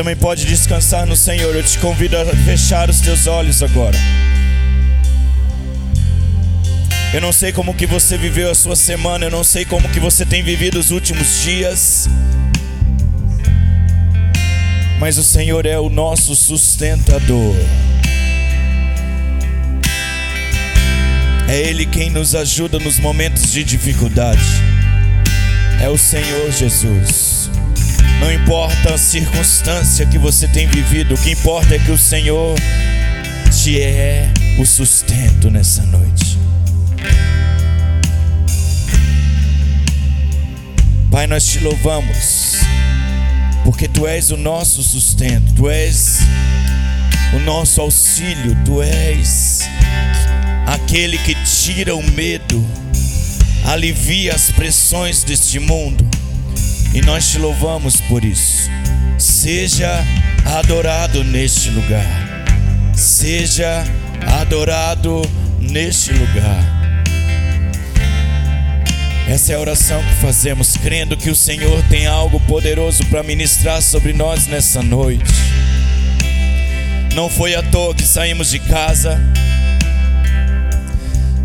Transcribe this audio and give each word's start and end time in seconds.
Também 0.00 0.16
pode 0.16 0.46
descansar 0.46 1.04
no 1.04 1.14
Senhor, 1.14 1.54
eu 1.54 1.62
te 1.62 1.78
convido 1.78 2.16
a 2.16 2.24
fechar 2.24 2.88
os 2.88 3.02
teus 3.02 3.26
olhos 3.26 3.62
agora. 3.62 3.98
Eu 7.12 7.20
não 7.20 7.34
sei 7.34 7.52
como 7.52 7.74
que 7.74 7.86
você 7.86 8.16
viveu 8.16 8.50
a 8.50 8.54
sua 8.54 8.74
semana, 8.74 9.26
eu 9.26 9.30
não 9.30 9.44
sei 9.44 9.66
como 9.66 9.86
que 9.90 10.00
você 10.00 10.24
tem 10.24 10.42
vivido 10.42 10.78
os 10.78 10.90
últimos 10.90 11.42
dias. 11.42 12.08
Mas 14.98 15.18
o 15.18 15.22
Senhor 15.22 15.66
é 15.66 15.78
o 15.78 15.90
nosso 15.90 16.34
sustentador. 16.34 17.54
É 21.46 21.60
Ele 21.60 21.84
quem 21.84 22.08
nos 22.08 22.34
ajuda 22.34 22.78
nos 22.78 22.98
momentos 22.98 23.52
de 23.52 23.62
dificuldade. 23.62 24.40
É 25.78 25.90
o 25.90 25.98
Senhor 25.98 26.50
Jesus. 26.50 27.39
Não 28.20 28.30
importa 28.30 28.94
a 28.94 28.98
circunstância 28.98 30.04
que 30.04 30.18
você 30.18 30.46
tem 30.46 30.66
vivido, 30.66 31.14
o 31.14 31.18
que 31.18 31.30
importa 31.30 31.74
é 31.74 31.78
que 31.78 31.90
o 31.90 31.96
Senhor 31.96 32.54
te 33.50 33.80
é 33.80 34.30
o 34.58 34.66
sustento 34.66 35.50
nessa 35.50 35.82
noite. 35.86 36.38
Pai, 41.10 41.26
nós 41.26 41.46
te 41.46 41.58
louvamos, 41.60 42.56
porque 43.64 43.88
Tu 43.88 44.06
és 44.06 44.30
o 44.30 44.36
nosso 44.36 44.82
sustento, 44.82 45.54
Tu 45.54 45.70
és 45.70 46.18
o 47.34 47.38
nosso 47.40 47.80
auxílio, 47.80 48.54
Tu 48.66 48.82
és 48.82 49.60
aquele 50.66 51.16
que 51.18 51.34
tira 51.44 51.96
o 51.96 52.02
medo, 52.12 52.64
alivia 53.64 54.34
as 54.34 54.50
pressões 54.50 55.24
deste 55.24 55.58
mundo, 55.58 56.09
e 56.92 57.00
nós 57.02 57.30
te 57.30 57.38
louvamos 57.38 58.00
por 58.02 58.24
isso. 58.24 58.70
Seja 59.18 60.04
adorado 60.44 61.22
neste 61.24 61.70
lugar, 61.70 62.06
seja 62.94 63.84
adorado 64.26 65.22
neste 65.60 66.12
lugar. 66.12 66.80
Essa 69.28 69.52
é 69.52 69.54
a 69.54 69.60
oração 69.60 70.02
que 70.02 70.14
fazemos, 70.14 70.76
crendo 70.76 71.16
que 71.16 71.30
o 71.30 71.36
Senhor 71.36 71.80
tem 71.88 72.06
algo 72.06 72.40
poderoso 72.40 73.06
para 73.06 73.22
ministrar 73.22 73.80
sobre 73.80 74.12
nós 74.12 74.48
nessa 74.48 74.82
noite. 74.82 75.22
Não 77.14 77.28
foi 77.28 77.54
à 77.54 77.62
toa 77.62 77.94
que 77.94 78.02
saímos 78.02 78.50
de 78.50 78.58
casa, 78.58 79.20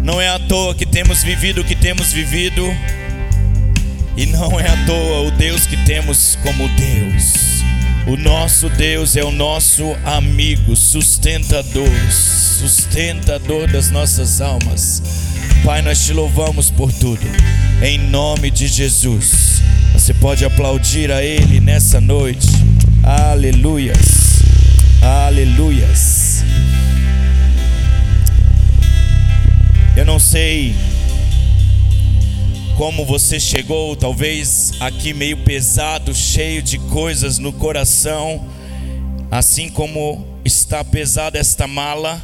não 0.02 0.20
é 0.22 0.30
à 0.30 0.40
toa 0.40 0.74
que 0.74 0.86
temos 0.86 1.24
vivido 1.24 1.62
o 1.62 1.64
que 1.64 1.76
temos 1.76 2.12
vivido, 2.12 2.64
e 4.18 4.26
não 4.26 4.60
é 4.60 4.68
à 4.68 4.86
toa 4.86 5.28
o 5.28 5.32
Deus 5.32 5.66
que 5.66 5.78
temos 5.86 6.38
como 6.42 6.68
Deus. 6.70 7.64
O 8.08 8.16
nosso 8.16 8.70
Deus 8.70 9.16
é 9.16 9.24
o 9.24 9.32
nosso 9.32 9.96
amigo, 10.06 10.76
sustentador, 10.76 11.90
sustentador 12.12 13.70
das 13.70 13.90
nossas 13.90 14.42
almas. 14.42 15.02
Pai, 15.64 15.82
nós 15.82 16.06
te 16.06 16.14
louvamos 16.14 16.70
por 16.70 16.94
tudo 16.94 17.26
em 17.82 17.98
nome 17.98 18.52
de 18.52 18.68
Jesus. 18.68 19.62
Você 19.92 20.14
pode 20.14 20.46
aplaudir 20.46 21.12
a 21.12 21.24
Ele 21.24 21.60
nessa 21.60 22.00
noite. 22.00 22.48
Aleluias, 23.04 24.44
aleluias. 25.02 26.44
Eu 29.98 30.06
não 30.06 30.20
sei 30.20 30.76
como 32.78 33.06
você 33.06 33.40
chegou, 33.40 33.96
talvez 33.96 34.74
aqui 34.82 35.14
meio 35.14 35.38
pesado, 35.38 36.14
cheio 36.14 36.62
de 36.62 36.78
coisas 36.78 37.38
no 37.38 37.54
coração, 37.54 38.50
assim 39.32 39.70
como 39.70 40.40
está 40.44 40.84
pesada 40.84 41.40
esta 41.40 41.68
mala. 41.68 42.24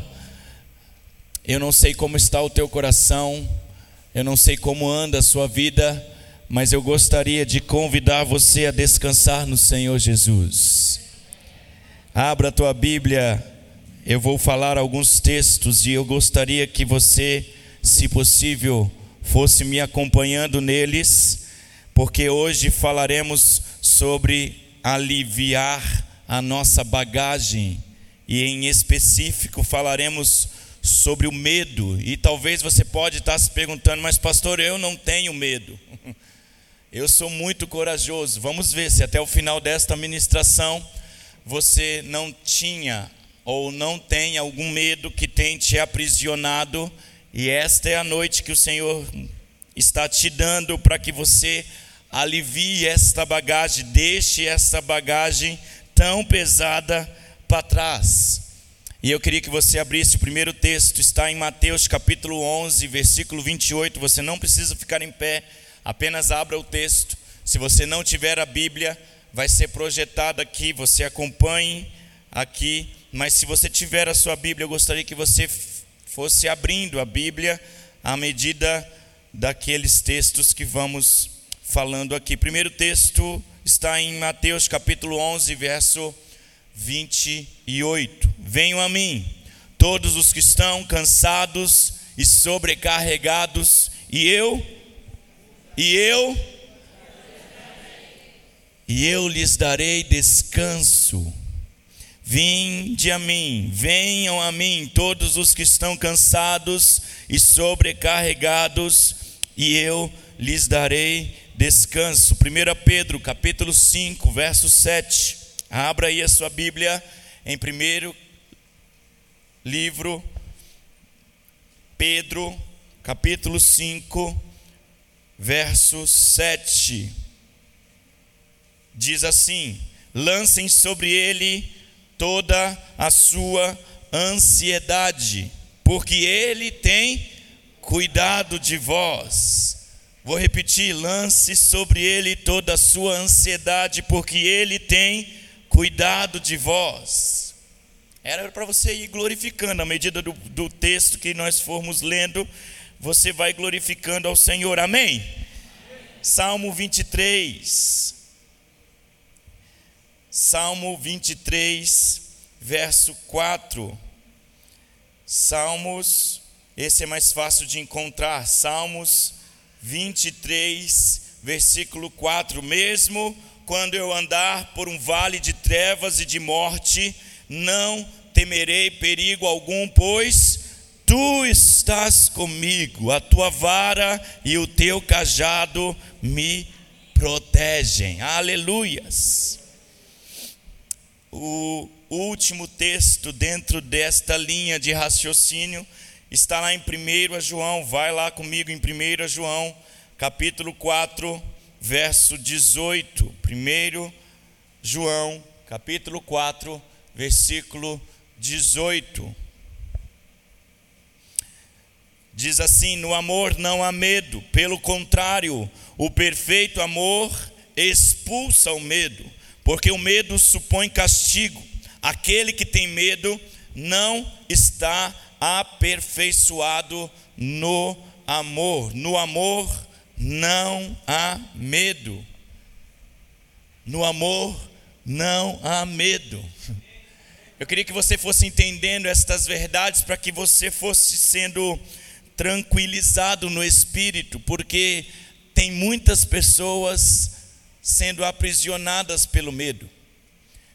Eu 1.47 1.59
não 1.59 1.71
sei 1.71 1.93
como 1.93 2.17
está 2.17 2.41
o 2.41 2.49
teu 2.49 2.67
coração. 2.67 3.47
Eu 4.13 4.25
não 4.25 4.35
sei 4.35 4.57
como 4.57 4.89
anda 4.89 5.19
a 5.19 5.21
sua 5.21 5.47
vida, 5.47 6.05
mas 6.49 6.73
eu 6.73 6.81
gostaria 6.81 7.45
de 7.45 7.61
convidar 7.61 8.25
você 8.25 8.65
a 8.65 8.71
descansar 8.71 9.47
no 9.47 9.57
Senhor 9.57 9.97
Jesus. 9.97 10.99
Abra 12.13 12.49
a 12.49 12.51
tua 12.51 12.73
Bíblia, 12.73 13.41
eu 14.05 14.19
vou 14.19 14.37
falar 14.37 14.77
alguns 14.77 15.21
textos 15.21 15.85
e 15.85 15.91
eu 15.91 16.03
gostaria 16.03 16.67
que 16.67 16.83
você, 16.83 17.45
se 17.81 18.09
possível, 18.09 18.91
fosse 19.21 19.63
me 19.63 19.79
acompanhando 19.79 20.61
neles, 20.61 21.47
porque 21.93 22.29
hoje 22.29 22.69
falaremos 22.69 23.61
sobre 23.81 24.57
aliviar 24.83 26.07
a 26.27 26.41
nossa 26.41 26.83
bagagem 26.83 27.83
e 28.27 28.43
em 28.43 28.67
específico 28.67 29.63
falaremos 29.63 30.47
sobre 30.81 31.27
o 31.27 31.31
medo. 31.31 31.99
E 32.01 32.17
talvez 32.17 32.61
você 32.61 32.83
pode 32.83 33.17
estar 33.17 33.37
se 33.37 33.51
perguntando, 33.51 34.01
mas 34.01 34.17
pastor, 34.17 34.59
eu 34.59 34.77
não 34.77 34.95
tenho 34.95 35.33
medo. 35.33 35.79
Eu 36.91 37.07
sou 37.07 37.29
muito 37.29 37.65
corajoso. 37.67 38.41
Vamos 38.41 38.73
ver 38.73 38.91
se 38.91 39.01
até 39.01 39.21
o 39.21 39.25
final 39.25 39.61
desta 39.61 39.95
ministração 39.95 40.85
você 41.45 42.01
não 42.03 42.33
tinha 42.43 43.09
ou 43.45 43.71
não 43.71 43.97
tem 43.97 44.37
algum 44.37 44.69
medo 44.71 45.09
que 45.09 45.25
tem 45.25 45.57
te 45.57 45.79
aprisionado. 45.79 46.91
E 47.33 47.49
esta 47.49 47.87
é 47.87 47.95
a 47.95 48.03
noite 48.03 48.43
que 48.43 48.51
o 48.51 48.57
Senhor 48.57 49.07
está 49.73 50.09
te 50.09 50.29
dando 50.29 50.77
para 50.77 50.99
que 50.99 51.13
você 51.13 51.65
alivie 52.11 52.85
esta 52.85 53.25
bagagem, 53.25 53.85
deixe 53.85 54.45
esta 54.45 54.81
bagagem 54.81 55.57
tão 55.95 56.25
pesada 56.25 57.09
para 57.47 57.63
trás. 57.63 58.41
E 59.01 59.09
eu 59.09 59.19
queria 59.19 59.39
que 59.39 59.49
você 59.49 59.79
abrisse 59.79 60.17
o 60.17 60.19
primeiro 60.19 60.53
texto, 60.53 60.99
está 60.99 61.31
em 61.31 61.35
Mateus 61.37 61.87
capítulo 61.87 62.41
11, 62.41 62.85
versículo 62.87 63.41
28. 63.41 63.97
Você 63.97 64.21
não 64.21 64.37
precisa 64.37 64.75
ficar 64.75 65.01
em 65.01 65.11
pé, 65.11 65.41
apenas 65.85 66.31
abra 66.31 66.59
o 66.59 66.63
texto. 66.65 67.17
Se 67.45 67.57
você 67.57 67.85
não 67.85 68.03
tiver 68.03 68.39
a 68.39 68.45
Bíblia, 68.45 68.97
vai 69.31 69.47
ser 69.47 69.69
projetado 69.69 70.41
aqui, 70.41 70.73
você 70.73 71.05
acompanhe 71.05 71.89
aqui. 72.29 72.89
Mas 73.09 73.35
se 73.35 73.45
você 73.45 73.69
tiver 73.69 74.09
a 74.09 74.13
sua 74.13 74.35
Bíblia, 74.35 74.65
eu 74.65 74.69
gostaria 74.69 75.03
que 75.03 75.15
você 75.15 75.47
fosse 76.13 76.49
abrindo 76.49 76.99
a 76.99 77.05
Bíblia 77.05 77.57
à 78.03 78.17
medida 78.17 78.85
daqueles 79.31 80.01
textos 80.01 80.53
que 80.53 80.65
vamos 80.65 81.29
falando 81.63 82.13
aqui. 82.13 82.35
Primeiro 82.35 82.69
texto 82.69 83.41
está 83.63 84.01
em 84.01 84.19
Mateus 84.19 84.67
capítulo 84.67 85.17
11, 85.17 85.55
verso 85.55 86.13
28. 86.75 88.29
Venham 88.37 88.81
a 88.81 88.89
mim, 88.89 89.25
todos 89.77 90.17
os 90.17 90.33
que 90.33 90.39
estão 90.39 90.83
cansados 90.83 91.93
e 92.17 92.25
sobrecarregados, 92.25 93.89
e 94.11 94.27
eu, 94.27 94.61
e 95.77 95.95
eu, 95.95 96.37
e 98.85 99.07
eu 99.07 99.29
lhes 99.29 99.55
darei 99.55 100.03
descanso. 100.03 101.33
Vinde 102.23 103.11
a 103.11 103.17
mim, 103.17 103.69
venham 103.73 104.39
a 104.39 104.51
mim, 104.51 104.89
todos 104.93 105.37
os 105.37 105.53
que 105.53 105.63
estão 105.63 105.97
cansados 105.97 107.01
e 107.27 107.39
sobrecarregados, 107.39 109.15
e 109.57 109.75
eu 109.75 110.11
lhes 110.37 110.67
darei 110.67 111.35
descanso. 111.55 112.35
1 112.35 112.83
Pedro, 112.85 113.19
capítulo 113.19 113.73
5, 113.73 114.31
verso 114.31 114.69
7. 114.69 115.37
Abra 115.69 116.07
aí 116.07 116.21
a 116.21 116.27
sua 116.27 116.49
Bíblia 116.49 117.03
em 117.45 117.57
primeiro 117.57 118.15
livro, 119.65 120.23
Pedro, 121.97 122.59
capítulo 123.03 123.59
5, 123.59 124.41
verso 125.37 126.05
7. 126.05 127.11
Diz 128.93 129.23
assim: 129.23 129.79
lancem 130.13 130.67
sobre 130.67 131.11
ele 131.11 131.80
toda 132.21 132.77
a 132.99 133.09
sua 133.09 133.75
ansiedade, 134.13 135.51
porque 135.83 136.13
ele 136.13 136.69
tem 136.69 137.27
cuidado 137.81 138.59
de 138.59 138.77
vós. 138.77 139.87
Vou 140.23 140.37
repetir: 140.37 140.93
lance 140.93 141.55
sobre 141.55 141.99
ele 141.99 142.35
toda 142.35 142.75
a 142.75 142.77
sua 142.77 143.17
ansiedade, 143.17 144.03
porque 144.03 144.37
ele 144.37 144.77
tem 144.77 145.33
cuidado 145.67 146.39
de 146.39 146.57
vós. 146.57 147.55
Era 148.23 148.51
para 148.51 148.65
você 148.65 148.93
ir 148.93 149.07
glorificando, 149.07 149.81
à 149.81 149.85
medida 149.85 150.21
do, 150.21 150.31
do 150.31 150.69
texto 150.69 151.17
que 151.17 151.33
nós 151.33 151.59
formos 151.59 152.03
lendo, 152.03 152.47
você 152.99 153.33
vai 153.33 153.51
glorificando 153.51 154.27
ao 154.27 154.35
Senhor, 154.35 154.77
amém? 154.77 155.15
amém. 155.15 155.43
Salmo 156.21 156.71
23, 156.71 158.20
Salmo 160.33 160.97
23, 160.97 162.21
verso 162.61 163.13
4. 163.27 163.99
Salmos, 165.25 166.41
esse 166.77 167.03
é 167.03 167.05
mais 167.05 167.33
fácil 167.33 167.65
de 167.65 167.79
encontrar, 167.79 168.47
Salmos 168.47 169.33
23, 169.81 171.21
versículo 171.43 172.09
4. 172.11 172.63
Mesmo 172.63 173.37
quando 173.65 173.95
eu 173.95 174.13
andar 174.13 174.73
por 174.73 174.87
um 174.87 174.97
vale 174.97 175.37
de 175.37 175.51
trevas 175.51 176.21
e 176.21 176.25
de 176.25 176.39
morte, 176.39 177.13
não 177.49 178.01
temerei 178.33 178.89
perigo 178.89 179.45
algum, 179.45 179.85
pois 179.89 180.61
tu 181.05 181.45
estás 181.45 182.29
comigo, 182.29 183.11
a 183.11 183.19
tua 183.19 183.49
vara 183.49 184.21
e 184.45 184.57
o 184.57 184.65
teu 184.65 185.01
cajado 185.01 185.93
me 186.21 186.65
protegem. 187.13 188.21
Aleluias. 188.21 189.60
O 191.33 191.87
último 192.09 192.67
texto 192.67 193.31
dentro 193.31 193.79
desta 193.79 194.35
linha 194.35 194.77
de 194.77 194.91
raciocínio 194.91 195.87
está 196.29 196.59
lá 196.59 196.73
em 196.73 196.79
1 196.79 197.39
João, 197.39 197.85
vai 197.85 198.11
lá 198.11 198.29
comigo 198.29 198.69
em 198.69 198.75
1 198.75 199.29
João, 199.29 199.73
capítulo 200.17 200.73
4, 200.73 201.41
verso 201.79 202.37
18. 202.37 203.33
1 203.49 204.13
João, 204.81 205.41
capítulo 205.67 206.19
4, 206.19 206.81
versículo 207.15 208.01
18. 208.37 209.33
Diz 212.33 212.59
assim: 212.59 212.97
No 212.97 213.13
amor 213.13 213.57
não 213.57 213.81
há 213.81 213.93
medo, 213.93 214.41
pelo 214.51 214.77
contrário, 214.77 215.71
o 215.97 216.11
perfeito 216.11 216.81
amor 216.81 217.31
expulsa 217.77 218.73
o 218.73 218.81
medo, 218.81 219.23
porque 219.71 219.89
o 219.89 219.97
medo 219.97 220.37
supõe 220.37 220.89
castigo 220.89 221.63
Aquele 222.01 222.51
que 222.51 222.65
tem 222.65 222.87
medo 222.89 223.39
não 223.73 224.29
está 224.49 225.15
aperfeiçoado 225.39 227.09
no 227.37 227.95
amor. 228.27 228.93
No 228.93 229.17
amor 229.17 229.87
não 230.17 230.97
há 231.07 231.39
medo. 231.55 232.25
No 233.85 234.03
amor 234.03 234.59
não 235.05 235.57
há 235.63 235.85
medo. 235.85 236.43
Eu 237.57 237.65
queria 237.65 237.85
que 237.85 237.93
você 237.93 238.17
fosse 238.17 238.45
entendendo 238.45 239.05
estas 239.05 239.45
verdades 239.45 240.01
para 240.01 240.17
que 240.17 240.33
você 240.33 240.69
fosse 240.69 241.15
sendo 241.15 241.79
tranquilizado 242.35 243.49
no 243.49 243.63
espírito, 243.63 244.37
porque 244.41 245.05
tem 245.53 245.71
muitas 245.71 246.25
pessoas 246.25 247.40
sendo 247.91 248.25
aprisionadas 248.25 249.25
pelo 249.25 249.51
medo. 249.51 249.89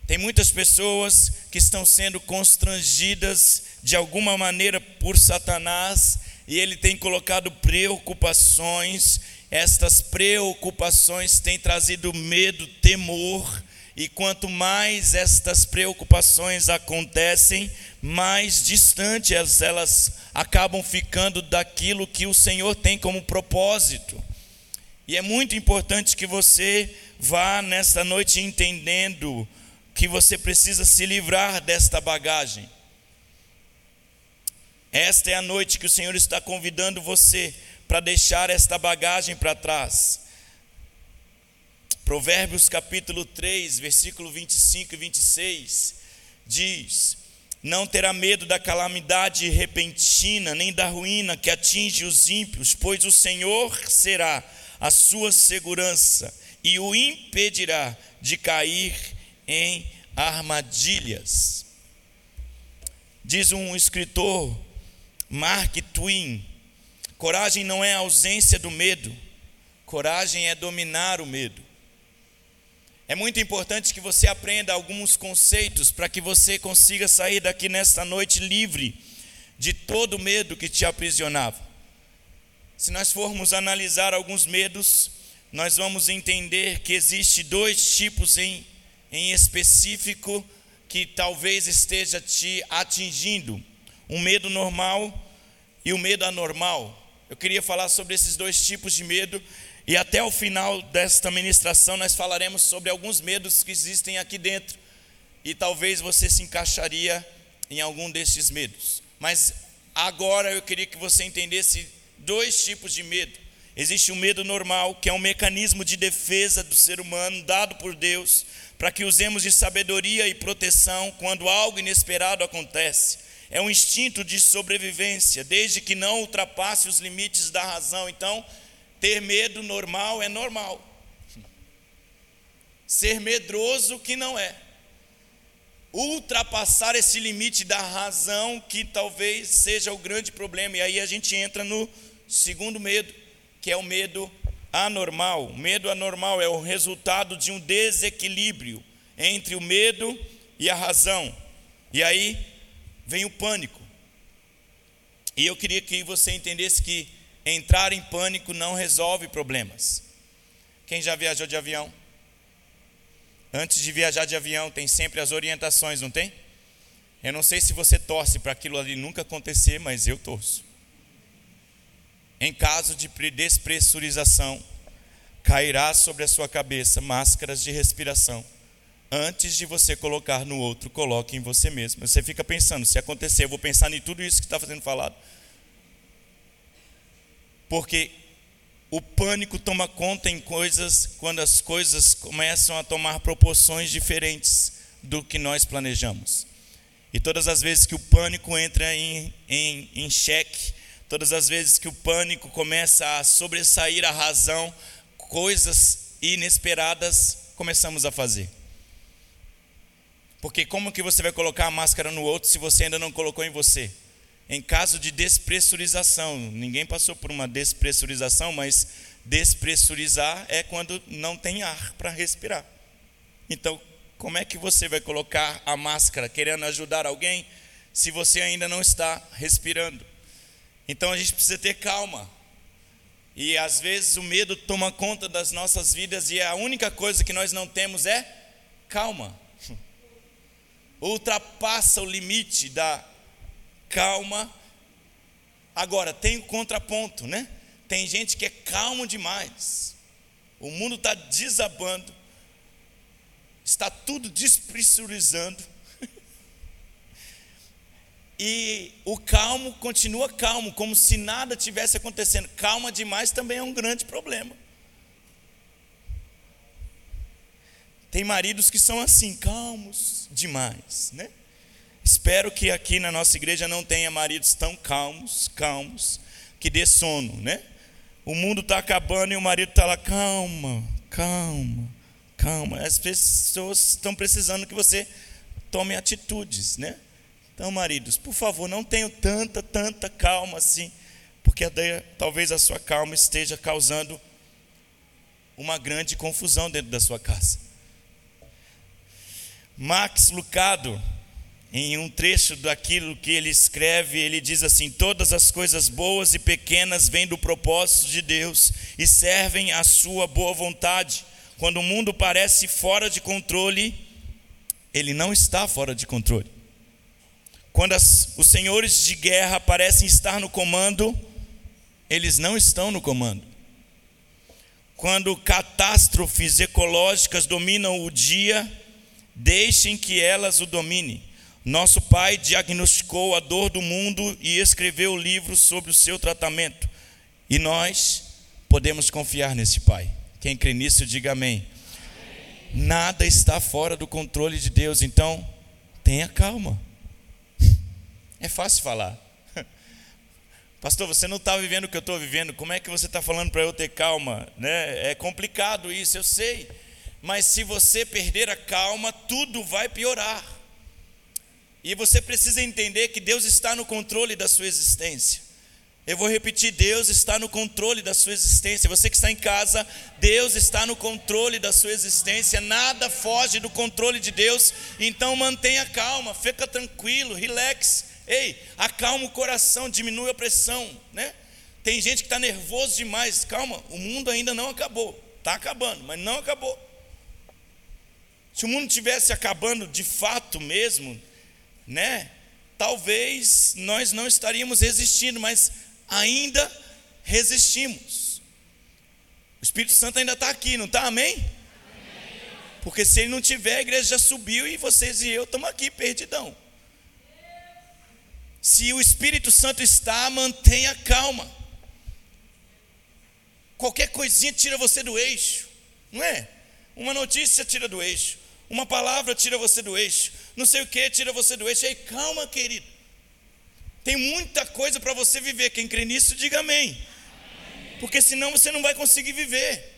Tem 0.07 0.19
muitas 0.19 0.51
pessoas 0.51 1.33
que 1.51 1.59
estão 1.59 1.85
sendo 1.85 2.21
constrangidas 2.21 3.65
de 3.83 3.97
alguma 3.97 4.39
maneira 4.39 4.81
por 4.81 5.19
Satanás 5.19 6.19
e 6.47 6.59
ele 6.61 6.77
tem 6.77 6.97
colocado 6.97 7.51
preocupações. 7.51 9.21
Estas 9.51 10.01
preocupações 10.01 11.41
têm 11.41 11.59
trazido 11.59 12.13
medo, 12.15 12.67
temor, 12.81 13.65
e 13.97 14.09
quanto 14.09 14.49
mais 14.49 15.15
estas 15.15 15.65
preocupações 15.65 16.69
acontecem, 16.69 17.71
mais 18.03 18.63
distantes 18.63 19.63
elas 19.63 20.13
acabam 20.35 20.83
ficando 20.83 21.41
daquilo 21.41 22.07
que 22.07 22.27
o 22.27 22.35
Senhor 22.35 22.75
tem 22.75 22.99
como 22.99 23.23
propósito. 23.23 24.23
E 25.09 25.17
é 25.17 25.23
muito 25.23 25.57
importante 25.57 26.17
que 26.17 26.27
você 26.27 26.95
vá 27.19 27.63
nesta 27.63 28.05
noite 28.05 28.41
entendendo 28.41 29.47
que 29.95 30.07
você 30.07 30.37
precisa 30.37 30.85
se 30.85 31.07
livrar 31.07 31.61
desta 31.61 32.01
bagagem. 32.01 32.69
Esta 34.93 35.31
é 35.31 35.35
a 35.35 35.43
noite 35.43 35.79
que 35.79 35.87
o 35.87 35.91
Senhor 35.91 36.15
está 36.15 36.41
convidando 36.41 37.03
você 37.03 37.55
para 37.89 38.01
deixar 38.01 38.51
esta 38.51 38.79
bagagem 38.79 39.37
para 39.37 39.55
trás. 39.55 40.21
Provérbios 42.05 42.69
capítulo 42.69 43.25
3, 43.25 43.79
versículo 43.79 44.31
25 44.31 44.95
e 44.95 44.97
26 44.97 45.95
diz: 46.47 47.19
Não 47.63 47.87
terá 47.87 48.13
medo 48.13 48.47
da 48.47 48.59
calamidade 48.59 49.49
repentina, 49.49 50.55
nem 50.55 50.73
da 50.73 50.89
ruína 50.89 51.37
que 51.37 51.51
atinge 51.51 52.05
os 52.05 52.29
ímpios, 52.29 52.75
pois 52.75 53.05
o 53.05 53.11
Senhor 53.11 53.77
será 53.91 54.43
a 54.79 54.91
sua 54.91 55.33
segurança 55.33 56.33
e 56.67 56.81
o 56.81 56.97
impedirá 56.97 57.97
de 58.21 58.37
cair 58.37 58.93
em 59.47 59.87
armadilhas. 60.17 61.65
Diz 63.25 63.53
um 63.53 63.77
escritor, 63.77 64.59
Mark 65.31 65.77
Twain: 65.95 66.45
coragem 67.17 67.63
não 67.63 67.85
é 67.85 67.95
a 67.95 67.99
ausência 67.99 68.59
do 68.59 68.69
medo, 68.69 69.17
coragem 69.85 70.49
é 70.49 70.57
dominar 70.57 71.21
o 71.21 71.27
medo. 71.27 71.63
É 73.07 73.15
muito 73.15 73.39
importante 73.39 73.95
que 73.95 74.01
você 74.01 74.27
aprenda 74.27 74.73
alguns 74.73 75.17
conceitos 75.17 75.93
para 75.93 76.09
que 76.09 76.21
você 76.21 76.59
consiga 76.59 77.07
sair 77.07 77.39
daqui 77.39 77.69
nesta 77.69 78.05
noite 78.05 78.41
livre 78.41 78.99
de 79.57 79.73
todo 79.73 80.19
medo 80.19 80.57
que 80.57 80.69
te 80.69 80.85
aprisionava. 80.85 81.65
Se 82.77 82.91
nós 82.91 83.13
formos 83.13 83.53
analisar 83.53 84.13
alguns 84.13 84.47
medos, 84.47 85.13
nós 85.53 85.77
vamos 85.77 86.09
entender 86.09 86.81
que 86.81 86.93
existe 86.93 87.43
dois 87.43 87.97
tipos 87.97 88.37
em 88.37 88.65
em 89.11 89.33
específico 89.33 90.45
que 90.89 91.07
talvez 91.07 91.67
esteja 91.67 92.21
te 92.21 92.63
atingindo, 92.69 93.63
um 94.09 94.21
medo 94.21 94.49
normal 94.51 95.13
e 95.85 95.93
o 95.93 95.97
um 95.97 95.99
medo 95.99 96.25
anormal. 96.25 97.03
Eu 97.29 97.37
queria 97.37 97.63
falar 97.63 97.89
sobre 97.89 98.15
esses 98.15 98.37
dois 98.37 98.65
tipos 98.65 98.95
de 98.95 99.05
medo 99.05 99.43
e 99.87 99.97
até 99.97 100.23
o 100.23 100.31
final 100.31 100.81
desta 100.83 101.31
ministração 101.31 101.97
nós 101.97 102.15
falaremos 102.15 102.63
sobre 102.63 102.91
alguns 102.91 103.21
medos 103.21 103.63
que 103.63 103.71
existem 103.71 104.19
aqui 104.19 104.39
dentro 104.39 104.79
e 105.45 105.55
talvez 105.55 106.01
você 106.01 106.29
se 106.29 106.43
encaixaria 106.43 107.27
em 107.69 107.81
algum 107.81 108.11
desses 108.11 108.51
medos. 108.51 109.03
Mas 109.19 109.55
agora 109.95 110.53
eu 110.53 110.63
queria 110.63 110.87
que 110.87 110.97
você 110.97 111.25
entendesse 111.25 111.89
dois 112.19 112.65
tipos 112.65 112.93
de 112.93 113.03
medo. 113.03 113.46
Existe 113.77 114.11
o 114.11 114.17
medo 114.17 114.43
normal, 114.43 114.95
que 114.95 115.09
é 115.09 115.13
um 115.13 115.19
mecanismo 115.19 115.85
de 115.85 115.99
defesa 115.99 116.65
do 116.65 116.75
ser 116.75 116.99
humano 116.99 117.43
dado 117.43 117.75
por 117.77 117.95
Deus 117.95 118.47
para 118.79 118.91
que 118.91 119.05
usemos 119.05 119.43
de 119.43 119.53
sabedoria 119.53 120.29
e 120.29 120.35
proteção 120.35 121.11
quando 121.13 121.49
algo 121.49 121.79
inesperado 121.79 122.45
acontece. 122.45 123.19
É 123.51 123.61
um 123.61 123.71
instinto 123.71 124.25
de 124.25 124.41
sobrevivência, 124.41 125.45
desde 125.45 125.81
que 125.81 125.95
não 125.95 126.21
ultrapasse 126.21 126.89
os 126.89 126.99
limites 126.99 127.51
da 127.51 127.63
razão. 127.63 128.09
Então, 128.09 128.45
ter 129.01 129.21
medo 129.21 129.63
normal 129.63 130.23
é 130.23 130.29
normal. 130.29 130.83
Ser 132.87 133.21
medroso 133.21 133.99
que 133.99 134.17
não 134.17 134.39
é. 134.39 134.55
Ultrapassar 135.93 136.95
esse 136.95 137.19
limite 137.21 137.65
da 137.65 137.81
razão 137.81 138.61
que 138.69 138.85
talvez 138.85 139.49
seja 139.49 139.93
o 139.93 139.99
grande 139.99 140.33
problema. 140.33 140.77
E 140.77 140.81
aí 140.81 141.01
a 141.01 141.07
gente 141.07 141.35
entra 141.35 141.65
no 141.65 141.89
segundo 142.29 142.79
medo, 142.81 143.15
que 143.67 143.73
é 143.73 143.77
o 143.77 143.83
medo 143.83 144.31
anormal. 144.73 145.49
O 145.49 145.59
medo 145.59 145.91
anormal 145.91 146.41
é 146.41 146.47
o 146.47 146.61
resultado 146.61 147.37
de 147.37 147.51
um 147.51 147.59
desequilíbrio 147.59 148.81
entre 149.19 149.57
o 149.57 149.61
medo 149.61 150.17
e 150.57 150.71
a 150.71 150.75
razão. 150.77 151.37
E 151.93 152.01
aí 152.01 152.39
vem 153.05 153.25
o 153.25 153.31
pânico. 153.31 153.83
E 155.37 155.45
eu 155.45 155.57
queria 155.57 155.81
que 155.81 156.05
você 156.05 156.31
entendesse 156.31 156.81
que 156.81 157.09
entrar 157.45 157.93
em 157.93 158.01
pânico 158.03 158.55
não 158.55 158.73
resolve 158.73 159.27
problemas. 159.27 160.05
Quem 160.87 161.03
já 161.03 161.17
viajou 161.17 161.49
de 161.49 161.57
avião? 161.57 161.93
Antes 163.53 163.83
de 163.83 163.91
viajar 163.91 164.27
de 164.27 164.37
avião, 164.37 164.71
tem 164.71 164.87
sempre 164.87 165.21
as 165.21 165.33
orientações, 165.33 166.01
não 166.01 166.11
tem? 166.11 166.33
Eu 167.21 167.33
não 167.33 167.43
sei 167.43 167.61
se 167.61 167.73
você 167.73 167.99
torce 167.99 168.39
para 168.39 168.53
aquilo 168.53 168.79
ali 168.79 168.95
nunca 168.95 169.23
acontecer, 169.23 169.81
mas 169.81 170.07
eu 170.07 170.17
torço. 170.17 170.66
Em 172.41 172.53
caso 172.53 172.95
de 172.95 173.09
despressurização, 173.31 174.63
cairá 175.43 175.95
sobre 175.95 176.25
a 176.25 176.29
sua 176.29 176.49
cabeça 176.49 177.01
máscaras 177.01 177.63
de 177.63 177.71
respiração. 177.71 178.45
Antes 179.11 179.57
de 179.57 179.65
você 179.65 179.95
colocar 179.95 180.45
no 180.45 180.59
outro, 180.59 180.91
coloque 180.91 181.37
em 181.37 181.41
você 181.41 181.71
mesmo. 181.71 182.07
Você 182.07 182.23
fica 182.23 182.43
pensando, 182.43 182.85
se 182.85 182.99
acontecer, 182.99 183.45
eu 183.45 183.49
vou 183.49 183.59
pensar 183.59 183.93
em 183.93 184.01
tudo 184.01 184.23
isso 184.23 184.41
que 184.41 184.47
está 184.47 184.59
sendo 184.59 184.83
falado. 184.83 185.15
Porque 187.69 188.11
o 188.91 189.01
pânico 189.01 189.59
toma 189.59 189.89
conta 189.89 190.29
em 190.29 190.41
coisas 190.41 191.15
quando 191.19 191.41
as 191.41 191.61
coisas 191.61 192.15
começam 192.15 192.77
a 192.79 192.85
tomar 192.85 193.21
proporções 193.21 193.91
diferentes 193.91 194.73
do 195.03 195.23
que 195.23 195.39
nós 195.39 195.65
planejamos. 195.65 196.47
E 197.13 197.21
todas 197.21 197.49
as 197.49 197.63
vezes 197.63 197.87
que 197.87 197.95
o 197.95 197.99
pânico 197.99 198.59
entra 198.59 198.95
em, 198.95 199.33
em, 199.49 199.91
em 199.95 200.11
xeque, 200.11 200.75
Todas 201.09 201.33
as 201.33 201.49
vezes 201.49 201.79
que 201.79 201.87
o 201.87 201.93
pânico 201.93 202.49
começa 202.51 203.19
a 203.19 203.25
sobressair 203.25 204.05
a 204.05 204.11
razão, 204.11 204.75
coisas 205.17 206.17
inesperadas 206.21 207.53
começamos 207.55 208.05
a 208.05 208.11
fazer. 208.11 208.51
Porque 210.41 210.67
como 210.67 210.93
que 210.93 211.03
você 211.03 211.23
vai 211.23 211.33
colocar 211.33 211.67
a 211.67 211.71
máscara 211.71 212.11
no 212.11 212.23
outro 212.23 212.49
se 212.49 212.59
você 212.59 212.85
ainda 212.85 212.99
não 212.99 213.13
colocou 213.13 213.45
em 213.45 213.51
você? 213.51 213.91
Em 214.49 214.61
caso 214.61 214.99
de 214.99 215.11
despressurização, 215.11 216.39
ninguém 216.39 216.87
passou 216.87 217.17
por 217.17 217.31
uma 217.31 217.49
despressurização, 217.49 218.53
mas 218.53 218.89
despressurizar 219.25 220.45
é 220.49 220.63
quando 220.63 221.03
não 221.07 221.37
tem 221.37 221.63
ar 221.63 221.93
para 221.95 222.11
respirar. 222.11 222.65
Então, 223.51 223.81
como 224.19 224.39
é 224.39 224.45
que 224.45 224.59
você 224.59 224.89
vai 224.89 225.01
colocar 225.01 225.61
a 225.67 225.77
máscara 225.77 226.29
querendo 226.29 226.65
ajudar 226.65 227.07
alguém 227.07 227.47
se 227.93 228.11
você 228.11 228.41
ainda 228.41 228.69
não 228.69 228.81
está 228.81 229.21
respirando? 229.33 230.05
Então 230.89 231.13
a 231.13 231.17
gente 231.17 231.33
precisa 231.33 231.59
ter 231.59 231.75
calma. 231.75 232.31
E 233.35 233.59
às 233.59 233.81
vezes 233.81 234.17
o 234.17 234.23
medo 234.23 234.57
toma 234.57 234.91
conta 234.91 235.29
das 235.29 235.53
nossas 235.53 235.93
vidas 235.93 236.31
e 236.31 236.41
a 236.41 236.55
única 236.55 236.91
coisa 236.91 237.23
que 237.23 237.33
nós 237.33 237.53
não 237.53 237.67
temos 237.67 238.07
é 238.07 238.27
calma. 238.89 239.39
Ultrapassa 241.01 242.01
o 242.01 242.07
limite 242.07 242.71
da 242.71 243.05
calma. 243.89 244.51
Agora, 245.75 246.15
tem 246.15 246.39
o 246.39 246.43
contraponto, 246.45 247.27
né? 247.27 247.47
Tem 247.87 248.07
gente 248.07 248.37
que 248.37 248.47
é 248.47 248.51
calmo 248.51 249.07
demais. 249.07 249.95
O 250.59 250.71
mundo 250.71 250.95
está 250.95 251.13
desabando, 251.13 252.15
está 253.65 253.91
tudo 253.91 254.31
despressurizando. 254.31 255.63
E 258.39 258.93
o 259.05 259.17
calmo 259.19 259.73
continua 259.75 260.29
calmo, 260.29 260.73
como 260.73 260.95
se 260.95 261.17
nada 261.17 261.57
tivesse 261.57 261.97
acontecendo. 261.97 262.49
Calma 262.57 262.93
demais 262.93 263.31
também 263.31 263.59
é 263.59 263.63
um 263.63 263.73
grande 263.73 264.05
problema. 264.05 264.55
Tem 268.11 268.25
maridos 268.25 268.71
que 268.71 268.79
são 268.79 269.01
assim, 269.01 269.37
calmos 269.37 270.29
demais, 270.31 271.11
né? 271.13 271.29
Espero 272.05 272.51
que 272.51 272.71
aqui 272.71 273.01
na 273.01 273.11
nossa 273.11 273.37
igreja 273.37 273.67
não 273.67 273.83
tenha 273.83 274.11
maridos 274.11 274.55
tão 274.55 274.77
calmos, 274.77 275.49
calmos, 275.49 276.21
que 276.61 276.71
dê 276.71 276.87
sono, 276.87 277.37
né? 277.41 277.63
O 278.25 278.35
mundo 278.35 278.61
está 278.61 278.79
acabando 278.79 279.33
e 279.33 279.37
o 279.37 279.41
marido 279.41 279.71
está 279.71 279.85
lá, 279.85 279.97
calma, 279.97 280.85
calma, 281.11 281.89
calma. 282.37 282.81
As 282.81 282.99
pessoas 282.99 283.91
estão 283.91 284.15
precisando 284.15 284.67
que 284.67 284.75
você 284.75 285.07
tome 285.71 285.97
atitudes, 285.97 286.77
né? 286.77 286.97
Então, 287.57 287.71
maridos, 287.71 288.19
por 288.19 288.35
favor, 288.35 288.69
não 288.69 288.85
tenham 288.85 289.09
tanta, 289.09 289.63
tanta 289.63 290.11
calma 290.11 290.59
assim, 290.59 290.93
porque 291.43 291.65
talvez 292.19 292.53
a 292.53 292.59
sua 292.59 292.79
calma 292.79 293.15
esteja 293.15 293.57
causando 293.57 294.21
uma 295.57 295.79
grande 295.79 296.17
confusão 296.17 296.71
dentro 296.71 296.91
da 296.91 297.01
sua 297.01 297.19
casa. 297.19 297.59
Max 299.75 300.29
Lucado, 300.29 301.03
em 301.73 301.97
um 301.97 302.11
trecho 302.11 302.57
daquilo 302.57 303.17
que 303.17 303.31
ele 303.31 303.49
escreve, 303.49 304.19
ele 304.19 304.39
diz 304.39 304.63
assim: 304.63 304.91
Todas 304.91 305.33
as 305.33 305.51
coisas 305.51 305.89
boas 305.89 306.35
e 306.35 306.39
pequenas 306.39 307.09
vêm 307.09 307.27
do 307.27 307.39
propósito 307.39 308.09
de 308.09 308.21
Deus 308.21 308.71
e 308.99 309.07
servem 309.07 309.73
à 309.73 309.83
sua 309.83 310.27
boa 310.27 310.53
vontade. 310.53 311.25
Quando 311.57 311.79
o 311.79 311.83
mundo 311.83 312.13
parece 312.13 312.69
fora 312.69 313.09
de 313.09 313.23
controle, 313.23 313.95
ele 314.93 315.15
não 315.15 315.33
está 315.33 315.67
fora 315.67 315.95
de 315.95 316.07
controle. 316.07 316.56
Quando 317.77 317.93
as, 317.93 318.33
os 318.39 318.47
senhores 318.47 319.05
de 319.05 319.15
guerra 319.15 319.61
parecem 319.61 320.07
estar 320.07 320.41
no 320.41 320.49
comando, 320.49 321.15
eles 322.09 322.39
não 322.39 322.57
estão 322.57 322.91
no 322.91 323.03
comando. 323.03 323.43
Quando 324.97 325.37
catástrofes 325.37 326.59
ecológicas 326.59 327.45
dominam 327.45 328.03
o 328.03 328.11
dia, 328.11 328.67
deixem 329.35 329.95
que 329.95 330.19
elas 330.19 330.59
o 330.59 330.65
dominem. 330.65 331.23
Nosso 331.63 332.01
pai 332.01 332.39
diagnosticou 332.39 333.37
a 333.37 333.41
dor 333.41 333.69
do 333.69 333.83
mundo 333.83 334.39
e 334.41 334.59
escreveu 334.59 335.13
o 335.13 335.19
livro 335.19 335.55
sobre 335.55 335.91
o 335.91 335.95
seu 335.95 336.19
tratamento. 336.19 336.89
E 337.51 337.59
nós 337.59 338.39
podemos 338.71 339.11
confiar 339.11 339.55
nesse 339.55 339.81
pai. 339.81 340.11
Quem 340.41 340.57
crê 340.57 340.73
nisso, 340.73 341.05
diga 341.05 341.33
amém. 341.33 341.67
amém. 342.73 342.87
Nada 342.87 343.27
está 343.27 343.61
fora 343.61 343.99
do 343.99 344.07
controle 344.07 344.59
de 344.59 344.71
Deus, 344.71 345.03
então 345.03 345.47
tenha 346.03 346.27
calma. 346.27 346.86
É 348.41 348.49
fácil 348.49 348.83
falar. 348.83 349.17
Pastor, 350.81 351.07
você 351.07 351.27
não 351.27 351.39
está 351.39 351.57
vivendo 351.57 351.85
o 351.85 351.89
que 351.89 351.97
eu 351.97 352.01
estou 352.01 352.19
vivendo, 352.19 352.53
como 352.55 352.73
é 352.73 352.81
que 352.81 352.91
você 352.91 353.07
está 353.07 353.23
falando 353.23 353.51
para 353.51 353.63
eu 353.63 353.73
ter 353.73 353.89
calma? 353.89 354.47
Né? 354.57 355.11
É 355.11 355.15
complicado 355.15 355.93
isso, 355.93 356.19
eu 356.19 356.23
sei. 356.23 356.69
Mas 357.23 357.47
se 357.47 357.65
você 357.65 358.05
perder 358.05 358.51
a 358.51 358.57
calma, 358.57 359.13
tudo 359.13 359.65
vai 359.65 359.89
piorar. 359.89 360.45
E 361.83 361.95
você 361.95 362.21
precisa 362.21 362.63
entender 362.63 363.09
que 363.09 363.21
Deus 363.21 363.45
está 363.45 363.75
no 363.75 363.85
controle 363.85 364.37
da 364.37 364.49
sua 364.49 364.67
existência. 364.67 365.41
Eu 366.07 366.17
vou 366.17 366.29
repetir: 366.29 366.71
Deus 366.71 367.09
está 367.09 367.39
no 367.39 367.49
controle 367.49 368.01
da 368.01 368.15
sua 368.15 368.33
existência. 368.33 368.89
Você 368.89 369.11
que 369.11 369.17
está 369.17 369.31
em 369.31 369.37
casa, 369.37 369.87
Deus 370.19 370.55
está 370.55 370.87
no 370.87 370.95
controle 370.95 371.59
da 371.59 371.73
sua 371.73 371.91
existência. 371.91 372.61
Nada 372.61 373.11
foge 373.11 373.59
do 373.59 373.69
controle 373.69 374.21
de 374.21 374.31
Deus. 374.31 374.73
Então 375.01 375.35
mantenha 375.35 375.85
calma, 375.87 376.33
fica 376.33 376.67
tranquilo, 376.67 377.35
relax. 377.35 378.16
Ei, 378.27 378.61
acalma 378.77 379.25
o 379.25 379.31
coração, 379.31 379.89
diminui 379.89 380.31
a 380.31 380.35
pressão, 380.35 381.01
né? 381.13 381.35
Tem 381.83 382.01
gente 382.01 382.23
que 382.23 382.27
está 382.27 382.39
nervoso 382.39 382.97
demais. 382.97 383.45
Calma, 383.45 383.79
o 383.91 383.97
mundo 383.99 384.31
ainda 384.31 384.53
não 384.53 384.71
acabou. 384.71 385.23
Está 385.39 385.55
acabando, 385.55 386.03
mas 386.03 386.19
não 386.19 386.39
acabou. 386.39 386.77
Se 388.53 388.65
o 388.65 388.69
mundo 388.69 388.89
tivesse 388.89 389.33
acabando 389.33 389.87
de 389.87 390.03
fato 390.03 390.61
mesmo, 390.61 391.21
né? 391.87 392.31
Talvez 392.77 393.75
nós 393.77 394.13
não 394.13 394.27
estaríamos 394.27 394.81
resistindo, 394.81 395.39
mas 395.39 395.71
ainda 396.09 396.71
resistimos. 397.23 398.43
O 399.61 399.65
Espírito 399.65 399.93
Santo 399.93 400.19
ainda 400.19 400.33
está 400.33 400.51
aqui, 400.51 400.77
não 400.77 400.87
está? 400.87 401.03
Amém? 401.03 401.45
Porque 402.83 403.05
se 403.05 403.21
ele 403.21 403.29
não 403.29 403.41
tiver, 403.41 403.77
a 403.77 403.83
igreja 403.83 404.11
já 404.11 404.19
subiu 404.19 404.67
e 404.67 404.77
vocês 404.77 405.23
e 405.23 405.29
eu 405.29 405.45
estamos 405.45 405.69
aqui, 405.69 405.91
perdidão. 405.91 406.57
Se 408.67 408.93
o 408.93 409.01
Espírito 409.01 409.53
Santo 409.53 409.81
está, 409.81 410.29
mantenha 410.29 410.93
calma. 411.05 411.49
Qualquer 413.79 414.09
coisinha 414.09 414.53
tira 414.53 414.77
você 414.77 415.05
do 415.05 415.17
eixo, 415.17 415.69
não 416.11 416.21
é? 416.21 416.49
Uma 416.97 417.15
notícia 417.15 417.65
tira 417.65 417.87
do 417.87 418.03
eixo, 418.03 418.39
uma 418.69 418.85
palavra 418.85 419.37
tira 419.37 419.57
você 419.57 419.83
do 419.83 419.97
eixo, 419.97 420.33
não 420.57 420.67
sei 420.67 420.83
o 420.83 420.87
que 420.89 421.09
tira 421.11 421.33
você 421.33 421.57
do 421.57 421.69
eixo. 421.69 421.87
Ei, 421.87 421.95
calma, 421.95 422.45
querido. 422.49 422.85
Tem 424.03 424.17
muita 424.17 424.67
coisa 424.67 424.99
para 424.99 425.15
você 425.15 425.41
viver. 425.41 425.71
Quem 425.71 425.87
crê 425.87 426.05
nisso, 426.05 426.35
diga 426.35 426.59
amém. 426.59 427.01
Porque 428.01 428.21
senão 428.21 428.51
você 428.51 428.73
não 428.73 428.83
vai 428.83 428.97
conseguir 428.97 429.31
viver. 429.33 429.95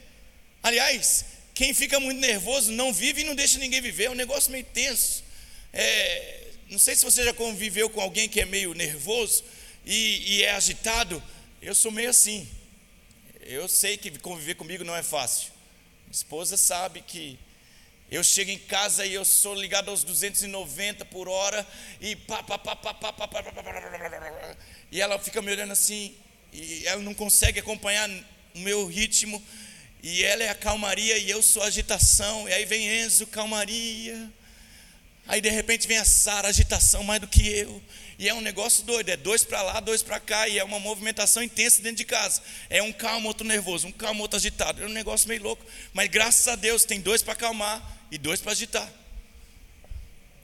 Aliás, 0.63 1.25
quem 1.55 1.73
fica 1.73 1.99
muito 1.99 2.21
nervoso 2.21 2.71
não 2.73 2.93
vive 2.93 3.23
e 3.23 3.25
não 3.25 3.35
deixa 3.35 3.59
ninguém 3.59 3.81
viver. 3.81 4.05
É 4.05 4.11
um 4.11 4.15
negócio 4.15 4.53
meio 4.53 4.65
tenso. 4.65 5.25
É, 5.73 6.48
não 6.71 6.79
sei 6.79 6.95
se 6.95 7.05
você 7.05 7.25
já 7.25 7.33
conviveu 7.33 7.89
com 7.89 8.01
alguém 8.01 8.29
que 8.29 8.41
é 8.41 8.45
meio 8.45 8.75
nervoso 8.75 9.43
e, 9.87 10.37
e 10.37 10.43
é 10.43 10.53
agitado. 10.53 11.23
Eu 11.63 11.75
sou 11.75 11.91
meio 11.91 12.11
assim. 12.11 12.47
Eu 13.41 13.67
sei 13.69 13.97
que 13.97 14.11
conviver 14.19 14.55
comigo 14.55 14.85
não 14.85 14.95
é 14.95 15.03
fácil. 15.03 15.51
Minha 16.05 16.13
esposa 16.13 16.59
sabe 16.59 17.01
que 17.01 17.39
eu 18.11 18.23
chego 18.23 18.51
em 18.51 18.59
casa 18.59 19.07
e 19.07 19.15
eu 19.15 19.25
sou 19.25 19.55
ligado 19.55 19.91
aos 19.91 20.05
290 20.05 21.07
por 21.07 21.27
hora 21.27 21.67
e 22.01 22.15
pá, 22.15 22.43
pá, 22.43 22.59
pá, 22.59 22.77
pá, 22.77 22.95
pá, 22.95 23.13
pá, 23.13 23.29
pá, 23.29 23.43
pá, 23.43 23.53
pá, 23.53 23.63
pá, 23.63 24.57
e 24.93 25.01
ela 25.01 25.19
fica 25.19 25.41
me 25.41 25.51
olhando 25.51 25.73
assim 25.73 26.15
e 26.53 26.87
ela 26.87 27.03
não 27.03 27.15
consegue 27.15 27.61
acompanhar 27.61 28.09
o 28.55 28.59
meu 28.59 28.87
ritmo 28.87 29.43
e 30.03 30.23
ela 30.23 30.43
é 30.43 30.49
a 30.49 30.55
calmaria 30.55 31.19
e 31.19 31.31
eu 31.31 31.43
sou 31.43 31.63
a 31.63 31.67
agitação 31.67 32.49
e 32.49 32.53
aí 32.53 32.65
vem 32.65 33.03
Enzo, 33.03 33.27
calmaria 33.27 34.31
Aí 35.29 35.43
de 35.43 35.51
repente 35.51 35.87
vem 35.87 35.99
a 35.99 36.07
Sara, 36.07 36.49
agitação 36.49 37.05
mais 37.05 37.21
do 37.21 37.29
que 37.29 37.47
eu. 37.47 37.83
E 38.19 38.27
é 38.29 38.35
um 38.35 38.41
negócio 38.41 38.83
doido, 38.83 39.11
é 39.11 39.17
dois 39.17 39.45
para 39.45 39.61
lá, 39.63 39.79
dois 39.79 40.03
para 40.03 40.19
cá, 40.19 40.49
e 40.49 40.59
é 40.59 40.65
uma 40.65 40.81
movimentação 40.81 41.43
intensa 41.43 41.83
dentro 41.83 41.99
de 41.99 42.05
casa. 42.05 42.43
É 42.71 42.83
um 42.83 42.93
calmo, 42.93 43.29
outro 43.29 43.47
nervoso, 43.47 43.87
um 43.87 43.93
calmo, 43.93 44.23
outro 44.23 44.39
agitado. 44.39 44.83
É 44.83 44.87
um 44.87 44.93
negócio 44.93 45.29
meio 45.29 45.43
louco. 45.43 45.65
Mas 45.93 46.09
graças 46.09 46.49
a 46.49 46.57
Deus 46.57 46.85
tem 46.85 46.99
dois 46.99 47.23
para 47.23 47.35
acalmar 47.35 48.01
e 48.11 48.17
dois 48.17 48.41
para 48.41 48.53
agitar. 48.53 48.91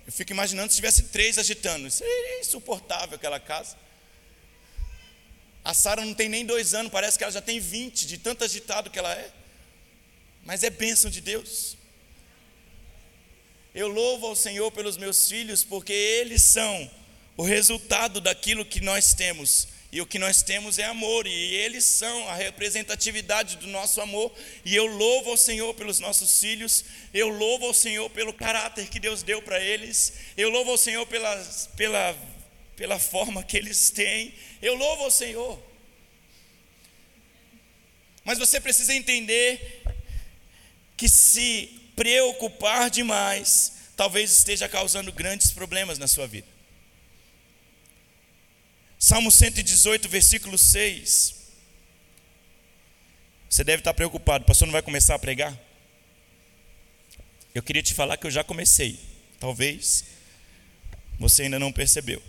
Eu 0.07 0.13
fico 0.13 0.33
imaginando 0.33 0.71
se 0.71 0.77
tivesse 0.77 1.05
três 1.05 1.39
agitando. 1.39 1.89
Isso 1.89 2.05
é 2.05 2.41
insuportável 2.41 3.17
aquela 3.17 3.41
casa. 3.41 3.77
A 5.65 5.73
Sara 5.73 6.05
não 6.05 6.13
tem 6.13 6.29
nem 6.29 6.45
dois 6.45 6.75
anos, 6.75 6.93
parece 6.93 7.17
que 7.17 7.25
ela 7.25 7.33
já 7.33 7.41
tem 7.41 7.59
vinte, 7.59 8.07
de 8.07 8.19
tanto 8.19 8.45
agitado 8.45 8.91
que 8.91 8.99
ela 8.99 9.15
é. 9.15 9.33
Mas 10.45 10.63
é 10.63 10.69
bênção 10.69 11.11
de 11.11 11.23
Deus. 11.23 11.74
Eu 13.75 13.89
louvo 13.89 14.29
ao 14.29 14.37
Senhor 14.37 14.71
pelos 14.71 14.97
meus 14.97 15.29
filhos, 15.29 15.65
porque 15.65 15.93
eles 15.93 16.43
são 16.43 16.89
o 17.37 17.43
resultado 17.43 18.21
daquilo 18.21 18.65
que 18.65 18.81
nós 18.81 19.15
temos. 19.15 19.67
E 19.91 20.01
o 20.01 20.07
que 20.07 20.17
nós 20.17 20.43
temos 20.43 20.79
é 20.79 20.85
amor, 20.85 21.27
e 21.27 21.55
eles 21.55 21.85
são 21.85 22.29
a 22.29 22.35
representatividade 22.35 23.57
do 23.57 23.67
nosso 23.67 24.01
amor. 24.01 24.33
E 24.65 24.77
eu 24.77 24.87
louvo 24.87 25.31
ao 25.31 25.37
Senhor 25.37 25.75
pelos 25.75 25.99
nossos 25.99 26.39
filhos, 26.39 26.85
eu 27.13 27.29
louvo 27.29 27.67
ao 27.67 27.75
Senhor 27.75 28.09
pelo 28.11 28.33
caráter 28.33 28.89
que 28.89 29.01
Deus 29.01 29.25
deu 29.25 29.43
para 29.43 29.61
eles, 29.61 30.13
eu 30.37 30.51
louvo 30.51 30.71
ao 30.71 30.79
Senhor 30.79 31.05
pela, 31.07 31.37
pela, 31.77 32.17
pela 32.77 32.99
forma 33.01 33.43
que 33.43 33.57
eles 33.57 33.91
têm, 33.91 34.35
eu 34.63 34.77
louvo 34.77 35.03
ao 35.03 35.11
Senhor. 35.11 35.61
Mas 38.25 38.39
você 38.39 38.61
precisa 38.61 38.95
entender 38.95 39.83
que 40.97 41.09
se 41.09 41.84
preocupar 41.95 42.91
demais, 42.91 43.73
talvez 43.97 44.33
esteja 44.33 44.69
causando 44.69 45.13
grandes 45.13 45.51
problemas 45.51 45.99
na 45.99 46.07
sua 46.07 46.27
vida. 46.27 46.47
Salmo 48.99 49.31
118, 49.31 50.09
versículo 50.09 50.57
6. 50.57 51.35
Você 53.49 53.63
deve 53.63 53.81
estar 53.81 53.95
preocupado, 53.95 54.45
o 54.45 54.47
pastor 54.47 54.67
não 54.67 54.73
vai 54.73 54.83
começar 54.83 55.15
a 55.15 55.19
pregar? 55.19 55.57
Eu 57.55 57.63
queria 57.63 57.83
te 57.83 57.95
falar 57.95 58.17
que 58.17 58.27
eu 58.27 58.31
já 58.31 58.43
comecei, 58.43 58.99
talvez 59.39 60.05
você 61.19 61.43
ainda 61.43 61.59
não 61.59 61.71
percebeu. 61.71 62.23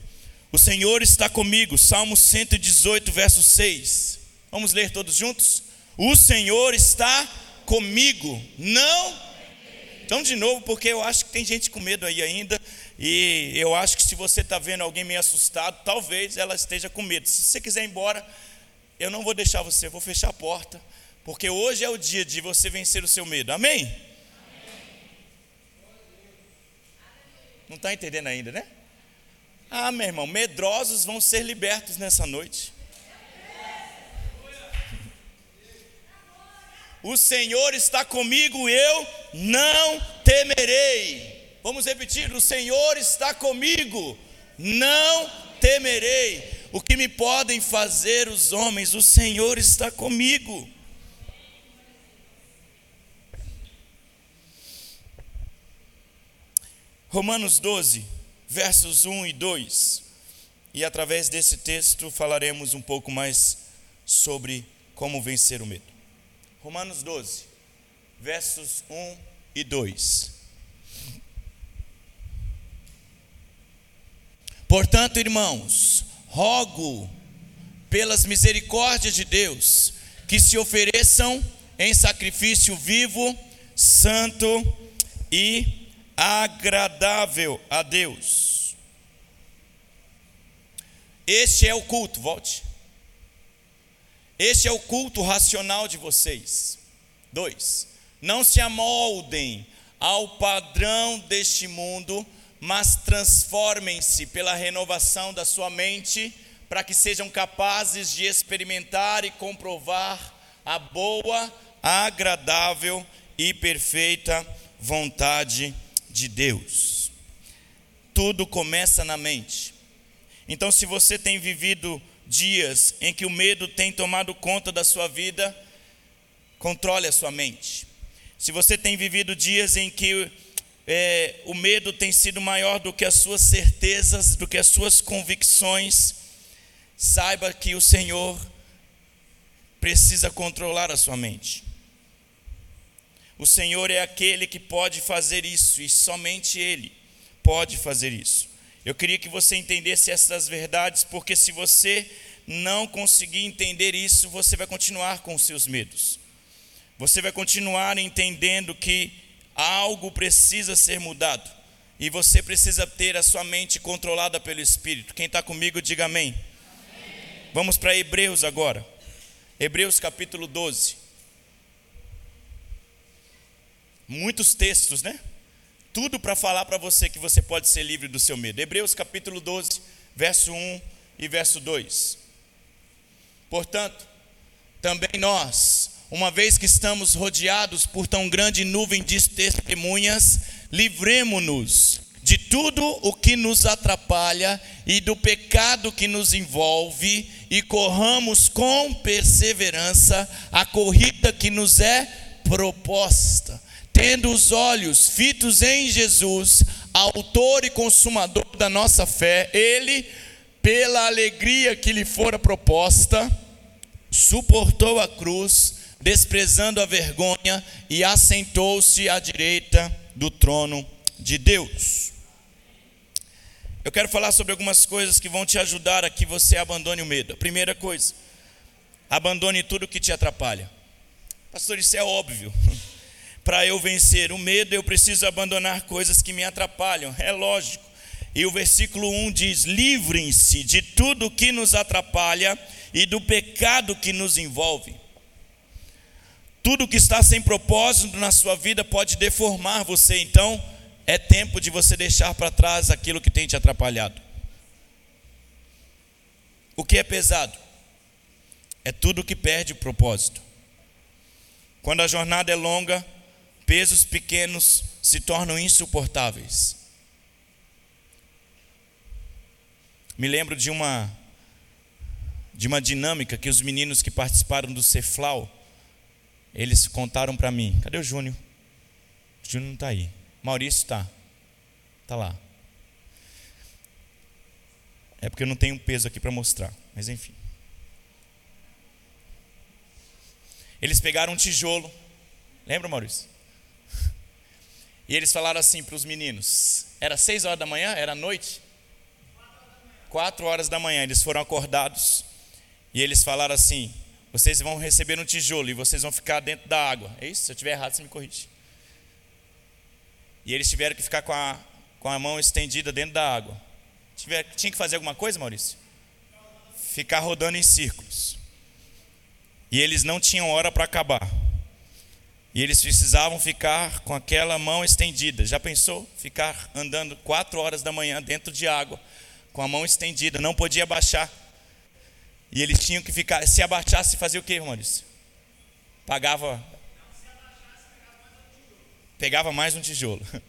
O 0.51 0.59
Senhor 0.59 1.01
está 1.01 1.27
comigo, 1.27 1.77
Salmo 1.77 2.15
118, 2.15 3.11
verso 3.11 3.41
6. 3.41 4.19
Vamos 4.51 4.71
ler 4.71 4.91
todos 4.91 5.15
juntos? 5.15 5.63
O 5.97 6.15
Senhor 6.15 6.73
está 6.73 7.27
comigo, 7.65 8.41
não. 8.57 9.19
Então, 10.05 10.21
de 10.21 10.35
novo, 10.35 10.61
porque 10.61 10.89
eu 10.89 11.01
acho 11.01 11.25
que 11.25 11.31
tem 11.31 11.43
gente 11.43 11.71
com 11.71 11.79
medo 11.79 12.05
aí 12.05 12.21
ainda, 12.21 12.61
e 12.99 13.53
eu 13.55 13.73
acho 13.73 13.97
que 13.97 14.03
se 14.03 14.13
você 14.13 14.41
está 14.41 14.59
vendo 14.59 14.81
alguém 14.81 15.03
meio 15.03 15.19
assustado, 15.19 15.83
talvez 15.83 16.37
ela 16.37 16.53
esteja 16.53 16.87
com 16.87 17.01
medo. 17.01 17.27
Se 17.27 17.41
você 17.41 17.59
quiser 17.59 17.83
ir 17.83 17.87
embora, 17.87 18.23
eu 18.99 19.09
não 19.09 19.23
vou 19.23 19.33
deixar 19.33 19.63
você, 19.63 19.89
vou 19.89 19.99
fechar 19.99 20.29
a 20.29 20.33
porta, 20.33 20.79
porque 21.23 21.49
hoje 21.49 21.83
é 21.83 21.89
o 21.89 21.97
dia 21.97 22.23
de 22.23 22.39
você 22.39 22.69
vencer 22.69 23.03
o 23.03 23.07
seu 23.07 23.25
medo. 23.25 23.51
Amém? 23.51 23.91
Não 27.67 27.75
está 27.75 27.91
entendendo 27.91 28.27
ainda, 28.27 28.51
né? 28.51 28.63
Ah, 29.71 29.91
meu 29.91 30.05
irmão, 30.05 30.27
medrosos 30.27 31.03
vão 31.03 31.19
ser 31.19 31.41
libertos 31.41 31.97
nessa 31.97 32.27
noite. 32.27 32.71
O 37.01 37.17
Senhor 37.17 37.73
está 37.73 38.05
comigo, 38.05 38.69
eu 38.69 39.07
não 39.35 39.99
temerei. 40.23 41.59
Vamos 41.61 41.85
repetir: 41.85 42.31
o 42.33 42.39
Senhor 42.39 42.97
está 42.97 43.33
comigo, 43.33 44.17
não 44.57 45.29
temerei. 45.59 46.55
O 46.71 46.79
que 46.79 46.95
me 46.95 47.07
podem 47.07 47.59
fazer 47.59 48.29
os 48.29 48.53
homens? 48.53 48.93
O 48.93 49.01
Senhor 49.01 49.57
está 49.57 49.91
comigo. 49.91 50.69
Romanos 57.09 57.59
12, 57.59 58.05
versos 58.47 59.05
1 59.05 59.27
e 59.27 59.33
2. 59.33 60.03
E 60.73 60.83
através 60.83 61.29
desse 61.29 61.57
texto 61.57 62.11
falaremos 62.11 62.73
um 62.73 62.81
pouco 62.81 63.09
mais 63.09 63.57
sobre 64.05 64.65
como 64.93 65.21
vencer 65.21 65.61
o 65.61 65.65
medo. 65.65 65.85
Romanos 66.61 67.03
12, 67.03 67.54
versos 68.19 68.83
1 68.89 69.17
e 69.55 69.63
2. 69.63 70.31
Portanto, 74.67 75.19
irmãos, 75.19 76.05
rogo 76.27 77.09
pelas 77.89 78.25
misericórdias 78.25 79.13
de 79.13 79.23
Deus 79.23 79.93
que 80.27 80.39
se 80.39 80.57
ofereçam 80.57 81.43
em 81.77 81.93
sacrifício 81.93 82.75
vivo, 82.75 83.37
santo 83.75 84.47
e 85.31 85.89
agradável 86.17 87.61
a 87.69 87.83
Deus. 87.83 88.75
Este 91.27 91.67
é 91.67 91.73
o 91.73 91.81
culto, 91.83 92.19
volte. 92.21 92.63
Este 94.37 94.67
é 94.67 94.71
o 94.71 94.79
culto 94.79 95.21
racional 95.21 95.87
de 95.87 95.97
vocês. 95.97 96.77
Dois, 97.31 97.87
não 98.25 98.43
se 98.43 98.59
amoldem 98.59 99.65
ao 99.99 100.37
padrão 100.37 101.19
deste 101.29 101.67
mundo, 101.67 102.25
mas 102.59 102.97
transformem-se 102.97 104.25
pela 104.25 104.53
renovação 104.53 105.33
da 105.33 105.45
sua 105.45 105.69
mente, 105.69 106.33
para 106.67 106.83
que 106.83 106.93
sejam 106.93 107.29
capazes 107.29 108.11
de 108.11 108.25
experimentar 108.25 109.23
e 109.23 109.31
comprovar 109.31 110.33
a 110.65 110.77
boa, 110.77 111.53
agradável 111.81 113.05
e 113.37 113.53
perfeita 113.53 114.45
vontade 114.79 115.67
de 115.71 115.85
de 116.15 116.29
Deus. 116.29 117.11
Tudo 118.13 118.47
começa 118.47 119.03
na 119.03 119.17
mente. 119.17 119.73
Então, 120.47 120.71
se 120.71 120.85
você 120.85 121.19
tem 121.19 121.37
vivido 121.37 122.01
dias 122.25 122.95
em 123.01 123.13
que 123.13 123.25
o 123.25 123.29
medo 123.29 123.67
tem 123.67 123.91
tomado 123.91 124.33
conta 124.33 124.71
da 124.71 124.85
sua 124.85 125.09
vida, 125.09 125.53
controle 126.57 127.05
a 127.05 127.11
sua 127.11 127.31
mente. 127.31 127.84
Se 128.45 128.51
você 128.51 128.77
tem 128.77 128.95
vivido 128.95 129.35
dias 129.35 129.75
em 129.75 129.89
que 129.89 130.31
é, 130.85 131.41
o 131.45 131.55
medo 131.55 131.91
tem 131.91 132.11
sido 132.11 132.39
maior 132.39 132.79
do 132.79 132.93
que 132.93 133.03
as 133.03 133.15
suas 133.15 133.41
certezas, 133.41 134.35
do 134.35 134.47
que 134.47 134.55
as 134.55 134.67
suas 134.67 135.01
convicções, 135.01 136.13
saiba 136.95 137.51
que 137.51 137.73
o 137.73 137.81
Senhor 137.81 138.39
precisa 139.81 140.29
controlar 140.29 140.91
a 140.91 140.95
sua 140.95 141.17
mente. 141.17 141.63
O 143.35 143.47
Senhor 143.47 143.89
é 143.89 144.01
aquele 144.01 144.45
que 144.45 144.59
pode 144.59 145.01
fazer 145.01 145.43
isso 145.43 145.81
e 145.81 145.89
somente 145.89 146.59
Ele 146.59 146.91
pode 147.41 147.77
fazer 147.77 148.13
isso. 148.13 148.47
Eu 148.85 148.93
queria 148.93 149.17
que 149.17 149.27
você 149.27 149.55
entendesse 149.55 150.11
essas 150.11 150.47
verdades, 150.47 151.03
porque 151.03 151.35
se 151.35 151.51
você 151.51 152.07
não 152.45 152.85
conseguir 152.85 153.43
entender 153.43 153.95
isso, 153.95 154.29
você 154.29 154.55
vai 154.55 154.67
continuar 154.67 155.23
com 155.23 155.33
os 155.33 155.41
seus 155.41 155.65
medos. 155.65 156.23
Você 156.97 157.21
vai 157.21 157.31
continuar 157.31 157.97
entendendo 157.97 158.73
que 158.73 159.11
algo 159.53 160.11
precisa 160.11 160.75
ser 160.75 160.99
mudado 160.99 161.49
e 161.99 162.09
você 162.09 162.41
precisa 162.41 162.87
ter 162.87 163.15
a 163.17 163.23
sua 163.23 163.43
mente 163.43 163.79
controlada 163.79 164.39
pelo 164.39 164.61
Espírito. 164.61 165.13
Quem 165.13 165.25
está 165.25 165.41
comigo, 165.41 165.81
diga 165.81 166.05
amém. 166.05 166.33
amém. 166.33 167.51
Vamos 167.53 167.77
para 167.77 167.95
Hebreus 167.95 168.43
agora. 168.43 168.85
Hebreus 169.59 169.99
capítulo 169.99 170.47
12. 170.47 170.97
Muitos 174.07 174.53
textos, 174.53 175.01
né? 175.01 175.19
Tudo 175.91 176.19
para 176.19 176.35
falar 176.35 176.65
para 176.65 176.77
você 176.77 177.09
que 177.09 177.17
você 177.17 177.41
pode 177.41 177.69
ser 177.69 177.83
livre 177.83 178.07
do 178.07 178.19
seu 178.19 178.35
medo. 178.35 178.59
Hebreus 178.59 178.93
capítulo 178.93 179.39
12, 179.39 179.81
verso 180.15 180.51
1 180.53 180.81
e 181.17 181.27
verso 181.27 181.59
2. 181.59 182.17
Portanto, 183.49 184.05
também 184.81 185.17
nós, 185.17 185.94
uma 186.11 186.29
vez 186.31 186.57
que 186.57 186.65
estamos 186.65 187.13
rodeados 187.13 187.85
por 187.85 188.07
tão 188.07 188.29
grande 188.29 188.63
nuvem 188.63 189.03
de 189.03 189.29
testemunhas, 189.29 190.39
livremo-nos 190.71 192.01
de 192.25 192.39
tudo 192.39 192.83
o 193.03 193.13
que 193.13 193.35
nos 193.35 193.67
atrapalha 193.67 194.59
e 194.85 194.99
do 194.99 195.15
pecado 195.15 195.91
que 195.91 196.07
nos 196.07 196.33
envolve 196.33 197.29
e 197.51 197.61
corramos 197.61 198.49
com 198.49 198.93
perseverança 198.95 200.27
a 200.51 200.65
corrida 200.65 201.31
que 201.31 201.51
nos 201.51 201.79
é 201.79 202.05
proposta. 202.43 203.61
Tendo 203.93 204.31
os 204.31 204.51
olhos 204.51 205.09
fitos 205.09 205.61
em 205.61 205.87
Jesus, 205.87 206.63
autor 206.91 207.63
e 207.63 207.69
consumador 207.69 208.57
da 208.57 208.69
nossa 208.69 209.05
fé, 209.05 209.49
ele, 209.53 210.05
pela 210.61 211.05
alegria 211.05 211.75
que 211.75 211.93
lhe 211.93 212.05
fora 212.05 212.39
proposta, 212.39 213.31
suportou 214.09 214.99
a 214.99 215.07
cruz, 215.07 215.75
desprezando 216.05 216.79
a 216.79 216.85
vergonha, 216.85 217.65
e 217.89 218.03
assentou-se 218.03 219.09
à 219.09 219.17
direita 219.17 219.91
do 220.15 220.29
trono 220.29 220.87
de 221.17 221.39
Deus. 221.39 222.13
Eu 223.83 223.91
quero 223.91 224.07
falar 224.07 224.31
sobre 224.31 224.51
algumas 224.51 224.85
coisas 224.85 225.19
que 225.19 225.27
vão 225.27 225.47
te 225.47 225.57
ajudar 225.57 226.05
a 226.05 226.09
que 226.11 226.23
você 226.23 226.57
abandone 226.57 227.01
o 227.01 227.07
medo. 227.07 227.33
A 227.33 227.37
primeira 227.37 227.73
coisa, 227.73 228.13
abandone 229.09 229.63
tudo 229.63 229.87
que 229.87 229.99
te 229.99 230.11
atrapalha. 230.11 230.69
Pastor, 231.51 231.79
isso 231.79 231.97
é 231.97 232.03
óbvio. 232.03 232.53
para 233.43 233.65
eu 233.65 233.79
vencer 233.79 234.31
o 234.31 234.37
medo, 234.37 234.75
eu 234.75 234.83
preciso 234.83 235.25
abandonar 235.25 235.87
coisas 235.87 236.21
que 236.21 236.33
me 236.33 236.43
atrapalham, 236.43 237.15
é 237.17 237.31
lógico. 237.31 237.83
E 238.35 238.45
o 238.45 238.51
versículo 238.51 239.09
1 239.09 239.31
diz: 239.31 239.63
livrem-se 239.63 240.63
de 240.63 240.83
tudo 240.83 241.31
que 241.31 241.51
nos 241.51 241.73
atrapalha 241.73 242.59
e 242.93 243.07
do 243.07 243.19
pecado 243.19 243.95
que 243.95 244.13
nos 244.13 244.37
envolve. 244.37 245.04
Tudo 246.65 246.87
que 246.87 246.97
está 246.97 247.21
sem 247.21 247.39
propósito 247.39 248.17
na 248.17 248.31
sua 248.31 248.55
vida 248.55 248.83
pode 248.83 249.17
deformar 249.17 249.83
você, 249.83 250.17
então 250.23 250.59
é 251.05 251.15
tempo 251.15 251.61
de 251.61 251.69
você 251.69 251.95
deixar 251.95 252.33
para 252.33 252.49
trás 252.49 252.89
aquilo 252.89 253.21
que 253.21 253.29
tem 253.29 253.45
te 253.45 253.55
atrapalhado. 253.55 254.19
O 256.75 256.83
que 256.83 256.97
é 256.97 257.03
pesado? 257.03 257.55
É 258.83 258.91
tudo 258.91 259.23
que 259.23 259.35
perde 259.35 259.73
o 259.73 259.75
propósito. 259.75 260.41
Quando 261.83 262.01
a 262.01 262.07
jornada 262.07 262.51
é 262.51 262.55
longa, 262.55 263.05
pesos 263.67 264.03
pequenos 264.03 264.85
se 265.03 265.19
tornam 265.19 265.59
insuportáveis. 265.59 266.77
Me 270.17 270.27
lembro 270.27 270.55
de 270.55 270.71
uma 270.71 271.15
de 272.55 272.67
uma 272.67 272.81
dinâmica 272.81 273.37
que 273.37 273.49
os 273.49 273.61
meninos 273.61 274.01
que 274.01 274.09
participaram 274.09 274.73
do 274.73 274.81
Ceflau, 274.81 275.47
eles 276.55 276.87
contaram 276.87 277.35
para 277.35 277.51
mim. 277.51 277.79
Cadê 277.83 277.97
o 277.97 278.03
Júnior? 278.03 278.35
Júnior 279.43 279.67
não 279.67 279.73
está 279.73 279.87
aí. 279.87 280.09
Maurício 280.41 280.83
está. 280.83 281.07
Está 282.01 282.15
lá. 282.15 282.35
É 285.21 285.29
porque 285.29 285.43
eu 285.43 285.47
não 285.47 285.55
tenho 285.55 285.77
peso 285.79 286.07
aqui 286.07 286.19
para 286.19 286.31
mostrar, 286.31 286.73
mas 286.95 287.09
enfim. 287.09 287.33
Eles 290.81 291.01
pegaram 291.01 291.33
um 291.33 291.35
tijolo. 291.35 291.91
Lembra, 292.65 292.87
Maurício? 292.87 293.27
E 295.07 295.15
eles 295.15 295.31
falaram 295.31 295.59
assim 295.59 295.83
para 295.83 295.95
os 295.95 296.05
meninos: 296.05 296.87
era 297.01 297.17
seis 297.17 297.43
horas 297.43 297.59
da 297.59 297.65
manhã? 297.65 297.91
Era 297.93 298.15
noite? 298.15 298.61
Quatro 300.09 300.45
horas 300.45 300.69
da 300.69 300.79
manhã. 300.79 301.03
Eles 301.03 301.21
foram 301.21 301.41
acordados 301.41 302.23
e 302.93 303.01
eles 303.01 303.23
falaram 303.23 303.55
assim: 303.55 303.93
vocês 304.37 304.59
vão 304.59 304.77
receber 304.77 305.17
um 305.17 305.23
tijolo 305.23 305.69
e 305.69 305.73
vocês 305.73 306.01
vão 306.01 306.11
ficar 306.11 306.41
dentro 306.41 306.67
da 306.67 306.89
água. 306.89 307.09
É 307.21 307.27
isso? 307.27 307.45
Se 307.45 307.51
eu 307.51 307.53
estiver 307.53 307.71
errado, 307.71 307.93
você 307.93 308.03
me 308.03 308.09
corrige. 308.09 308.49
E 310.45 310.53
eles 310.53 310.69
tiveram 310.69 310.93
que 310.93 311.01
ficar 311.01 311.21
com 311.21 311.31
a, 311.31 311.57
com 312.01 312.09
a 312.09 312.19
mão 312.19 312.37
estendida 312.37 312.91
dentro 312.91 313.13
da 313.13 313.33
água. 313.33 313.57
Tiver, 314.13 314.43
tinha 314.57 314.69
que 314.69 314.77
fazer 314.77 314.97
alguma 314.97 315.15
coisa, 315.15 315.39
Maurício? 315.39 315.77
Ficar 316.75 317.19
rodando 317.19 317.57
em 317.57 317.63
círculos. 317.63 318.37
E 319.71 319.79
eles 319.79 320.03
não 320.03 320.19
tinham 320.19 320.49
hora 320.49 320.69
para 320.69 320.83
acabar. 320.83 321.25
E 322.53 322.61
eles 322.61 322.81
precisavam 322.81 323.39
ficar 323.39 324.01
com 324.01 324.13
aquela 324.13 324.59
mão 324.59 324.83
estendida. 324.83 325.45
Já 325.45 325.61
pensou? 325.61 326.09
Ficar 326.17 326.69
andando 326.75 327.15
quatro 327.23 327.61
horas 327.61 327.81
da 327.81 327.93
manhã 327.93 328.21
dentro 328.21 328.51
de 328.51 328.67
água, 328.67 328.99
com 329.53 329.61
a 329.61 329.67
mão 329.69 329.85
estendida, 329.85 330.41
não 330.41 330.53
podia 330.53 330.85
baixar. 330.85 331.31
E 332.55 332.63
eles 332.63 332.79
tinham 332.79 333.03
que 333.03 333.11
ficar. 333.11 333.45
Se 333.45 333.61
abaixasse, 333.61 334.15
fazia 334.15 334.39
o 334.39 334.43
quê, 334.43 334.61
Maurício? 334.61 335.03
Pagava. 336.05 336.63
Pegava 339.19 339.51
mais 339.51 339.75
um 339.75 339.81
tijolo. 339.81 340.25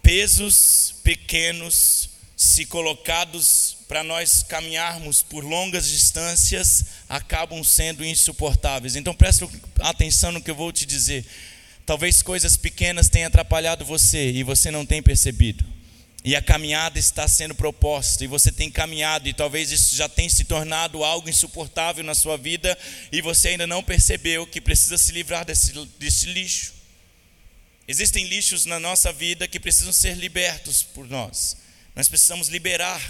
Pesos 0.00 0.94
pequenos, 1.02 2.10
se 2.36 2.64
colocados 2.64 3.78
para 3.88 4.04
nós 4.04 4.44
caminharmos 4.44 5.20
por 5.20 5.44
longas 5.44 5.88
distâncias, 5.88 6.84
acabam 7.08 7.64
sendo 7.64 8.04
insuportáveis. 8.04 8.94
Então 8.94 9.12
preste 9.12 9.48
atenção 9.80 10.30
no 10.30 10.40
que 10.40 10.50
eu 10.50 10.54
vou 10.54 10.70
te 10.72 10.86
dizer. 10.86 11.26
Talvez 11.84 12.22
coisas 12.22 12.56
pequenas 12.56 13.08
tenham 13.08 13.26
atrapalhado 13.26 13.84
você 13.84 14.30
e 14.30 14.44
você 14.44 14.70
não 14.70 14.86
tem 14.86 15.02
percebido. 15.02 15.79
E 16.22 16.36
a 16.36 16.42
caminhada 16.42 16.98
está 16.98 17.26
sendo 17.26 17.54
proposta, 17.54 18.22
e 18.22 18.26
você 18.26 18.52
tem 18.52 18.70
caminhado, 18.70 19.26
e 19.26 19.32
talvez 19.32 19.70
isso 19.70 19.96
já 19.96 20.06
tenha 20.06 20.28
se 20.28 20.44
tornado 20.44 21.02
algo 21.02 21.30
insuportável 21.30 22.04
na 22.04 22.14
sua 22.14 22.36
vida, 22.36 22.76
e 23.10 23.22
você 23.22 23.48
ainda 23.48 23.66
não 23.66 23.82
percebeu 23.82 24.46
que 24.46 24.60
precisa 24.60 24.98
se 24.98 25.12
livrar 25.12 25.46
desse, 25.46 25.72
desse 25.98 26.26
lixo. 26.26 26.74
Existem 27.88 28.26
lixos 28.26 28.66
na 28.66 28.78
nossa 28.78 29.10
vida 29.12 29.48
que 29.48 29.58
precisam 29.58 29.94
ser 29.94 30.14
libertos 30.14 30.82
por 30.82 31.08
nós. 31.08 31.56
Nós 31.96 32.06
precisamos 32.06 32.48
liberar 32.48 33.00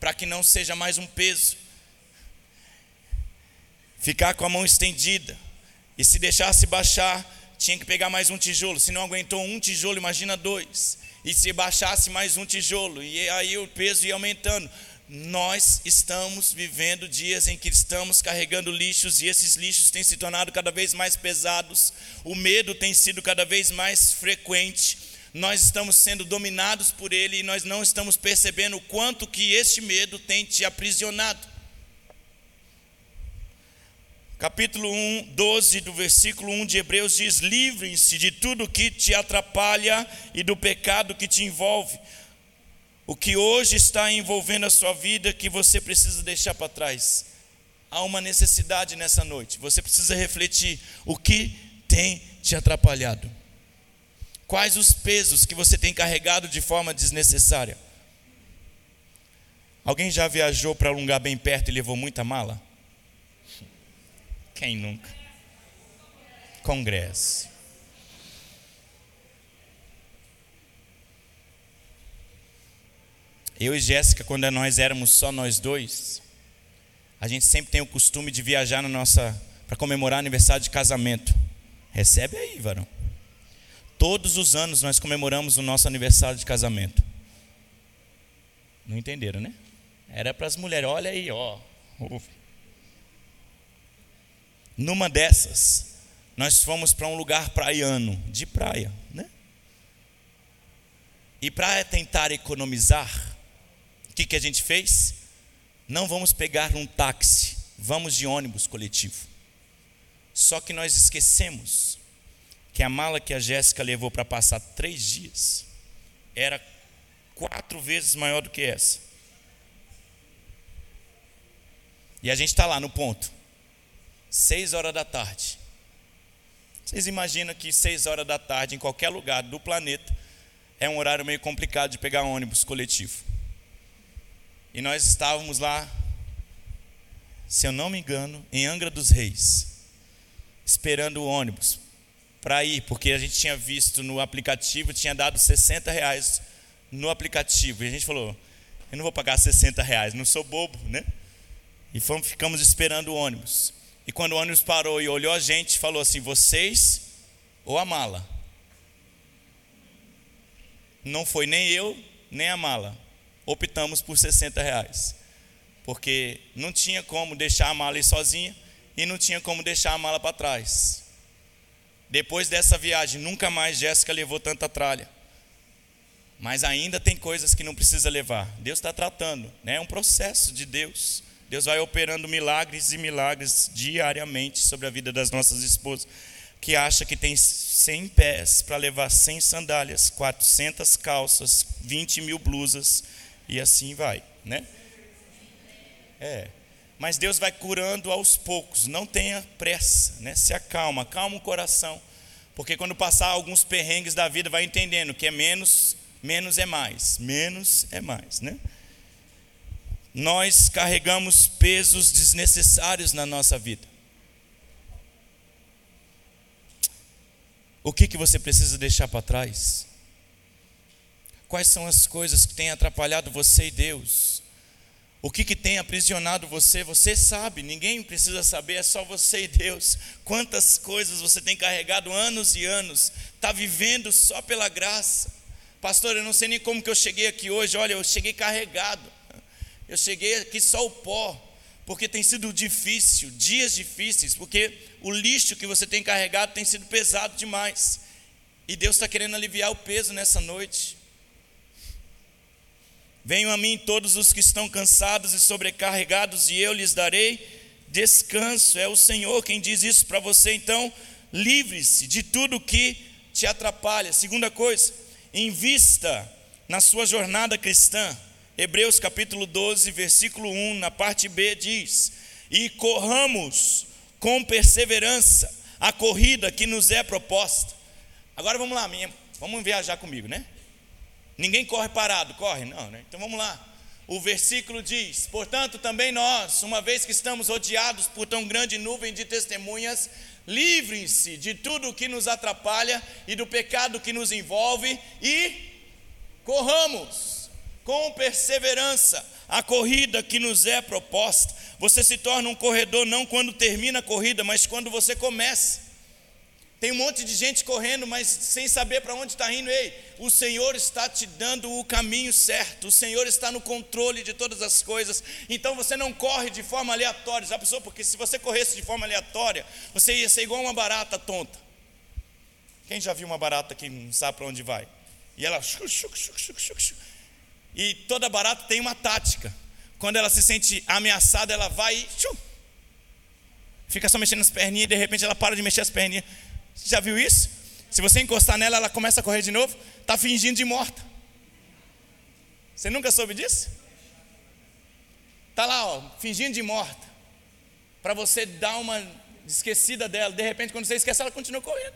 para 0.00 0.12
que 0.12 0.26
não 0.26 0.42
seja 0.42 0.74
mais 0.74 0.98
um 0.98 1.06
peso. 1.06 1.56
Ficar 4.00 4.34
com 4.34 4.44
a 4.44 4.48
mão 4.48 4.64
estendida, 4.64 5.38
e 5.96 6.04
se 6.04 6.18
deixasse 6.18 6.66
baixar, 6.66 7.24
tinha 7.56 7.78
que 7.78 7.84
pegar 7.84 8.10
mais 8.10 8.28
um 8.28 8.36
tijolo. 8.36 8.80
Se 8.80 8.90
não 8.90 9.04
aguentou 9.04 9.40
um 9.40 9.60
tijolo, 9.60 9.98
imagina 9.98 10.36
dois 10.36 11.05
e 11.26 11.34
se 11.34 11.52
baixasse 11.52 12.08
mais 12.08 12.36
um 12.36 12.46
tijolo, 12.46 13.02
e 13.02 13.28
aí 13.30 13.58
o 13.58 13.66
peso 13.66 14.06
ia 14.06 14.14
aumentando. 14.14 14.70
Nós 15.08 15.80
estamos 15.84 16.52
vivendo 16.52 17.08
dias 17.08 17.48
em 17.48 17.58
que 17.58 17.68
estamos 17.68 18.22
carregando 18.22 18.70
lixos 18.70 19.20
e 19.20 19.26
esses 19.26 19.56
lixos 19.56 19.90
têm 19.90 20.04
se 20.04 20.16
tornado 20.16 20.52
cada 20.52 20.70
vez 20.70 20.94
mais 20.94 21.16
pesados, 21.16 21.92
o 22.22 22.36
medo 22.36 22.76
tem 22.76 22.94
sido 22.94 23.20
cada 23.20 23.44
vez 23.44 23.72
mais 23.72 24.12
frequente, 24.12 24.98
nós 25.34 25.62
estamos 25.62 25.96
sendo 25.96 26.24
dominados 26.24 26.92
por 26.92 27.12
ele 27.12 27.38
e 27.38 27.42
nós 27.42 27.64
não 27.64 27.82
estamos 27.82 28.16
percebendo 28.16 28.76
o 28.76 28.80
quanto 28.82 29.26
que 29.26 29.52
este 29.52 29.80
medo 29.80 30.20
tem 30.20 30.44
te 30.44 30.64
aprisionado 30.64 31.55
capítulo 34.38 34.90
1, 34.92 35.32
12 35.34 35.80
do 35.80 35.92
versículo 35.92 36.52
1 36.52 36.66
de 36.66 36.78
Hebreus 36.78 37.16
diz: 37.16 37.38
Livrem-se 37.40 38.18
de 38.18 38.30
tudo 38.30 38.68
que 38.68 38.90
te 38.90 39.14
atrapalha 39.14 40.06
e 40.34 40.42
do 40.42 40.56
pecado 40.56 41.14
que 41.14 41.26
te 41.26 41.44
envolve. 41.44 41.98
O 43.06 43.14
que 43.14 43.36
hoje 43.36 43.76
está 43.76 44.12
envolvendo 44.12 44.66
a 44.66 44.70
sua 44.70 44.92
vida 44.92 45.32
que 45.32 45.48
você 45.48 45.80
precisa 45.80 46.22
deixar 46.22 46.54
para 46.54 46.68
trás. 46.68 47.26
Há 47.90 48.02
uma 48.02 48.20
necessidade 48.20 48.96
nessa 48.96 49.24
noite. 49.24 49.58
Você 49.58 49.80
precisa 49.80 50.14
refletir 50.14 50.80
o 51.04 51.16
que 51.16 51.56
tem 51.86 52.20
te 52.42 52.56
atrapalhado. 52.56 53.30
Quais 54.46 54.76
os 54.76 54.92
pesos 54.92 55.44
que 55.44 55.54
você 55.54 55.78
tem 55.78 55.94
carregado 55.94 56.48
de 56.48 56.60
forma 56.60 56.92
desnecessária? 56.92 57.78
Alguém 59.84 60.10
já 60.10 60.26
viajou 60.26 60.74
para 60.74 60.92
um 60.92 61.00
lugar 61.00 61.20
bem 61.20 61.36
perto 61.36 61.68
e 61.68 61.74
levou 61.74 61.96
muita 61.96 62.24
mala? 62.24 62.60
Quem 64.56 64.74
nunca? 64.74 65.08
Congresso. 66.62 67.48
Eu 73.60 73.74
e 73.74 73.80
Jéssica, 73.80 74.24
quando 74.24 74.50
nós 74.50 74.78
éramos 74.78 75.12
só 75.12 75.30
nós 75.30 75.58
dois, 75.58 76.22
a 77.20 77.28
gente 77.28 77.44
sempre 77.44 77.70
tem 77.70 77.80
o 77.82 77.86
costume 77.86 78.30
de 78.30 78.42
viajar 78.42 78.82
na 78.82 78.88
nossa 78.88 79.40
para 79.66 79.76
comemorar 79.76 80.18
aniversário 80.18 80.62
de 80.62 80.70
casamento. 80.70 81.34
Recebe 81.92 82.36
aí, 82.36 82.58
varão. 82.58 82.86
Todos 83.98 84.36
os 84.36 84.56
anos 84.56 84.82
nós 84.82 84.98
comemoramos 84.98 85.58
o 85.58 85.62
nosso 85.62 85.86
aniversário 85.86 86.38
de 86.38 86.46
casamento. 86.46 87.02
Não 88.86 88.96
entenderam, 88.96 89.40
né? 89.40 89.52
Era 90.08 90.32
para 90.32 90.46
as 90.46 90.56
mulheres, 90.56 90.88
olha 90.88 91.10
aí, 91.10 91.30
ó. 91.30 91.58
Numa 94.76 95.08
dessas, 95.08 95.96
nós 96.36 96.62
fomos 96.62 96.92
para 96.92 97.08
um 97.08 97.16
lugar 97.16 97.50
praiano, 97.50 98.14
de 98.28 98.44
praia, 98.44 98.92
né? 99.10 99.30
E 101.40 101.50
para 101.50 101.82
tentar 101.84 102.30
economizar, 102.30 103.36
o 104.10 104.14
que, 104.14 104.26
que 104.26 104.36
a 104.36 104.40
gente 104.40 104.62
fez? 104.62 105.14
Não 105.88 106.06
vamos 106.06 106.32
pegar 106.32 106.74
um 106.76 106.86
táxi, 106.86 107.56
vamos 107.78 108.14
de 108.14 108.26
ônibus 108.26 108.66
coletivo. 108.66 109.26
Só 110.34 110.60
que 110.60 110.72
nós 110.72 110.94
esquecemos 110.96 111.98
que 112.74 112.82
a 112.82 112.88
mala 112.88 113.18
que 113.18 113.32
a 113.32 113.38
Jéssica 113.38 113.82
levou 113.82 114.10
para 114.10 114.24
passar 114.24 114.60
três 114.60 115.02
dias 115.02 115.64
era 116.34 116.62
quatro 117.34 117.80
vezes 117.80 118.14
maior 118.14 118.42
do 118.42 118.50
que 118.50 118.60
essa. 118.60 119.00
E 122.22 122.30
a 122.30 122.34
gente 122.34 122.48
está 122.48 122.66
lá 122.66 122.78
no 122.78 122.90
ponto 122.90 123.35
seis 124.30 124.72
horas 124.72 124.92
da 124.92 125.04
tarde. 125.04 125.58
Vocês 126.84 127.06
imaginam 127.06 127.54
que 127.54 127.72
seis 127.72 128.06
horas 128.06 128.26
da 128.26 128.38
tarde, 128.38 128.74
em 128.74 128.78
qualquer 128.78 129.08
lugar 129.08 129.42
do 129.42 129.58
planeta, 129.58 130.16
é 130.78 130.88
um 130.88 130.98
horário 130.98 131.24
meio 131.24 131.40
complicado 131.40 131.90
de 131.90 131.98
pegar 131.98 132.22
ônibus 132.22 132.62
coletivo. 132.62 133.24
E 134.72 134.82
nós 134.82 135.06
estávamos 135.06 135.58
lá, 135.58 135.88
se 137.48 137.66
eu 137.66 137.72
não 137.72 137.88
me 137.88 137.98
engano, 137.98 138.44
em 138.52 138.66
Angra 138.66 138.90
dos 138.90 139.10
Reis, 139.10 139.86
esperando 140.64 141.22
o 141.22 141.26
ônibus 141.26 141.80
para 142.40 142.62
ir, 142.62 142.82
porque 142.82 143.10
a 143.10 143.18
gente 143.18 143.34
tinha 143.34 143.56
visto 143.56 144.02
no 144.02 144.20
aplicativo, 144.20 144.92
tinha 144.92 145.14
dado 145.14 145.38
60 145.38 145.90
reais 145.90 146.40
no 146.92 147.10
aplicativo. 147.10 147.82
E 147.82 147.88
a 147.88 147.90
gente 147.90 148.06
falou, 148.06 148.36
eu 148.92 148.96
não 148.96 149.02
vou 149.02 149.10
pagar 149.10 149.38
60 149.38 149.82
reais, 149.82 150.14
não 150.14 150.24
sou 150.24 150.44
bobo, 150.44 150.78
né? 150.84 151.04
E 151.92 151.98
fomos, 151.98 152.28
ficamos 152.28 152.60
esperando 152.60 153.08
o 153.08 153.14
ônibus. 153.14 153.72
E 154.06 154.12
quando 154.12 154.32
o 154.32 154.36
ônibus 154.36 154.62
parou 154.62 155.00
e 155.00 155.08
olhou 155.08 155.32
a 155.32 155.38
gente, 155.38 155.78
falou 155.78 156.00
assim: 156.00 156.20
vocês 156.20 157.02
ou 157.64 157.78
a 157.78 157.84
mala? 157.84 158.26
Não 161.04 161.24
foi 161.26 161.46
nem 161.46 161.68
eu, 161.68 161.96
nem 162.30 162.48
a 162.48 162.56
mala. 162.56 162.96
Optamos 163.44 164.00
por 164.02 164.16
60 164.16 164.62
reais. 164.62 165.14
Porque 165.84 166.40
não 166.54 166.72
tinha 166.72 167.02
como 167.02 167.36
deixar 167.36 167.68
a 167.68 167.74
mala 167.74 167.98
ir 167.98 168.04
sozinha 168.04 168.56
e 168.96 169.06
não 169.06 169.16
tinha 169.16 169.40
como 169.40 169.62
deixar 169.62 169.92
a 169.92 169.98
mala 169.98 170.18
para 170.18 170.32
trás. 170.32 171.04
Depois 172.08 172.48
dessa 172.48 172.78
viagem, 172.78 173.20
nunca 173.20 173.50
mais 173.50 173.78
Jéssica 173.78 174.12
levou 174.12 174.40
tanta 174.40 174.68
tralha. 174.68 175.08
Mas 176.38 176.64
ainda 176.64 177.00
tem 177.00 177.16
coisas 177.16 177.54
que 177.54 177.64
não 177.64 177.74
precisa 177.74 178.10
levar. 178.10 178.46
Deus 178.58 178.78
está 178.78 178.92
tratando, 178.92 179.52
né? 179.64 179.76
é 179.76 179.80
um 179.80 179.86
processo 179.86 180.52
de 180.52 180.66
Deus. 180.66 181.22
Deus 181.48 181.66
vai 181.66 181.78
operando 181.78 182.26
milagres 182.26 182.92
e 182.92 182.98
milagres 182.98 183.70
diariamente 183.72 184.58
sobre 184.58 184.86
a 184.86 184.90
vida 184.90 185.12
das 185.12 185.30
nossas 185.30 185.62
esposas, 185.62 186.08
que 186.60 186.74
acha 186.74 187.04
que 187.04 187.16
tem 187.16 187.36
100 187.36 188.08
pés 188.08 188.62
para 188.62 188.76
levar 188.76 189.10
100 189.10 189.40
sandálias, 189.40 190.10
400 190.10 190.96
calças, 190.96 191.66
20 191.82 192.22
mil 192.22 192.38
blusas 192.38 193.04
e 193.48 193.60
assim 193.60 193.94
vai, 193.94 194.22
né? 194.44 194.66
É. 196.18 196.48
mas 196.98 197.18
Deus 197.18 197.38
vai 197.38 197.52
curando 197.52 198.10
aos 198.10 198.36
poucos. 198.36 198.86
Não 198.86 199.06
tenha 199.06 199.46
pressa, 199.58 200.14
né? 200.20 200.34
Se 200.34 200.54
acalma, 200.54 201.02
acalma 201.02 201.36
o 201.36 201.40
coração. 201.40 202.00
Porque 202.54 202.74
quando 202.74 202.94
passar 202.94 203.26
alguns 203.26 203.62
perrengues 203.62 204.14
da 204.14 204.26
vida, 204.28 204.48
vai 204.48 204.64
entendendo 204.64 205.12
que 205.12 205.26
é 205.26 205.30
menos, 205.30 205.94
menos 206.22 206.56
é 206.56 206.64
mais. 206.64 207.18
Menos 207.18 207.86
é 207.92 208.00
mais, 208.00 208.40
né? 208.40 208.58
Nós 210.16 210.70
carregamos 210.70 211.46
pesos 211.46 212.10
desnecessários 212.10 213.12
na 213.12 213.26
nossa 213.26 213.58
vida. 213.58 213.86
O 217.84 217.92
que, 217.92 218.08
que 218.08 218.16
você 218.16 218.38
precisa 218.38 218.78
deixar 218.78 219.08
para 219.08 219.20
trás? 219.20 219.86
Quais 221.46 221.68
são 221.68 221.86
as 221.86 222.06
coisas 222.06 222.46
que 222.46 222.54
têm 222.54 222.70
atrapalhado 222.70 223.30
você 223.30 223.66
e 223.66 223.70
Deus? 223.70 224.42
O 225.20 225.30
que, 225.30 225.44
que 225.44 225.54
tem 225.54 225.76
aprisionado 225.76 226.46
você? 226.46 226.82
Você 226.82 227.14
sabe, 227.14 227.62
ninguém 227.62 228.02
precisa 228.02 228.42
saber, 228.42 228.76
é 228.76 228.82
só 228.82 229.04
você 229.04 229.42
e 229.42 229.48
Deus. 229.48 229.98
Quantas 230.24 230.78
coisas 230.78 231.20
você 231.20 231.42
tem 231.42 231.58
carregado 231.58 232.10
anos 232.10 232.56
e 232.56 232.64
anos, 232.64 233.12
está 233.34 233.52
vivendo 233.52 234.10
só 234.10 234.40
pela 234.40 234.70
graça. 234.70 235.30
Pastor, 235.78 236.16
eu 236.16 236.24
não 236.24 236.32
sei 236.32 236.48
nem 236.48 236.58
como 236.58 236.82
que 236.82 236.88
eu 236.88 236.94
cheguei 236.94 237.26
aqui 237.26 237.50
hoje. 237.50 237.76
Olha, 237.76 237.92
eu 237.92 238.02
cheguei 238.02 238.32
carregado. 238.32 239.14
Eu 239.88 239.96
cheguei 239.96 240.36
aqui 240.36 240.60
só 240.60 240.84
o 240.84 240.90
pó, 240.90 241.42
porque 241.84 242.08
tem 242.08 242.22
sido 242.22 242.52
difícil, 242.52 243.30
dias 243.30 243.74
difíceis, 243.74 244.34
porque 244.34 244.76
o 245.00 245.12
lixo 245.12 245.54
que 245.54 245.66
você 245.66 245.86
tem 245.86 246.02
carregado 246.02 246.52
tem 246.52 246.64
sido 246.64 246.86
pesado 246.86 247.36
demais. 247.36 248.00
E 248.66 248.74
Deus 248.74 248.96
está 248.96 249.06
querendo 249.06 249.36
aliviar 249.36 249.70
o 249.70 249.76
peso 249.76 250.12
nessa 250.12 250.40
noite. 250.40 250.96
Venham 253.24 253.50
a 253.50 253.56
mim 253.56 253.78
todos 253.78 254.16
os 254.16 254.32
que 254.32 254.40
estão 254.40 254.68
cansados 254.68 255.32
e 255.32 255.40
sobrecarregados, 255.40 256.48
e 256.50 256.58
eu 256.58 256.72
lhes 256.72 256.94
darei 256.94 257.44
descanso. 257.88 258.78
É 258.78 258.88
o 258.88 258.96
Senhor 258.96 259.42
quem 259.44 259.60
diz 259.60 259.82
isso 259.82 260.06
para 260.06 260.18
você. 260.18 260.52
Então, 260.54 260.92
livre-se 261.32 262.06
de 262.06 262.22
tudo 262.22 262.60
que 262.60 262.96
te 263.32 263.46
atrapalha. 263.46 264.12
Segunda 264.12 264.50
coisa, 264.50 264.92
invista 265.32 266.32
na 266.68 266.80
sua 266.80 267.06
jornada 267.06 267.56
cristã. 267.56 268.16
Hebreus 268.58 268.98
capítulo 268.98 269.44
12, 269.44 269.90
versículo 269.90 270.48
1, 270.48 270.76
na 270.76 270.90
parte 270.90 271.28
B 271.28 271.54
diz: 271.54 272.12
E 272.50 272.70
corramos 272.70 273.86
com 274.18 274.42
perseverança 274.42 275.54
a 275.78 275.92
corrida 275.92 276.50
que 276.50 276.66
nos 276.66 276.90
é 276.90 277.02
proposta. 277.02 277.74
Agora 278.34 278.56
vamos 278.56 278.74
lá, 278.74 278.88
minha, 278.88 279.12
vamos 279.38 279.62
viajar 279.62 279.98
comigo, 279.98 280.26
né? 280.26 280.46
Ninguém 281.36 281.66
corre 281.66 281.90
parado, 281.90 282.32
corre? 282.34 282.64
Não, 282.64 282.90
né? 282.90 283.04
Então 283.06 283.20
vamos 283.20 283.38
lá. 283.38 283.62
O 284.06 284.18
versículo 284.22 284.82
diz: 284.82 285.26
Portanto, 285.26 285.76
também 285.76 286.10
nós, 286.10 286.62
uma 286.62 286.80
vez 286.80 287.04
que 287.04 287.12
estamos 287.12 287.48
rodeados 287.48 288.06
por 288.06 288.26
tão 288.26 288.46
grande 288.48 288.78
nuvem 288.78 289.12
de 289.12 289.26
testemunhas, 289.26 290.08
livrem-se 290.46 291.36
de 291.36 291.52
tudo 291.52 291.90
o 291.90 291.94
que 291.94 292.08
nos 292.08 292.26
atrapalha 292.26 293.02
e 293.28 293.36
do 293.36 293.46
pecado 293.46 294.00
que 294.00 294.14
nos 294.14 294.32
envolve 294.32 294.98
e 295.20 295.74
corramos 296.42 297.35
com 297.86 298.10
perseverança 298.10 299.24
a 299.48 299.62
corrida 299.62 300.20
que 300.20 300.40
nos 300.40 300.66
é 300.66 300.82
proposta. 300.82 301.54
Você 301.78 302.02
se 302.02 302.18
torna 302.18 302.48
um 302.48 302.54
corredor 302.54 303.06
não 303.06 303.24
quando 303.24 303.52
termina 303.52 304.00
a 304.00 304.02
corrida, 304.02 304.42
mas 304.42 304.66
quando 304.66 304.90
você 304.90 305.14
começa. 305.14 305.86
Tem 306.80 306.90
um 306.90 306.96
monte 306.96 307.24
de 307.24 307.32
gente 307.34 307.64
correndo, 307.64 308.04
mas 308.04 308.26
sem 308.26 308.66
saber 308.66 309.02
para 309.02 309.14
onde 309.14 309.32
está 309.32 309.50
indo. 309.52 309.70
Ei, 309.70 309.94
o 310.18 310.28
Senhor 310.28 310.74
está 310.74 311.08
te 311.08 311.26
dando 311.26 311.72
o 311.78 311.84
caminho 311.84 312.32
certo, 312.32 312.88
o 312.88 312.92
Senhor 312.92 313.24
está 313.24 313.52
no 313.52 313.60
controle 313.60 314.24
de 314.24 314.34
todas 314.34 314.62
as 314.62 314.82
coisas. 314.82 315.22
Então 315.48 315.76
você 315.76 315.96
não 315.96 316.12
corre 316.12 316.50
de 316.50 316.64
forma 316.64 316.92
aleatória. 316.92 317.46
Já 317.46 317.56
pensou? 317.56 317.80
Porque 317.80 318.02
se 318.02 318.16
você 318.16 318.36
corresse 318.36 318.74
de 318.74 318.82
forma 318.82 319.06
aleatória, 319.06 319.64
você 319.94 320.12
ia 320.12 320.28
ser 320.28 320.42
igual 320.42 320.60
uma 320.60 320.74
barata 320.74 321.20
tonta. 321.20 321.56
Quem 322.88 323.00
já 323.00 323.12
viu 323.12 323.28
uma 323.28 323.38
barata 323.38 323.76
que 323.76 323.88
não 323.88 324.12
sabe 324.12 324.38
para 324.38 324.46
onde 324.46 324.64
vai? 324.64 324.88
E 325.36 325.46
ela. 325.46 325.60
E 327.76 327.94
toda 328.08 328.28
barata 328.30 328.64
tem 328.64 328.80
uma 328.80 328.94
tática. 328.94 329.54
Quando 329.98 330.16
ela 330.16 330.30
se 330.30 330.42
sente 330.42 330.82
ameaçada, 330.86 331.52
ela 331.52 331.68
vai 331.68 331.94
e. 331.94 332.06
Fica 333.86 334.08
só 334.08 334.18
mexendo 334.18 334.40
as 334.40 334.50
perninhas 334.50 334.84
e 334.84 334.88
de 334.88 334.96
repente 334.96 335.24
ela 335.24 335.34
para 335.34 335.54
de 335.54 335.62
mexer 335.62 335.82
as 335.82 335.90
perninhas. 335.90 336.24
Você 336.74 336.88
já 336.88 337.00
viu 337.00 337.18
isso? 337.18 337.50
Se 337.90 338.00
você 338.00 338.20
encostar 338.20 338.58
nela, 338.58 338.78
ela 338.78 338.88
começa 338.88 339.20
a 339.20 339.22
correr 339.22 339.42
de 339.42 339.50
novo, 339.50 339.76
está 340.00 340.16
fingindo 340.16 340.56
de 340.56 340.64
morta. 340.64 341.04
Você 342.74 342.90
nunca 342.90 343.10
soube 343.10 343.34
disso? 343.34 343.70
Está 345.50 345.66
lá, 345.66 345.86
ó, 345.86 346.10
fingindo 346.18 346.54
de 346.54 346.62
morta. 346.62 347.06
Para 348.02 348.12
você 348.12 348.44
dar 348.44 348.76
uma 348.78 349.00
esquecida 349.46 350.08
dela. 350.08 350.34
De 350.34 350.42
repente, 350.42 350.72
quando 350.72 350.84
você 350.84 350.96
esquece, 350.96 351.22
ela 351.22 351.30
continua 351.30 351.62
correndo. 351.62 351.94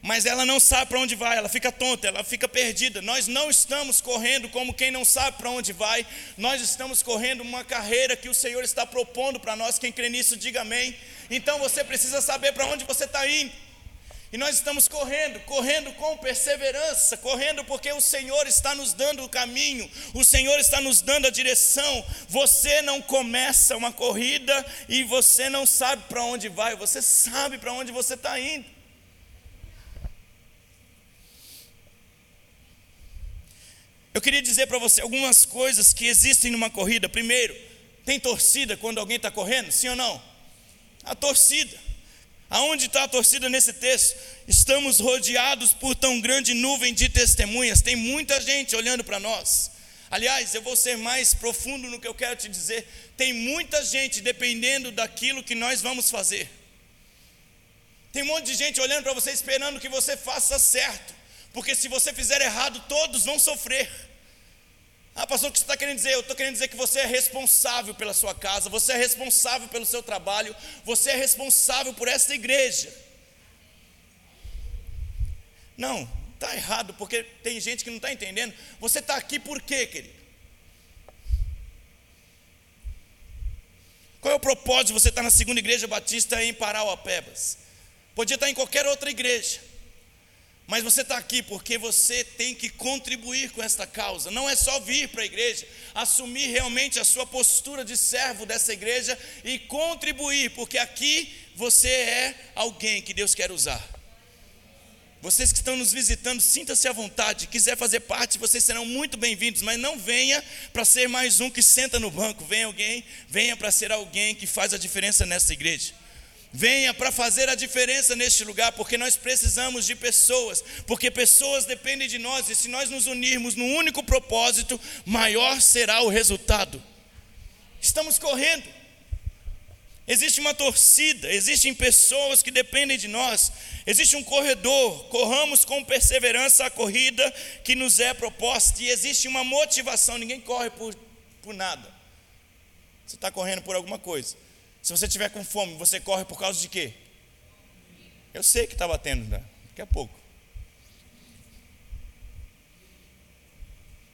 Mas 0.00 0.26
ela 0.26 0.44
não 0.46 0.60
sabe 0.60 0.86
para 0.86 1.00
onde 1.00 1.16
vai, 1.16 1.36
ela 1.36 1.48
fica 1.48 1.72
tonta, 1.72 2.06
ela 2.06 2.22
fica 2.22 2.48
perdida. 2.48 3.02
Nós 3.02 3.26
não 3.26 3.50
estamos 3.50 4.00
correndo 4.00 4.48
como 4.48 4.72
quem 4.72 4.90
não 4.90 5.04
sabe 5.04 5.36
para 5.36 5.50
onde 5.50 5.72
vai, 5.72 6.06
nós 6.36 6.62
estamos 6.62 7.02
correndo 7.02 7.40
uma 7.40 7.64
carreira 7.64 8.16
que 8.16 8.28
o 8.28 8.34
Senhor 8.34 8.62
está 8.62 8.86
propondo 8.86 9.40
para 9.40 9.56
nós. 9.56 9.78
Quem 9.78 9.90
crê 9.90 10.08
nisso, 10.08 10.36
diga 10.36 10.60
amém. 10.60 10.96
Então 11.28 11.58
você 11.58 11.82
precisa 11.82 12.20
saber 12.20 12.52
para 12.52 12.66
onde 12.66 12.84
você 12.84 13.04
está 13.04 13.26
indo. 13.28 13.52
E 14.30 14.36
nós 14.36 14.56
estamos 14.56 14.86
correndo, 14.86 15.40
correndo 15.40 15.90
com 15.94 16.16
perseverança, 16.18 17.16
correndo 17.16 17.64
porque 17.64 17.90
o 17.92 18.00
Senhor 18.00 18.46
está 18.46 18.74
nos 18.74 18.92
dando 18.92 19.24
o 19.24 19.28
caminho, 19.28 19.90
o 20.12 20.22
Senhor 20.22 20.58
está 20.58 20.82
nos 20.82 21.00
dando 21.00 21.26
a 21.26 21.30
direção. 21.30 22.04
Você 22.28 22.82
não 22.82 23.00
começa 23.00 23.74
uma 23.74 23.90
corrida 23.90 24.64
e 24.86 25.02
você 25.02 25.48
não 25.48 25.64
sabe 25.64 26.04
para 26.08 26.22
onde 26.22 26.48
vai, 26.50 26.76
você 26.76 27.00
sabe 27.00 27.56
para 27.56 27.72
onde 27.72 27.90
você 27.90 28.14
está 28.14 28.38
indo. 28.38 28.77
Eu 34.18 34.20
queria 34.20 34.42
dizer 34.42 34.66
para 34.66 34.80
você 34.80 35.00
algumas 35.00 35.44
coisas 35.44 35.92
que 35.92 36.04
existem 36.04 36.50
numa 36.50 36.68
corrida. 36.68 37.08
Primeiro, 37.08 37.56
tem 38.04 38.18
torcida 38.18 38.76
quando 38.76 38.98
alguém 38.98 39.16
está 39.16 39.30
correndo? 39.30 39.70
Sim 39.70 39.90
ou 39.90 39.94
não? 39.94 40.20
A 41.04 41.14
torcida. 41.14 41.78
Aonde 42.50 42.86
está 42.86 43.04
a 43.04 43.08
torcida 43.08 43.48
nesse 43.48 43.72
texto? 43.74 44.18
Estamos 44.48 44.98
rodeados 44.98 45.72
por 45.72 45.94
tão 45.94 46.20
grande 46.20 46.52
nuvem 46.52 46.92
de 46.92 47.08
testemunhas, 47.08 47.80
tem 47.80 47.94
muita 47.94 48.40
gente 48.40 48.74
olhando 48.74 49.04
para 49.04 49.20
nós. 49.20 49.70
Aliás, 50.10 50.52
eu 50.52 50.62
vou 50.62 50.74
ser 50.74 50.98
mais 50.98 51.32
profundo 51.32 51.86
no 51.88 52.00
que 52.00 52.08
eu 52.08 52.14
quero 52.14 52.34
te 52.34 52.48
dizer. 52.48 52.88
Tem 53.16 53.32
muita 53.32 53.84
gente 53.84 54.20
dependendo 54.20 54.90
daquilo 54.90 55.44
que 55.44 55.54
nós 55.54 55.80
vamos 55.80 56.10
fazer. 56.10 56.50
Tem 58.12 58.24
um 58.24 58.26
monte 58.26 58.46
de 58.46 58.54
gente 58.54 58.80
olhando 58.80 59.04
para 59.04 59.12
você 59.12 59.30
esperando 59.30 59.78
que 59.78 59.88
você 59.88 60.16
faça 60.16 60.58
certo, 60.58 61.14
porque 61.52 61.76
se 61.76 61.86
você 61.86 62.12
fizer 62.12 62.42
errado, 62.42 62.82
todos 62.88 63.24
vão 63.24 63.38
sofrer. 63.38 64.07
Ah, 65.20 65.26
pastor, 65.26 65.50
o 65.50 65.52
que 65.52 65.58
você 65.58 65.64
está 65.64 65.76
querendo 65.76 65.96
dizer? 65.96 66.12
Eu 66.12 66.20
estou 66.20 66.36
querendo 66.36 66.52
dizer 66.52 66.68
que 66.68 66.76
você 66.76 67.00
é 67.00 67.04
responsável 67.04 67.92
pela 67.92 68.14
sua 68.14 68.32
casa, 68.36 68.70
você 68.70 68.92
é 68.92 68.96
responsável 68.96 69.66
pelo 69.66 69.84
seu 69.84 70.00
trabalho, 70.00 70.54
você 70.84 71.10
é 71.10 71.16
responsável 71.16 71.92
por 71.92 72.06
essa 72.06 72.32
igreja. 72.32 72.94
Não, 75.76 76.08
está 76.34 76.54
errado, 76.54 76.94
porque 76.94 77.24
tem 77.42 77.60
gente 77.60 77.82
que 77.82 77.90
não 77.90 77.96
está 77.96 78.12
entendendo. 78.12 78.54
Você 78.78 79.00
está 79.00 79.16
aqui 79.16 79.40
por 79.40 79.60
quê, 79.60 79.88
querido? 79.88 80.14
Qual 84.20 84.32
é 84.32 84.36
o 84.36 84.40
propósito 84.40 84.88
de 84.88 84.92
você 84.92 85.08
estar 85.08 85.22
na 85.22 85.30
segunda 85.30 85.58
igreja 85.58 85.88
batista 85.88 86.40
em 86.44 86.54
Parauapebas? 86.54 87.58
Podia 88.14 88.36
estar 88.36 88.48
em 88.48 88.54
qualquer 88.54 88.86
outra 88.86 89.10
igreja. 89.10 89.67
Mas 90.68 90.84
você 90.84 91.00
está 91.00 91.16
aqui 91.16 91.42
porque 91.42 91.78
você 91.78 92.22
tem 92.22 92.54
que 92.54 92.68
contribuir 92.68 93.50
com 93.52 93.62
esta 93.62 93.86
causa. 93.86 94.30
Não 94.30 94.46
é 94.50 94.54
só 94.54 94.78
vir 94.80 95.08
para 95.08 95.22
a 95.22 95.24
igreja, 95.24 95.66
assumir 95.94 96.48
realmente 96.48 97.00
a 97.00 97.06
sua 97.06 97.26
postura 97.26 97.82
de 97.82 97.96
servo 97.96 98.44
dessa 98.44 98.70
igreja 98.70 99.18
e 99.42 99.58
contribuir, 99.58 100.50
porque 100.50 100.76
aqui 100.76 101.34
você 101.56 101.88
é 101.88 102.34
alguém 102.54 103.00
que 103.00 103.14
Deus 103.14 103.34
quer 103.34 103.50
usar. 103.50 103.82
Vocês 105.22 105.50
que 105.50 105.58
estão 105.58 105.74
nos 105.74 105.90
visitando, 105.90 106.42
sinta-se 106.42 106.86
à 106.86 106.92
vontade. 106.92 107.46
Quiser 107.46 107.74
fazer 107.74 108.00
parte, 108.00 108.36
vocês 108.36 108.62
serão 108.62 108.84
muito 108.84 109.16
bem-vindos, 109.16 109.62
mas 109.62 109.78
não 109.78 109.98
venha 109.98 110.44
para 110.70 110.84
ser 110.84 111.08
mais 111.08 111.40
um 111.40 111.48
que 111.48 111.62
senta 111.62 111.98
no 111.98 112.10
banco. 112.10 112.44
Venha 112.44 112.66
alguém, 112.66 113.02
venha 113.26 113.56
para 113.56 113.70
ser 113.70 113.90
alguém 113.90 114.34
que 114.34 114.46
faz 114.46 114.74
a 114.74 114.78
diferença 114.78 115.24
nessa 115.24 115.54
igreja. 115.54 115.94
Venha 116.52 116.94
para 116.94 117.12
fazer 117.12 117.48
a 117.48 117.54
diferença 117.54 118.16
neste 118.16 118.42
lugar, 118.42 118.72
porque 118.72 118.96
nós 118.96 119.16
precisamos 119.16 119.84
de 119.84 119.94
pessoas, 119.94 120.64
porque 120.86 121.10
pessoas 121.10 121.66
dependem 121.66 122.08
de 122.08 122.18
nós, 122.18 122.48
e 122.48 122.54
se 122.54 122.68
nós 122.68 122.88
nos 122.88 123.06
unirmos 123.06 123.54
num 123.54 123.76
único 123.76 124.02
propósito, 124.02 124.80
maior 125.04 125.60
será 125.60 126.00
o 126.00 126.08
resultado. 126.08 126.82
Estamos 127.80 128.18
correndo, 128.18 128.66
existe 130.06 130.40
uma 130.40 130.54
torcida, 130.54 131.30
existem 131.30 131.74
pessoas 131.74 132.42
que 132.42 132.50
dependem 132.50 132.96
de 132.96 133.08
nós, 133.08 133.52
existe 133.86 134.16
um 134.16 134.24
corredor, 134.24 135.04
corramos 135.10 135.66
com 135.66 135.84
perseverança 135.84 136.64
a 136.64 136.70
corrida 136.70 137.30
que 137.62 137.74
nos 137.74 138.00
é 138.00 138.14
proposta, 138.14 138.82
e 138.82 138.88
existe 138.88 139.28
uma 139.28 139.44
motivação, 139.44 140.16
ninguém 140.16 140.40
corre 140.40 140.70
por, 140.70 140.94
por 141.42 141.52
nada. 141.52 141.94
Você 143.06 143.16
está 143.16 143.30
correndo 143.30 143.60
por 143.62 143.76
alguma 143.76 143.98
coisa. 143.98 144.47
Se 144.88 144.96
você 144.96 145.06
tiver 145.06 145.28
com 145.28 145.44
fome, 145.44 145.74
você 145.74 146.00
corre 146.00 146.24
por 146.24 146.38
causa 146.38 146.58
de 146.58 146.66
quê? 146.66 146.94
Eu 148.32 148.42
sei 148.42 148.66
que 148.66 148.72
está 148.72 148.88
batendo, 148.88 149.28
né? 149.28 149.44
daqui 149.68 149.82
a 149.82 149.86
pouco. 149.86 150.18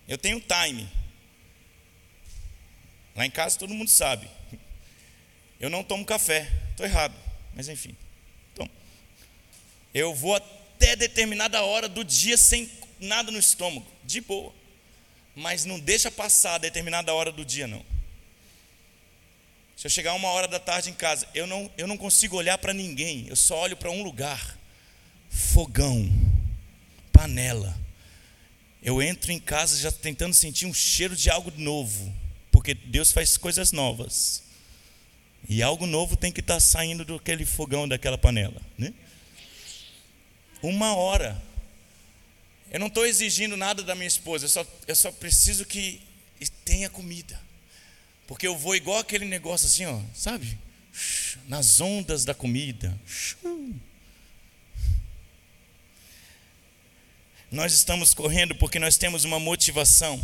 Eu 0.08 0.18
tenho 0.18 0.40
time. 0.40 0.90
Lá 3.14 3.24
em 3.24 3.30
casa 3.30 3.56
todo 3.56 3.72
mundo 3.72 3.88
sabe. 3.88 4.28
Eu 5.60 5.70
não 5.70 5.84
tomo 5.84 6.04
café. 6.04 6.50
Estou 6.72 6.84
errado, 6.84 7.14
mas 7.54 7.68
enfim. 7.68 7.96
Então, 8.52 8.68
eu 9.94 10.12
vou 10.12 10.34
até 10.34 10.96
determinada 10.96 11.62
hora 11.62 11.88
do 11.88 12.02
dia 12.02 12.36
sem 12.36 12.68
nada 12.98 13.30
no 13.30 13.38
estômago, 13.38 13.86
de 14.02 14.20
boa. 14.20 14.52
Mas 15.36 15.64
não 15.64 15.78
deixa 15.78 16.10
passar 16.10 16.58
determinada 16.58 17.14
hora 17.14 17.30
do 17.30 17.44
dia, 17.44 17.68
não. 17.68 17.93
Se 19.84 19.88
eu 19.88 19.90
chegar 19.90 20.14
uma 20.14 20.28
hora 20.28 20.48
da 20.48 20.58
tarde 20.58 20.88
em 20.88 20.94
casa, 20.94 21.28
eu 21.34 21.46
não, 21.46 21.70
eu 21.76 21.86
não 21.86 21.98
consigo 21.98 22.38
olhar 22.38 22.56
para 22.56 22.72
ninguém, 22.72 23.26
eu 23.28 23.36
só 23.36 23.58
olho 23.58 23.76
para 23.76 23.90
um 23.90 24.02
lugar: 24.02 24.58
fogão, 25.28 26.10
panela. 27.12 27.78
Eu 28.82 29.02
entro 29.02 29.30
em 29.30 29.38
casa 29.38 29.78
já 29.78 29.92
tentando 29.92 30.32
sentir 30.32 30.64
um 30.64 30.72
cheiro 30.72 31.14
de 31.14 31.28
algo 31.28 31.52
novo, 31.58 32.10
porque 32.50 32.72
Deus 32.72 33.12
faz 33.12 33.36
coisas 33.36 33.72
novas. 33.72 34.44
E 35.46 35.62
algo 35.62 35.84
novo 35.84 36.16
tem 36.16 36.32
que 36.32 36.40
estar 36.40 36.54
tá 36.54 36.60
saindo 36.60 37.04
daquele 37.04 37.44
fogão, 37.44 37.86
daquela 37.86 38.16
panela. 38.16 38.62
Né? 38.78 38.94
Uma 40.62 40.96
hora. 40.96 41.42
Eu 42.70 42.80
não 42.80 42.86
estou 42.86 43.04
exigindo 43.04 43.54
nada 43.54 43.82
da 43.82 43.94
minha 43.94 44.08
esposa, 44.08 44.46
eu 44.46 44.48
só, 44.48 44.66
eu 44.88 44.96
só 44.96 45.12
preciso 45.12 45.66
que 45.66 46.00
tenha 46.64 46.88
comida. 46.88 47.43
Porque 48.26 48.46
eu 48.46 48.56
vou 48.56 48.74
igual 48.74 48.98
aquele 48.98 49.24
negócio 49.24 49.66
assim, 49.66 49.84
ó, 49.86 50.00
sabe? 50.14 50.58
Nas 51.46 51.80
ondas 51.80 52.24
da 52.24 52.34
comida. 52.34 52.98
Nós 57.50 57.72
estamos 57.72 58.14
correndo 58.14 58.54
porque 58.54 58.78
nós 58.78 58.96
temos 58.96 59.24
uma 59.24 59.38
motivação. 59.38 60.20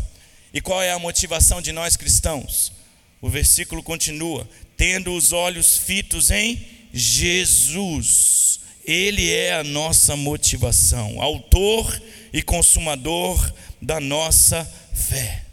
E 0.52 0.60
qual 0.60 0.82
é 0.82 0.90
a 0.90 0.98
motivação 0.98 1.62
de 1.62 1.70
nós 1.72 1.96
cristãos? 1.96 2.72
O 3.20 3.28
versículo 3.28 3.82
continua: 3.82 4.48
tendo 4.76 5.14
os 5.14 5.32
olhos 5.32 5.76
fitos 5.76 6.30
em 6.30 6.66
Jesus. 6.92 8.60
Ele 8.84 9.30
é 9.30 9.54
a 9.54 9.62
nossa 9.62 10.16
motivação, 10.16 11.20
autor 11.22 12.02
e 12.32 12.42
consumador 12.42 13.52
da 13.80 14.00
nossa 14.00 14.64
fé. 14.92 15.44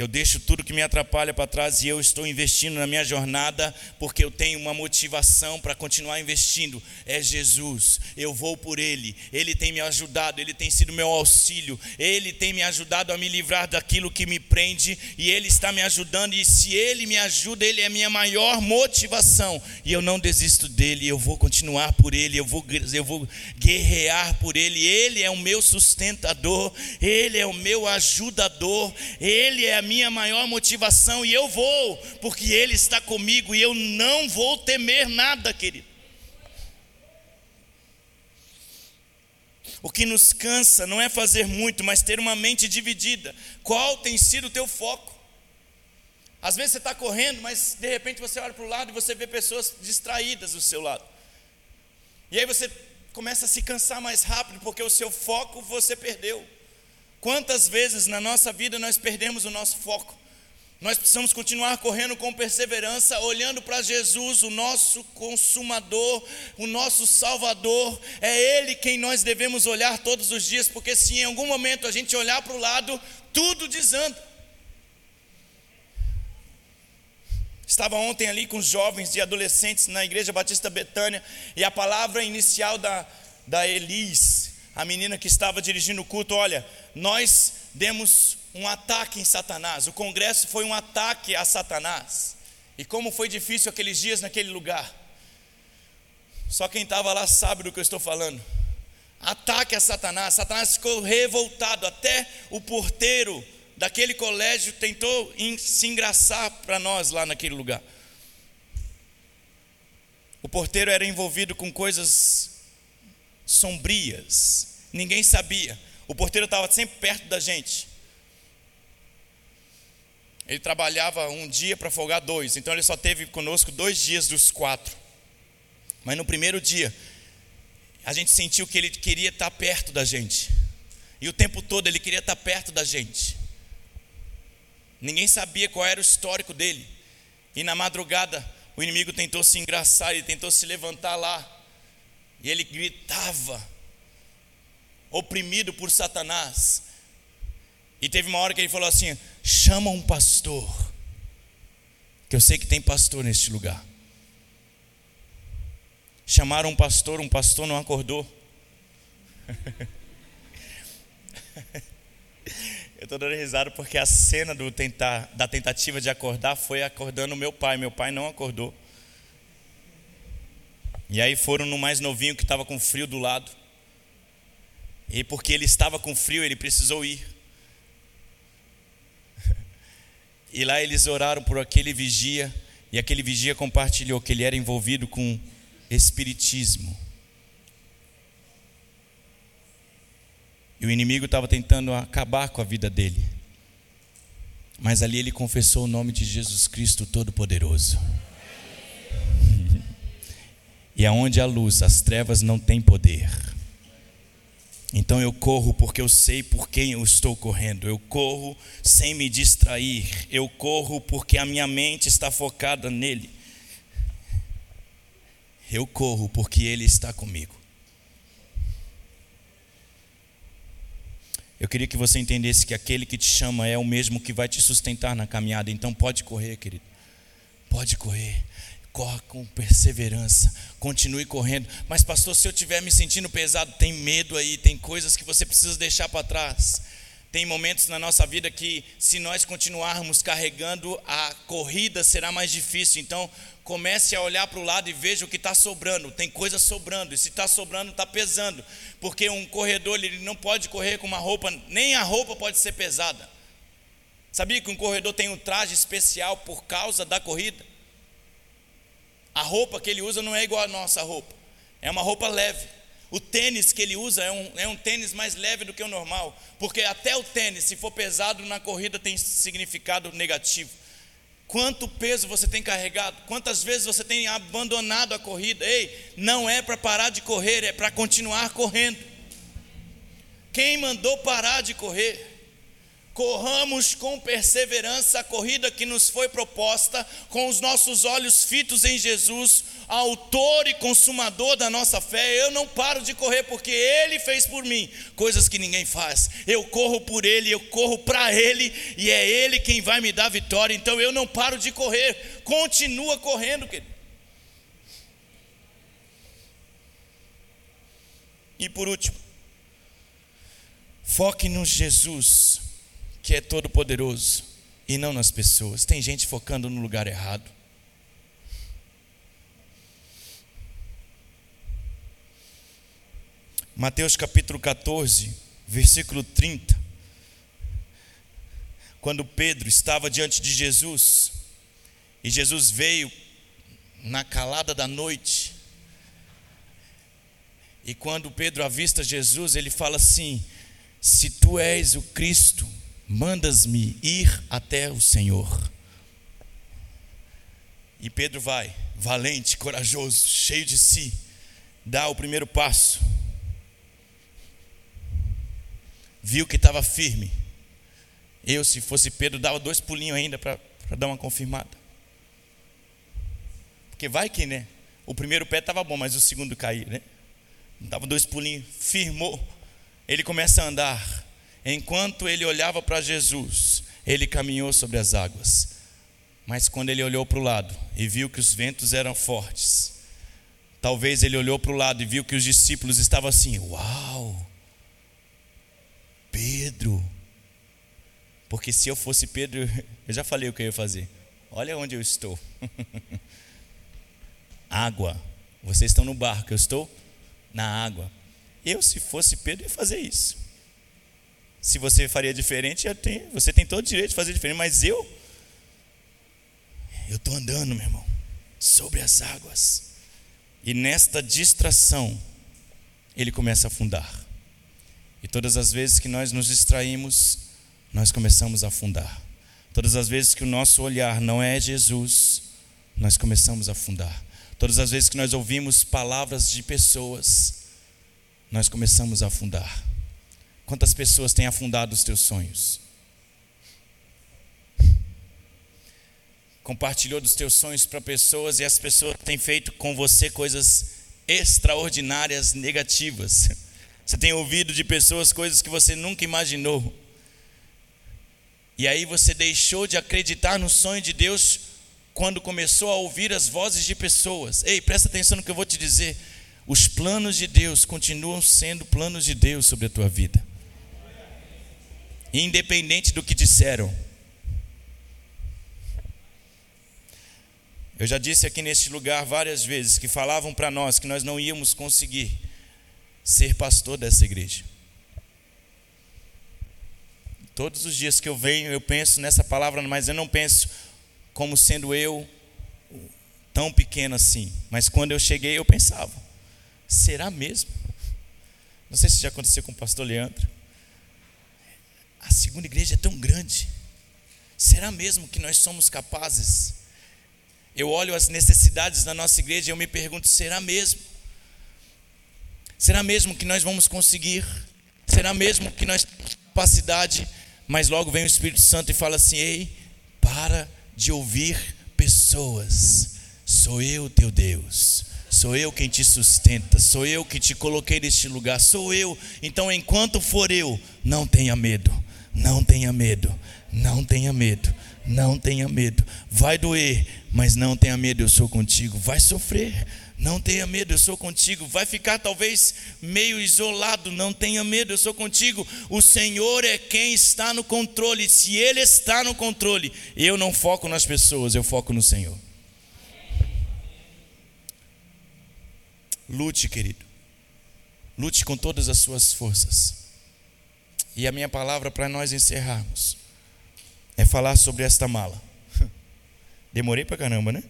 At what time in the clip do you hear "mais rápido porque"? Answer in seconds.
54.00-54.82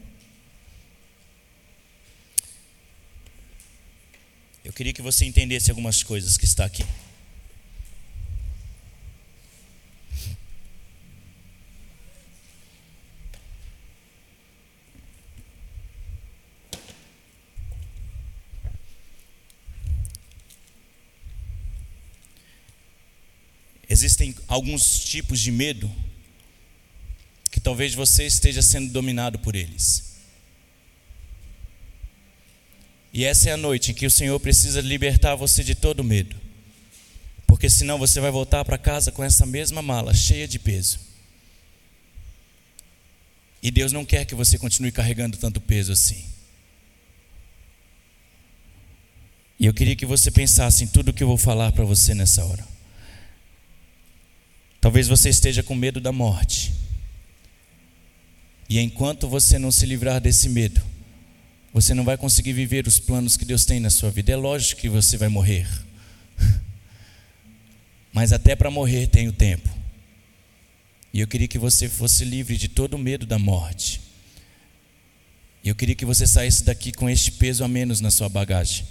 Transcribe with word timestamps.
Eu 4.64 4.72
queria 4.72 4.92
que 4.92 5.02
você 5.02 5.24
entendesse 5.24 5.68
algumas 5.68 6.00
coisas 6.00 6.38
que 6.38 6.44
está 6.44 6.64
aqui. 6.64 6.86
Existem 23.90 24.32
alguns 24.46 25.00
tipos 25.00 25.40
de 25.40 25.50
medo 25.50 25.90
que 27.50 27.58
talvez 27.58 27.92
você 27.92 28.24
esteja 28.24 28.62
sendo 28.62 28.92
dominado 28.92 29.40
por 29.40 29.56
eles. 29.56 30.14
E 33.12 33.24
essa 33.24 33.50
é 33.50 33.52
a 33.52 33.56
noite 33.56 33.90
em 33.90 33.94
que 33.94 34.06
o 34.06 34.10
Senhor 34.10 34.38
precisa 34.38 34.80
libertar 34.80 35.34
você 35.34 35.64
de 35.64 35.74
todo 35.74 36.04
medo. 36.04 36.36
Porque 37.48 37.68
senão 37.68 37.98
você 37.98 38.20
vai 38.20 38.30
voltar 38.30 38.64
para 38.64 38.78
casa 38.78 39.10
com 39.10 39.24
essa 39.24 39.44
mesma 39.44 39.82
mala 39.82 40.14
cheia 40.14 40.46
de 40.46 40.60
peso. 40.60 41.00
E 43.60 43.72
Deus 43.72 43.90
não 43.90 44.04
quer 44.04 44.24
que 44.24 44.36
você 44.36 44.56
continue 44.56 44.92
carregando 44.92 45.36
tanto 45.36 45.60
peso 45.60 45.90
assim. 45.90 46.24
E 49.58 49.66
eu 49.66 49.74
queria 49.74 49.96
que 49.96 50.06
você 50.06 50.30
pensasse 50.30 50.84
em 50.84 50.86
tudo 50.86 51.12
que 51.12 51.24
eu 51.24 51.28
vou 51.28 51.36
falar 51.36 51.72
para 51.72 51.84
você 51.84 52.14
nessa 52.14 52.44
hora. 52.44 52.79
Talvez 54.80 55.06
você 55.06 55.28
esteja 55.28 55.62
com 55.62 55.74
medo 55.74 56.00
da 56.00 56.10
morte. 56.10 56.72
E 58.68 58.78
enquanto 58.78 59.28
você 59.28 59.58
não 59.58 59.70
se 59.70 59.84
livrar 59.84 60.20
desse 60.20 60.48
medo, 60.48 60.80
você 61.72 61.92
não 61.92 62.04
vai 62.04 62.16
conseguir 62.16 62.52
viver 62.52 62.86
os 62.86 62.98
planos 62.98 63.36
que 63.36 63.44
Deus 63.44 63.64
tem 63.64 63.78
na 63.78 63.90
sua 63.90 64.10
vida. 64.10 64.32
É 64.32 64.36
lógico 64.36 64.80
que 64.80 64.88
você 64.88 65.16
vai 65.16 65.28
morrer. 65.28 65.68
Mas 68.12 68.32
até 68.32 68.56
para 68.56 68.70
morrer 68.70 69.06
tem 69.08 69.28
o 69.28 69.32
tempo. 69.32 69.68
E 71.12 71.20
eu 71.20 71.26
queria 71.26 71.48
que 71.48 71.58
você 71.58 71.88
fosse 71.88 72.24
livre 72.24 72.56
de 72.56 72.68
todo 72.68 72.94
o 72.94 72.98
medo 72.98 73.26
da 73.26 73.38
morte. 73.38 74.00
E 75.62 75.68
eu 75.68 75.74
queria 75.74 75.94
que 75.94 76.04
você 76.04 76.26
saísse 76.26 76.64
daqui 76.64 76.92
com 76.92 77.10
este 77.10 77.32
peso 77.32 77.62
a 77.62 77.68
menos 77.68 78.00
na 78.00 78.10
sua 78.10 78.28
bagagem. 78.28 78.86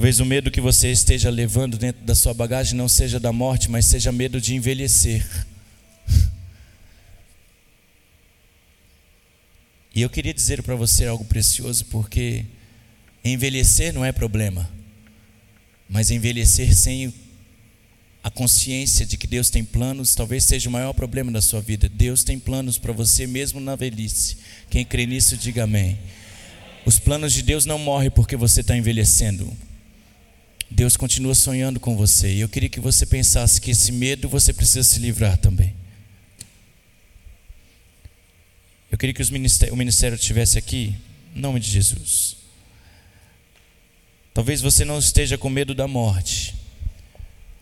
Talvez 0.00 0.18
o 0.18 0.24
medo 0.24 0.50
que 0.50 0.62
você 0.62 0.90
esteja 0.90 1.28
levando 1.28 1.76
dentro 1.76 2.02
da 2.06 2.14
sua 2.14 2.32
bagagem 2.32 2.74
não 2.74 2.88
seja 2.88 3.20
da 3.20 3.34
morte, 3.34 3.70
mas 3.70 3.84
seja 3.84 4.10
medo 4.10 4.40
de 4.40 4.54
envelhecer. 4.54 5.22
E 9.94 10.00
eu 10.00 10.08
queria 10.08 10.32
dizer 10.32 10.62
para 10.62 10.74
você 10.74 11.04
algo 11.04 11.22
precioso, 11.26 11.84
porque 11.84 12.46
envelhecer 13.22 13.92
não 13.92 14.02
é 14.02 14.10
problema, 14.10 14.70
mas 15.86 16.10
envelhecer 16.10 16.74
sem 16.74 17.12
a 18.24 18.30
consciência 18.30 19.04
de 19.04 19.18
que 19.18 19.26
Deus 19.26 19.50
tem 19.50 19.62
planos, 19.62 20.14
talvez 20.14 20.44
seja 20.44 20.70
o 20.70 20.72
maior 20.72 20.94
problema 20.94 21.30
da 21.30 21.42
sua 21.42 21.60
vida. 21.60 21.90
Deus 21.90 22.24
tem 22.24 22.38
planos 22.38 22.78
para 22.78 22.94
você 22.94 23.26
mesmo 23.26 23.60
na 23.60 23.76
velhice. 23.76 24.38
Quem 24.70 24.82
crê 24.82 25.04
nisso, 25.04 25.36
diga 25.36 25.64
amém. 25.64 25.98
Os 26.86 26.98
planos 26.98 27.34
de 27.34 27.42
Deus 27.42 27.66
não 27.66 27.78
morrem 27.78 28.10
porque 28.10 28.34
você 28.34 28.62
está 28.62 28.74
envelhecendo. 28.74 29.54
Deus 30.70 30.96
continua 30.96 31.34
sonhando 31.34 31.80
com 31.80 31.96
você. 31.96 32.32
E 32.32 32.40
eu 32.40 32.48
queria 32.48 32.68
que 32.68 32.80
você 32.80 33.04
pensasse 33.04 33.60
que 33.60 33.72
esse 33.72 33.90
medo 33.90 34.28
você 34.28 34.52
precisa 34.52 34.84
se 34.84 35.00
livrar 35.00 35.36
também. 35.36 35.74
Eu 38.90 38.98
queria 38.98 39.14
que 39.14 39.32
ministério, 39.32 39.74
o 39.74 39.76
ministério 39.76 40.14
estivesse 40.14 40.58
aqui, 40.58 40.94
em 41.34 41.40
nome 41.40 41.60
de 41.60 41.70
Jesus. 41.70 42.36
Talvez 44.32 44.60
você 44.60 44.84
não 44.84 44.98
esteja 44.98 45.36
com 45.36 45.50
medo 45.50 45.74
da 45.74 45.86
morte. 45.88 46.54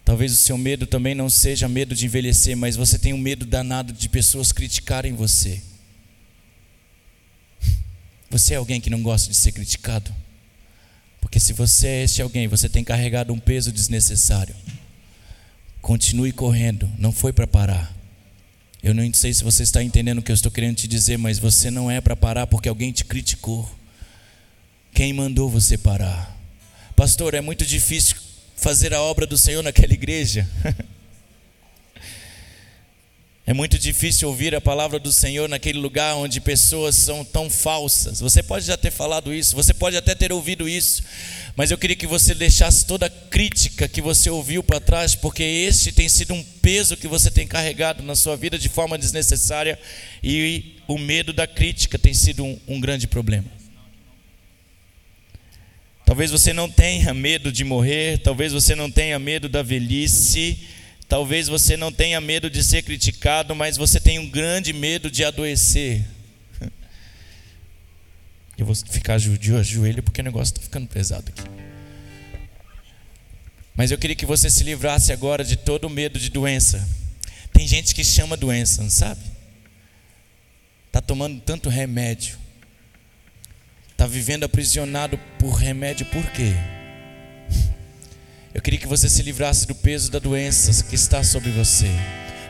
Talvez 0.04 0.32
o 0.32 0.36
seu 0.36 0.56
medo 0.56 0.86
também 0.86 1.14
não 1.14 1.28
seja 1.28 1.68
medo 1.68 1.94
de 1.94 2.06
envelhecer, 2.06 2.56
mas 2.56 2.76
você 2.76 2.98
tem 2.98 3.12
um 3.12 3.18
medo 3.18 3.44
danado 3.44 3.92
de 3.92 4.08
pessoas 4.08 4.52
criticarem 4.52 5.14
você. 5.14 5.62
Você 8.30 8.54
é 8.54 8.56
alguém 8.56 8.80
que 8.80 8.90
não 8.90 9.02
gosta 9.02 9.30
de 9.30 9.36
ser 9.36 9.52
criticado? 9.52 10.14
Porque 11.20 11.40
se 11.40 11.52
você 11.52 11.86
é 11.86 12.04
esse 12.04 12.22
alguém, 12.22 12.46
você 12.46 12.68
tem 12.68 12.84
carregado 12.84 13.32
um 13.32 13.38
peso 13.38 13.72
desnecessário. 13.72 14.54
Continue 15.80 16.32
correndo, 16.32 16.90
não 16.98 17.12
foi 17.12 17.32
para 17.32 17.46
parar. 17.46 17.96
Eu 18.82 18.94
não 18.94 19.12
sei 19.12 19.34
se 19.34 19.42
você 19.42 19.62
está 19.62 19.82
entendendo 19.82 20.18
o 20.18 20.22
que 20.22 20.30
eu 20.30 20.34
estou 20.34 20.52
querendo 20.52 20.76
te 20.76 20.88
dizer, 20.88 21.18
mas 21.18 21.38
você 21.38 21.70
não 21.70 21.90
é 21.90 22.00
para 22.00 22.14
parar 22.14 22.46
porque 22.46 22.68
alguém 22.68 22.92
te 22.92 23.04
criticou. 23.04 23.68
Quem 24.92 25.12
mandou 25.12 25.48
você 25.48 25.76
parar? 25.76 26.36
Pastor, 26.94 27.34
é 27.34 27.40
muito 27.40 27.64
difícil 27.66 28.16
fazer 28.56 28.92
a 28.92 29.00
obra 29.00 29.26
do 29.26 29.38
Senhor 29.38 29.62
naquela 29.62 29.92
igreja. 29.92 30.48
É 33.48 33.54
muito 33.54 33.78
difícil 33.78 34.28
ouvir 34.28 34.54
a 34.54 34.60
palavra 34.60 34.98
do 34.98 35.10
Senhor 35.10 35.48
naquele 35.48 35.78
lugar 35.78 36.16
onde 36.16 36.38
pessoas 36.38 36.94
são 36.94 37.24
tão 37.24 37.48
falsas. 37.48 38.20
Você 38.20 38.42
pode 38.42 38.66
já 38.66 38.76
ter 38.76 38.90
falado 38.90 39.32
isso, 39.32 39.56
você 39.56 39.72
pode 39.72 39.96
até 39.96 40.14
ter 40.14 40.30
ouvido 40.30 40.68
isso, 40.68 41.02
mas 41.56 41.70
eu 41.70 41.78
queria 41.78 41.96
que 41.96 42.06
você 42.06 42.34
deixasse 42.34 42.84
toda 42.84 43.06
a 43.06 43.10
crítica 43.10 43.88
que 43.88 44.02
você 44.02 44.28
ouviu 44.28 44.62
para 44.62 44.78
trás, 44.80 45.14
porque 45.14 45.42
este 45.42 45.92
tem 45.92 46.10
sido 46.10 46.34
um 46.34 46.44
peso 46.60 46.94
que 46.94 47.08
você 47.08 47.30
tem 47.30 47.46
carregado 47.46 48.02
na 48.02 48.14
sua 48.14 48.36
vida 48.36 48.58
de 48.58 48.68
forma 48.68 48.98
desnecessária 48.98 49.78
e 50.22 50.76
o 50.86 50.98
medo 50.98 51.32
da 51.32 51.46
crítica 51.46 51.98
tem 51.98 52.12
sido 52.12 52.44
um, 52.44 52.60
um 52.68 52.78
grande 52.78 53.06
problema. 53.06 53.46
Talvez 56.04 56.30
você 56.30 56.52
não 56.52 56.68
tenha 56.68 57.14
medo 57.14 57.50
de 57.50 57.64
morrer, 57.64 58.18
talvez 58.18 58.52
você 58.52 58.74
não 58.74 58.90
tenha 58.90 59.18
medo 59.18 59.48
da 59.48 59.62
velhice 59.62 60.68
Talvez 61.08 61.48
você 61.48 61.74
não 61.74 61.90
tenha 61.90 62.20
medo 62.20 62.50
de 62.50 62.62
ser 62.62 62.82
criticado, 62.82 63.54
mas 63.54 63.78
você 63.78 63.98
tem 63.98 64.18
um 64.18 64.28
grande 64.28 64.74
medo 64.74 65.10
de 65.10 65.24
adoecer. 65.24 66.04
Eu 68.58 68.66
vou 68.66 68.74
ficar 68.74 69.18
de 69.18 69.54
ajoelho 69.54 70.02
porque 70.02 70.20
o 70.20 70.24
negócio 70.24 70.52
está 70.52 70.60
ficando 70.60 70.86
pesado 70.86 71.32
aqui. 71.34 71.48
Mas 73.74 73.92
eu 73.92 73.96
queria 73.96 74.16
que 74.16 74.26
você 74.26 74.50
se 74.50 74.64
livrasse 74.64 75.12
agora 75.12 75.44
de 75.44 75.54
todo 75.54 75.84
o 75.84 75.90
medo 75.90 76.18
de 76.18 76.30
doença. 76.30 76.84
Tem 77.52 77.64
gente 77.64 77.94
que 77.94 78.02
chama 78.02 78.36
doença, 78.36 78.82
não 78.82 78.90
sabe? 78.90 79.20
Está 80.88 81.00
tomando 81.00 81.40
tanto 81.40 81.68
remédio. 81.68 82.36
Está 83.92 84.04
vivendo 84.04 84.42
aprisionado 84.42 85.16
por 85.38 85.52
remédio, 85.52 86.04
por 86.06 86.24
quê? 86.32 86.52
Eu 88.54 88.62
queria 88.62 88.78
que 88.78 88.86
você 88.86 89.08
se 89.08 89.22
livrasse 89.22 89.66
do 89.66 89.74
peso 89.74 90.10
da 90.10 90.18
doença 90.18 90.82
que 90.84 90.94
está 90.94 91.22
sobre 91.22 91.50
você. 91.50 91.88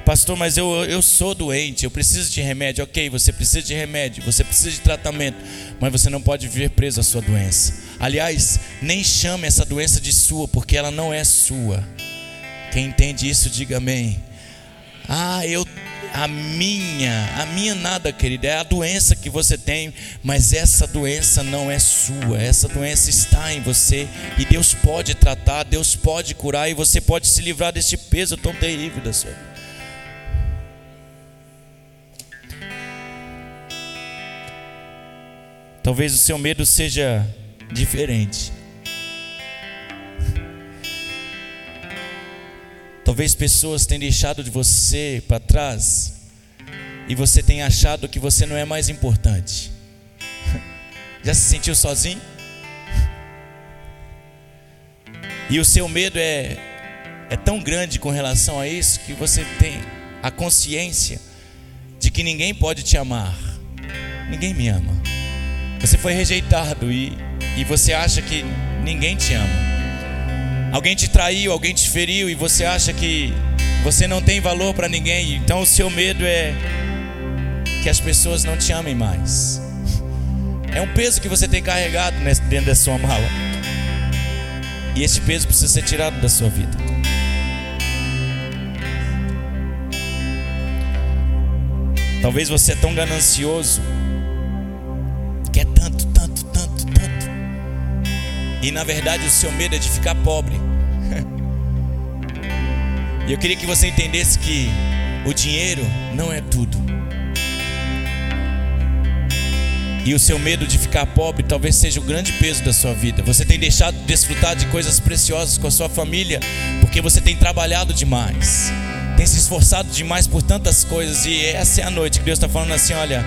Pastor, 0.05 0.37
mas 0.37 0.57
eu, 0.57 0.85
eu 0.85 1.03
sou 1.03 1.35
doente, 1.35 1.85
eu 1.85 1.91
preciso 1.91 2.31
de 2.31 2.41
remédio. 2.41 2.83
Ok, 2.83 3.11
você 3.11 3.31
precisa 3.33 3.61
de 3.61 3.75
remédio, 3.75 4.25
você 4.25 4.43
precisa 4.43 4.71
de 4.71 4.81
tratamento, 4.81 5.37
mas 5.79 5.93
você 5.93 6.09
não 6.09 6.23
pode 6.23 6.49
viver 6.49 6.71
preso 6.71 7.01
à 7.01 7.03
sua 7.03 7.21
doença. 7.21 7.75
Aliás, 8.01 8.59
nem 8.81 9.05
chame 9.05 9.47
essa 9.47 9.67
doença 9.67 10.01
de 10.01 10.13
sua, 10.13 10.49
porque 10.49 10.77
ela 10.77 10.91
não 10.91 11.13
é 11.13 11.25
sua. 11.25 11.87
Quem 12.73 12.87
entende 12.87 13.29
isso, 13.29 13.51
diga 13.51 13.77
amém. 13.77 14.19
Ah, 15.09 15.47
eu 15.47 15.65
a 16.13 16.27
minha, 16.27 17.29
a 17.41 17.47
minha 17.47 17.75
nada, 17.75 18.13
querida, 18.13 18.49
é 18.49 18.57
a 18.59 18.63
doença 18.63 19.15
que 19.15 19.31
você 19.31 19.57
tem, 19.57 19.93
mas 20.23 20.53
essa 20.53 20.87
doença 20.87 21.43
não 21.43 21.71
é 21.71 21.79
sua, 21.79 22.41
essa 22.41 22.67
doença 22.69 23.11
está 23.11 23.53
em 23.53 23.61
você 23.61 24.09
e 24.39 24.45
Deus 24.45 24.75
pode 24.75 25.15
tratar, 25.15 25.65
Deus 25.65 25.95
pode 25.95 26.35
curar 26.35 26.71
e 26.71 26.75
você 26.75 27.01
pode 27.01 27.27
se 27.27 27.43
livrar 27.43 27.73
desse 27.73 27.97
peso 27.97 28.37
tão 28.37 28.55
terrível 28.55 29.03
da 29.03 29.13
sua 29.13 29.31
vida. 29.31 29.49
Talvez 35.83 36.13
o 36.13 36.19
seu 36.19 36.37
medo 36.37 36.67
seja 36.67 37.25
diferente. 37.73 38.58
Talvez 43.09 43.35
pessoas 43.35 43.87
tenham 43.87 44.01
deixado 44.01 44.45
de 44.45 44.51
você 44.51 45.23
para 45.27 45.41
trás 45.41 46.13
e 47.09 47.15
você 47.15 47.43
tenha 47.43 47.67
achado 47.67 48.07
que 48.07 48.19
você 48.19 48.45
não 48.45 48.55
é 48.55 48.67
mais 48.67 48.91
importante. 48.91 49.73
Já 51.25 51.33
se 51.33 51.41
sentiu 51.41 51.75
sozinho? 51.75 52.21
E 55.49 55.59
o 55.59 55.65
seu 55.65 55.89
medo 55.89 56.19
é, 56.19 56.59
é 57.31 57.37
tão 57.39 57.61
grande 57.61 57.99
com 57.99 58.11
relação 58.11 58.61
a 58.61 58.69
isso 58.69 59.01
que 59.01 59.15
você 59.15 59.43
tem 59.59 59.81
a 60.23 60.31
consciência 60.31 61.19
de 61.99 62.11
que 62.11 62.23
ninguém 62.23 62.55
pode 62.55 62.83
te 62.83 62.99
amar. 62.99 63.35
Ninguém 64.29 64.53
me 64.53 64.69
ama. 64.69 64.93
Você 65.81 65.97
foi 65.97 66.13
rejeitado 66.13 66.93
e, 66.93 67.17
e 67.57 67.65
você 67.65 67.95
acha 67.95 68.21
que 68.21 68.45
ninguém 68.85 69.17
te 69.17 69.33
ama. 69.33 69.78
Alguém 70.73 70.95
te 70.95 71.09
traiu, 71.09 71.51
alguém 71.51 71.73
te 71.73 71.89
feriu 71.89 72.29
e 72.29 72.35
você 72.35 72.65
acha 72.65 72.93
que 72.93 73.33
você 73.83 74.07
não 74.07 74.21
tem 74.21 74.41
valor 74.41 74.75
para 74.75 74.89
ninguém. 74.89 75.35
Então 75.37 75.63
o 75.63 75.67
seu 75.67 75.89
medo 75.89 76.25
é 76.27 76.53
que 77.83 77.89
as 77.89 77.99
pessoas 77.99 78.45
não 78.45 78.57
te 78.57 78.73
amem 78.73 78.95
mais. 78.95 79.61
É 80.75 80.83
um 80.83 80.93
peso 80.93 81.21
que 81.21 81.29
você 81.29 81.49
tem 81.49 81.63
carregado 81.63 82.17
dentro 82.49 82.67
da 82.67 82.75
sua 82.75 82.99
mala. 82.99 83.27
E 84.95 85.03
esse 85.03 85.21
peso 85.21 85.47
precisa 85.47 85.73
ser 85.73 85.83
tirado 85.83 86.21
da 86.21 86.29
sua 86.29 86.51
vida. 86.51 86.77
Talvez 92.21 92.49
você 92.49 92.73
é 92.73 92.77
tão 92.77 92.95
ganancioso, 92.95 93.81
E 98.63 98.71
na 98.71 98.85
verdade 98.85 99.27
o 99.27 99.31
seu 99.31 99.51
medo 99.53 99.75
é 99.75 99.79
de 99.79 99.89
ficar 99.89 100.15
pobre. 100.17 100.59
E 103.27 103.33
eu 103.33 103.37
queria 103.37 103.57
que 103.57 103.67
você 103.67 103.89
entendesse 103.89 104.39
que 104.39 104.71
o 105.27 105.35
dinheiro 105.35 105.83
não 106.15 106.33
é 106.33 106.41
tudo. 106.41 106.79
E 110.09 110.15
o 110.15 110.19
seu 110.19 110.39
medo 110.39 110.67
de 110.67 110.79
ficar 110.79 111.05
pobre 111.05 111.43
talvez 111.43 111.77
seja 111.77 112.01
o 112.01 112.03
grande 112.03 112.33
peso 112.33 112.65
da 112.65 112.73
sua 112.73 112.95
vida. 112.95 113.23
Você 113.25 113.45
tem 113.45 113.59
deixado 113.59 113.95
de 113.95 114.05
desfrutar 114.05 114.57
de 114.57 114.65
coisas 114.69 114.99
preciosas 114.99 115.59
com 115.59 115.67
a 115.67 115.71
sua 115.71 115.91
família 115.91 116.41
porque 116.81 117.03
você 117.03 117.21
tem 117.21 117.37
trabalhado 117.37 117.93
demais, 117.93 118.73
tem 119.19 119.27
se 119.27 119.37
esforçado 119.37 119.91
demais 119.91 120.27
por 120.27 120.43
tantas 120.43 120.83
coisas. 120.83 121.27
E 121.27 121.45
essa 121.45 121.83
é 121.83 121.85
a 121.85 121.91
noite 121.91 122.21
que 122.21 122.25
Deus 122.25 122.39
está 122.39 122.49
falando 122.49 122.73
assim: 122.73 122.95
olha, 122.95 123.23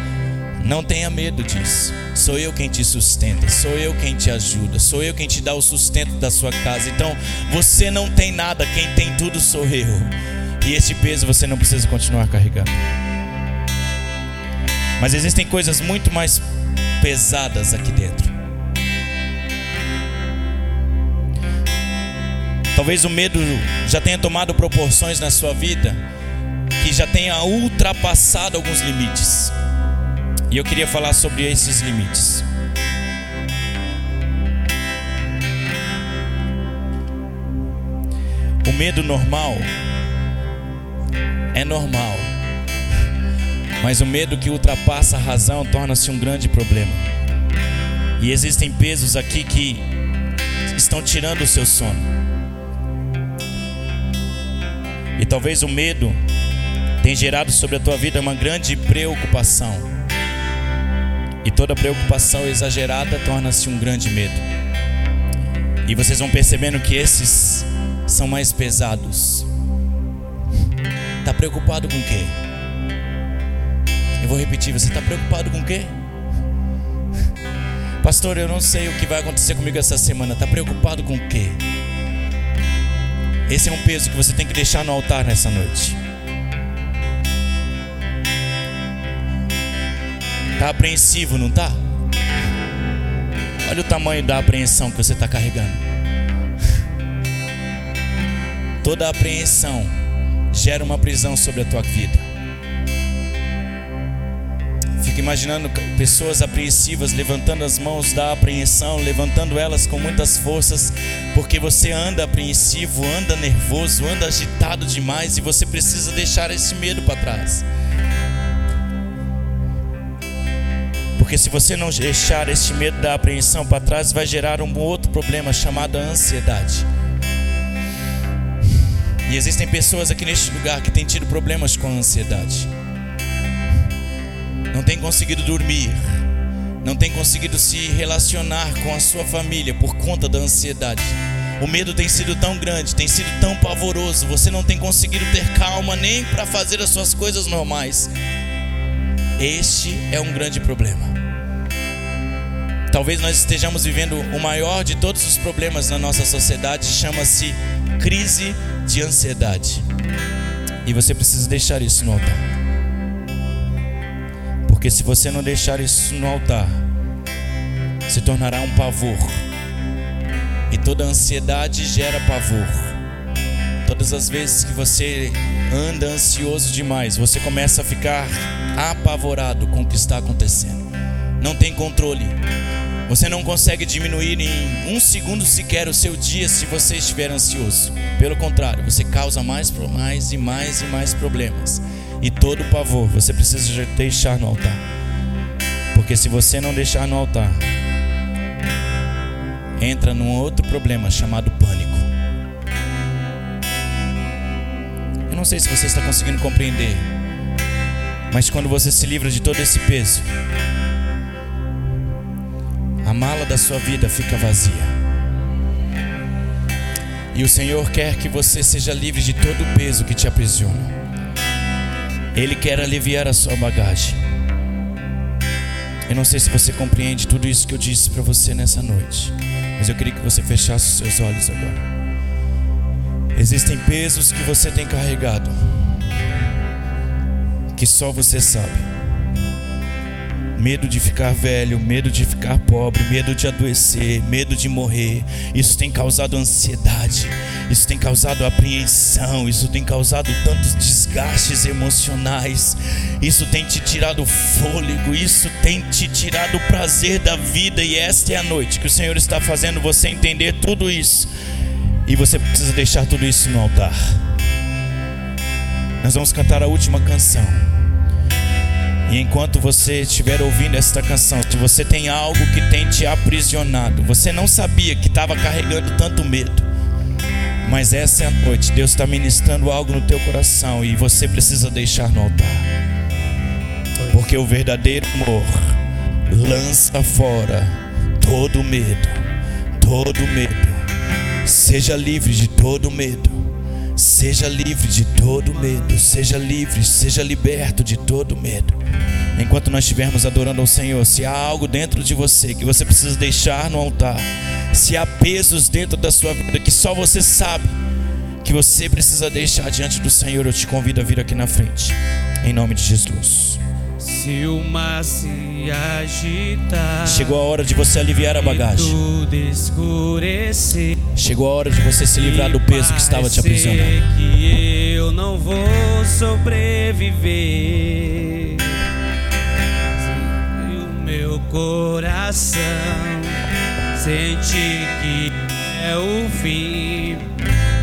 não 0.63 0.83
tenha 0.83 1.09
medo 1.09 1.43
disso. 1.43 1.93
Sou 2.15 2.37
eu 2.37 2.53
quem 2.53 2.69
te 2.69 2.83
sustenta, 2.83 3.49
sou 3.49 3.71
eu 3.71 3.93
quem 3.95 4.15
te 4.15 4.29
ajuda, 4.29 4.79
sou 4.79 5.01
eu 5.01 5.13
quem 5.13 5.27
te 5.27 5.41
dá 5.41 5.53
o 5.53 5.61
sustento 5.61 6.13
da 6.19 6.29
sua 6.29 6.51
casa. 6.63 6.89
Então, 6.89 7.15
você 7.51 7.89
não 7.89 8.09
tem 8.09 8.31
nada, 8.31 8.65
quem 8.73 8.93
tem 8.93 9.15
tudo 9.15 9.39
sou 9.39 9.65
eu. 9.65 9.87
E 10.65 10.73
esse 10.73 10.93
peso 10.95 11.25
você 11.25 11.47
não 11.47 11.57
precisa 11.57 11.87
continuar 11.87 12.27
carregando. 12.27 12.71
Mas 14.99 15.13
existem 15.13 15.45
coisas 15.45 15.81
muito 15.81 16.11
mais 16.11 16.41
pesadas 17.01 17.73
aqui 17.73 17.91
dentro. 17.91 18.31
Talvez 22.75 23.03
o 23.03 23.09
medo 23.09 23.39
já 23.87 23.99
tenha 23.99 24.17
tomado 24.17 24.53
proporções 24.53 25.19
na 25.19 25.31
sua 25.31 25.53
vida 25.53 25.95
que 26.83 26.93
já 26.93 27.05
tenha 27.05 27.43
ultrapassado 27.43 28.57
alguns 28.57 28.81
limites. 28.81 29.51
E 30.51 30.57
eu 30.57 30.65
queria 30.65 30.85
falar 30.85 31.13
sobre 31.13 31.49
esses 31.49 31.79
limites. 31.79 32.43
O 38.67 38.73
medo 38.73 39.01
normal 39.01 39.55
é 41.55 41.63
normal, 41.63 42.15
mas 43.81 44.01
o 44.01 44.05
medo 44.05 44.37
que 44.37 44.49
ultrapassa 44.49 45.15
a 45.15 45.19
razão 45.19 45.65
torna-se 45.65 46.11
um 46.11 46.19
grande 46.19 46.49
problema. 46.49 46.91
E 48.21 48.31
existem 48.31 48.69
pesos 48.73 49.15
aqui 49.15 49.45
que 49.45 49.79
estão 50.75 51.01
tirando 51.01 51.41
o 51.41 51.47
seu 51.47 51.65
sono. 51.65 51.99
E 55.17 55.25
talvez 55.25 55.63
o 55.63 55.69
medo 55.69 56.13
tenha 57.01 57.15
gerado 57.15 57.53
sobre 57.53 57.77
a 57.77 57.79
tua 57.79 57.95
vida 57.95 58.19
uma 58.19 58.35
grande 58.35 58.75
preocupação. 58.75 60.00
E 61.43 61.49
toda 61.49 61.75
preocupação 61.75 62.47
exagerada 62.47 63.19
torna-se 63.25 63.67
um 63.67 63.77
grande 63.77 64.09
medo. 64.09 64.33
E 65.87 65.95
vocês 65.95 66.19
vão 66.19 66.29
percebendo 66.29 66.79
que 66.79 66.95
esses 66.95 67.65
são 68.07 68.27
mais 68.27 68.51
pesados. 68.51 69.45
Está 71.19 71.33
preocupado 71.33 71.87
com 71.87 71.97
o 71.97 72.03
quê? 72.03 72.25
Eu 74.21 74.29
vou 74.29 74.37
repetir, 74.37 74.71
você 74.71 74.87
está 74.87 75.01
preocupado 75.01 75.49
com 75.49 75.59
o 75.59 75.65
quê? 75.65 75.85
Pastor, 78.03 78.37
eu 78.37 78.47
não 78.47 78.59
sei 78.59 78.87
o 78.87 78.93
que 78.93 79.05
vai 79.05 79.19
acontecer 79.19 79.55
comigo 79.55 79.77
essa 79.77 79.97
semana. 79.97 80.33
Está 80.33 80.47
preocupado 80.47 81.03
com 81.03 81.15
o 81.15 81.27
quê? 81.27 81.51
Esse 83.49 83.69
é 83.69 83.71
um 83.71 83.81
peso 83.83 84.09
que 84.09 84.15
você 84.15 84.33
tem 84.33 84.45
que 84.45 84.53
deixar 84.53 84.83
no 84.83 84.91
altar 84.91 85.25
nessa 85.25 85.49
noite. 85.49 86.00
Está 90.61 90.69
apreensivo, 90.69 91.39
não 91.39 91.47
está? 91.47 91.71
Olha 93.67 93.81
o 93.81 93.83
tamanho 93.83 94.21
da 94.21 94.37
apreensão 94.37 94.91
que 94.91 94.97
você 94.97 95.13
está 95.13 95.27
carregando. 95.27 95.71
Toda 98.83 99.09
apreensão 99.09 99.83
gera 100.53 100.83
uma 100.83 100.99
prisão 100.99 101.35
sobre 101.35 101.61
a 101.61 101.65
tua 101.65 101.81
vida. 101.81 102.13
Fica 105.03 105.19
imaginando 105.19 105.67
pessoas 105.97 106.43
apreensivas 106.43 107.11
levantando 107.11 107.63
as 107.63 107.79
mãos 107.79 108.13
da 108.13 108.31
apreensão, 108.31 108.97
levantando 108.97 109.57
elas 109.57 109.87
com 109.87 109.97
muitas 109.97 110.37
forças, 110.37 110.93
porque 111.33 111.59
você 111.59 111.91
anda 111.91 112.25
apreensivo, 112.25 113.03
anda 113.17 113.35
nervoso, 113.35 114.05
anda 114.05 114.27
agitado 114.27 114.85
demais 114.85 115.39
e 115.39 115.41
você 115.41 115.65
precisa 115.65 116.11
deixar 116.11 116.51
esse 116.51 116.75
medo 116.75 117.01
para 117.01 117.19
trás. 117.19 117.65
Porque 121.31 121.37
se 121.37 121.49
você 121.49 121.77
não 121.77 121.89
deixar 121.89 122.49
este 122.49 122.73
medo 122.73 122.99
da 122.99 123.13
apreensão 123.13 123.65
para 123.65 123.79
trás, 123.79 124.11
vai 124.11 124.25
gerar 124.25 124.61
um 124.61 124.77
outro 124.77 125.09
problema 125.11 125.53
chamado 125.53 125.97
ansiedade. 125.97 126.85
E 129.29 129.37
existem 129.37 129.65
pessoas 129.65 130.11
aqui 130.11 130.25
neste 130.25 130.51
lugar 130.51 130.81
que 130.81 130.91
têm 130.91 131.05
tido 131.05 131.25
problemas 131.27 131.77
com 131.77 131.87
a 131.87 131.91
ansiedade. 131.91 132.67
Não 134.75 134.83
tem 134.83 134.99
conseguido 134.99 135.41
dormir, 135.43 135.89
não 136.83 136.97
tem 136.97 137.09
conseguido 137.13 137.57
se 137.57 137.77
relacionar 137.91 138.69
com 138.83 138.93
a 138.93 138.99
sua 138.99 139.23
família 139.23 139.73
por 139.73 139.95
conta 139.95 140.27
da 140.27 140.37
ansiedade. 140.37 141.01
O 141.61 141.67
medo 141.67 141.93
tem 141.93 142.09
sido 142.09 142.35
tão 142.35 142.57
grande, 142.57 142.93
tem 142.93 143.07
sido 143.07 143.29
tão 143.39 143.55
pavoroso, 143.55 144.27
você 144.27 144.51
não 144.51 144.65
tem 144.65 144.77
conseguido 144.77 145.23
ter 145.31 145.47
calma 145.53 145.95
nem 145.95 146.25
para 146.25 146.45
fazer 146.45 146.81
as 146.81 146.89
suas 146.89 147.13
coisas 147.13 147.47
normais. 147.47 148.09
Este 149.41 149.97
é 150.11 150.21
um 150.21 150.31
grande 150.31 150.59
problema. 150.59 151.03
Talvez 152.91 153.19
nós 153.19 153.39
estejamos 153.39 153.83
vivendo 153.83 154.19
o 154.35 154.39
maior 154.39 154.83
de 154.83 154.95
todos 154.95 155.25
os 155.25 155.35
problemas 155.35 155.89
na 155.89 155.97
nossa 155.97 156.23
sociedade, 156.23 156.85
chama-se 156.85 157.51
crise 157.99 158.55
de 158.85 159.01
ansiedade. 159.01 159.83
E 160.85 160.93
você 160.93 161.15
precisa 161.15 161.49
deixar 161.49 161.81
isso 161.81 162.05
no 162.05 162.11
altar. 162.11 162.37
Porque 164.67 164.91
se 164.91 165.01
você 165.01 165.31
não 165.31 165.41
deixar 165.41 165.79
isso 165.79 166.13
no 166.13 166.27
altar, 166.27 166.67
se 168.07 168.21
tornará 168.21 168.61
um 168.61 168.69
pavor. 168.75 169.17
E 170.71 170.77
toda 170.77 171.03
ansiedade 171.03 171.83
gera 171.87 172.19
pavor. 172.27 172.90
Todas 173.91 174.13
as 174.13 174.29
vezes 174.29 174.63
que 174.63 174.71
você 174.71 175.29
anda 175.73 176.07
ansioso 176.07 176.71
demais, 176.71 177.17
você 177.17 177.41
começa 177.41 177.81
a 177.81 177.83
ficar 177.83 178.25
apavorado 178.89 179.67
com 179.67 179.81
o 179.81 179.85
que 179.85 179.97
está 179.97 180.17
acontecendo. 180.17 180.89
Não 181.43 181.53
tem 181.53 181.73
controle 181.73 182.25
Você 183.09 183.27
não 183.27 183.43
consegue 183.43 183.85
diminuir 183.85 184.39
em 184.39 184.95
um 184.95 184.97
segundo 184.97 185.43
sequer 185.43 185.89
o 185.89 185.93
seu 185.93 186.15
dia 186.15 186.47
se 186.47 186.65
você 186.65 186.95
estiver 186.95 187.29
ansioso. 187.29 187.91
Pelo 188.17 188.37
contrário, 188.37 188.81
você 188.85 189.03
causa 189.03 189.43
mais, 189.43 189.69
mais 189.69 190.31
e 190.31 190.37
mais 190.37 190.81
e 190.81 190.85
mais 190.85 191.13
problemas. 191.13 191.81
E 192.21 192.31
todo 192.31 192.63
pavor 192.71 193.09
você 193.09 193.33
precisa 193.33 193.85
deixar 193.97 194.39
no 194.39 194.47
altar. 194.47 194.77
Porque 195.95 196.15
se 196.15 196.29
você 196.29 196.61
não 196.61 196.73
deixar 196.73 197.05
no 197.09 197.17
altar, 197.17 197.51
entra 199.81 200.13
num 200.13 200.29
outro 200.29 200.65
problema 200.69 201.11
chamado 201.11 201.51
pânico. 201.51 201.90
Não 205.41 205.45
sei 205.45 205.59
se 205.59 205.67
você 205.69 205.87
está 205.87 205.99
conseguindo 206.03 206.37
compreender, 206.37 206.95
mas 208.31 208.47
quando 208.51 208.69
você 208.69 208.91
se 208.91 209.07
livra 209.07 209.27
de 209.27 209.41
todo 209.41 209.59
esse 209.59 209.79
peso, 209.79 210.21
a 213.07 213.11
mala 213.11 213.43
da 213.47 213.57
sua 213.57 213.79
vida 213.79 214.07
fica 214.07 214.37
vazia. 214.37 214.71
E 217.33 217.43
o 217.43 217.49
Senhor 217.49 217.89
quer 217.89 218.17
que 218.17 218.29
você 218.29 218.61
seja 218.61 218.93
livre 218.93 219.19
de 219.19 219.33
todo 219.33 219.63
o 219.63 219.73
peso 219.75 220.05
que 220.05 220.13
te 220.13 220.27
aprisiona. 220.27 220.91
Ele 222.35 222.53
quer 222.53 222.79
aliviar 222.79 223.27
a 223.27 223.33
sua 223.33 223.55
bagagem. 223.55 224.15
Eu 226.07 226.15
não 226.15 226.23
sei 226.23 226.39
se 226.39 226.51
você 226.51 226.71
compreende 226.71 227.25
tudo 227.27 227.47
isso 227.47 227.67
que 227.67 227.73
eu 227.73 227.79
disse 227.79 228.11
para 228.11 228.21
você 228.21 228.53
nessa 228.53 228.83
noite, 228.83 229.33
mas 229.79 229.89
eu 229.89 229.95
queria 229.95 230.13
que 230.13 230.21
você 230.21 230.43
fechasse 230.43 230.85
os 230.85 230.97
seus 230.97 231.19
olhos 231.19 231.49
agora. 231.49 232.00
Existem 233.37 233.77
pesos 233.79 234.31
que 234.31 234.43
você 234.43 234.69
tem 234.69 234.85
carregado, 234.85 235.49
que 237.75 237.85
só 237.85 238.11
você 238.11 238.39
sabe 238.39 238.91
medo 240.61 240.87
de 240.87 240.99
ficar 240.99 241.33
velho, 241.33 241.79
medo 241.79 242.11
de 242.11 242.23
ficar 242.23 242.59
pobre, 242.59 243.03
medo 243.05 243.33
de 243.33 243.47
adoecer, 243.47 244.21
medo 244.23 244.55
de 244.55 244.69
morrer. 244.69 245.23
Isso 245.55 245.75
tem 245.75 245.89
causado 245.89 246.37
ansiedade, 246.37 247.27
isso 247.69 247.87
tem 247.87 247.97
causado 247.97 248.45
apreensão, 248.45 249.49
isso 249.49 249.67
tem 249.69 249.83
causado 249.83 250.29
tantos 250.45 250.75
desgastes 250.75 251.65
emocionais, 251.65 252.77
isso 253.21 253.47
tem 253.47 253.65
te 253.65 253.79
tirado 253.79 254.23
fôlego, 254.23 255.15
isso 255.15 255.49
tem 255.63 255.81
te 255.89 256.07
tirado 256.07 256.57
o 256.57 256.67
prazer 256.67 257.19
da 257.19 257.35
vida. 257.35 257.83
E 257.83 257.95
esta 257.95 258.33
é 258.33 258.35
a 258.37 258.43
noite 258.43 258.79
que 258.79 258.87
o 258.87 258.89
Senhor 258.89 259.17
está 259.17 259.41
fazendo 259.41 259.81
você 259.81 260.09
entender 260.09 260.53
tudo 260.53 260.91
isso, 260.91 261.27
e 262.11 262.15
você 262.17 262.37
precisa 262.37 262.73
deixar 262.73 263.05
tudo 263.05 263.25
isso 263.25 263.49
no 263.49 263.61
altar. 263.61 263.93
Nós 266.03 266.13
vamos 266.13 266.33
cantar 266.33 266.61
a 266.61 266.67
última 266.67 266.99
canção. 266.99 267.45
E 269.09 269.17
enquanto 269.17 269.61
você 269.61 270.01
estiver 270.01 270.41
ouvindo 270.41 270.75
esta 270.75 271.01
canção, 271.01 271.39
se 271.49 271.55
você 271.55 271.85
tem 271.85 272.09
algo 272.09 272.45
que 272.47 272.69
tem 272.69 272.89
te 272.89 273.05
aprisionado, 273.05 274.03
você 274.03 274.33
não 274.33 274.45
sabia 274.45 274.93
que 274.93 275.07
estava 275.07 275.37
carregando 275.37 275.95
tanto 275.95 276.25
medo, 276.25 276.51
mas 277.69 277.93
essa 277.93 278.25
é 278.25 278.27
a 278.27 278.31
noite, 278.31 278.73
Deus 278.73 278.91
está 278.91 279.07
ministrando 279.07 279.71
algo 279.71 279.93
no 279.93 280.01
teu 280.01 280.19
coração 280.19 280.83
e 280.83 280.97
você 280.97 281.29
precisa 281.29 281.69
deixar 281.69 282.09
no 282.09 282.23
altar, 282.23 282.61
porque 284.11 284.35
o 284.35 284.45
verdadeiro 284.45 285.07
amor 285.13 285.43
lança 286.29 287.01
fora 287.01 287.65
todo 288.21 288.61
medo, 288.63 289.07
todo 289.79 290.19
medo. 290.27 290.70
Seja 291.45 291.95
livre 291.95 292.33
de 292.33 292.47
todo 292.47 292.89
medo. 292.89 293.29
Seja 293.95 294.47
livre 294.47 294.87
de 294.87 295.05
todo 295.05 295.53
medo, 295.53 295.99
seja 295.99 296.37
livre, 296.37 296.83
seja 296.83 297.21
liberto 297.21 297.83
de 297.83 297.97
todo 297.97 298.35
medo. 298.35 298.73
Enquanto 299.39 299.69
nós 299.69 299.83
estivermos 299.83 300.25
adorando 300.25 300.61
ao 300.61 300.67
Senhor, 300.67 301.05
se 301.05 301.25
há 301.25 301.35
algo 301.35 301.67
dentro 301.67 302.03
de 302.03 302.15
você 302.15 302.55
que 302.55 302.65
você 302.65 302.85
precisa 302.85 303.17
deixar 303.17 303.69
no 303.69 303.77
altar, 303.77 304.17
se 304.73 304.97
há 304.97 305.05
pesos 305.05 305.69
dentro 305.69 305.97
da 305.97 306.11
sua 306.11 306.33
vida 306.33 306.59
que 306.59 306.71
só 306.71 306.93
você 306.95 307.21
sabe 307.21 307.67
que 308.43 308.53
você 308.53 308.89
precisa 308.89 309.29
deixar 309.29 309.69
diante 309.69 309.99
do 309.99 310.09
Senhor, 310.09 310.45
eu 310.45 310.53
te 310.53 310.65
convido 310.65 310.99
a 310.99 311.03
vir 311.03 311.19
aqui 311.19 311.35
na 311.35 311.47
frente, 311.47 311.91
em 312.43 312.53
nome 312.53 312.73
de 312.73 312.83
Jesus. 312.83 313.59
Se 314.01 314.47
o 314.47 314.63
mar 314.63 315.03
se 315.03 315.69
agitar, 316.01 317.07
chegou 317.07 317.39
a 317.39 317.43
hora 317.43 317.63
de 317.63 317.75
você 317.75 317.99
aliviar 317.99 318.35
a 318.35 318.41
bagagem. 318.41 318.95
Chegou 321.15 321.47
a 321.47 321.53
hora 321.53 321.69
de 321.69 321.79
você 321.81 322.07
se 322.07 322.19
livrar 322.19 322.51
do 322.51 322.59
peso 322.61 322.91
que 322.93 322.99
estava 322.99 323.29
te 323.29 323.39
aprisionando. 323.39 324.03
Que 324.17 324.93
eu 324.93 325.11
não 325.11 325.37
vou 325.37 325.55
sobreviver. 326.17 327.21
E 330.67 330.75
o 330.77 331.03
meu 331.03 331.39
coração 331.51 332.59
sente 333.97 334.57
que 335.01 335.31
é 335.85 335.95
o 335.95 336.27
fim. 336.41 337.30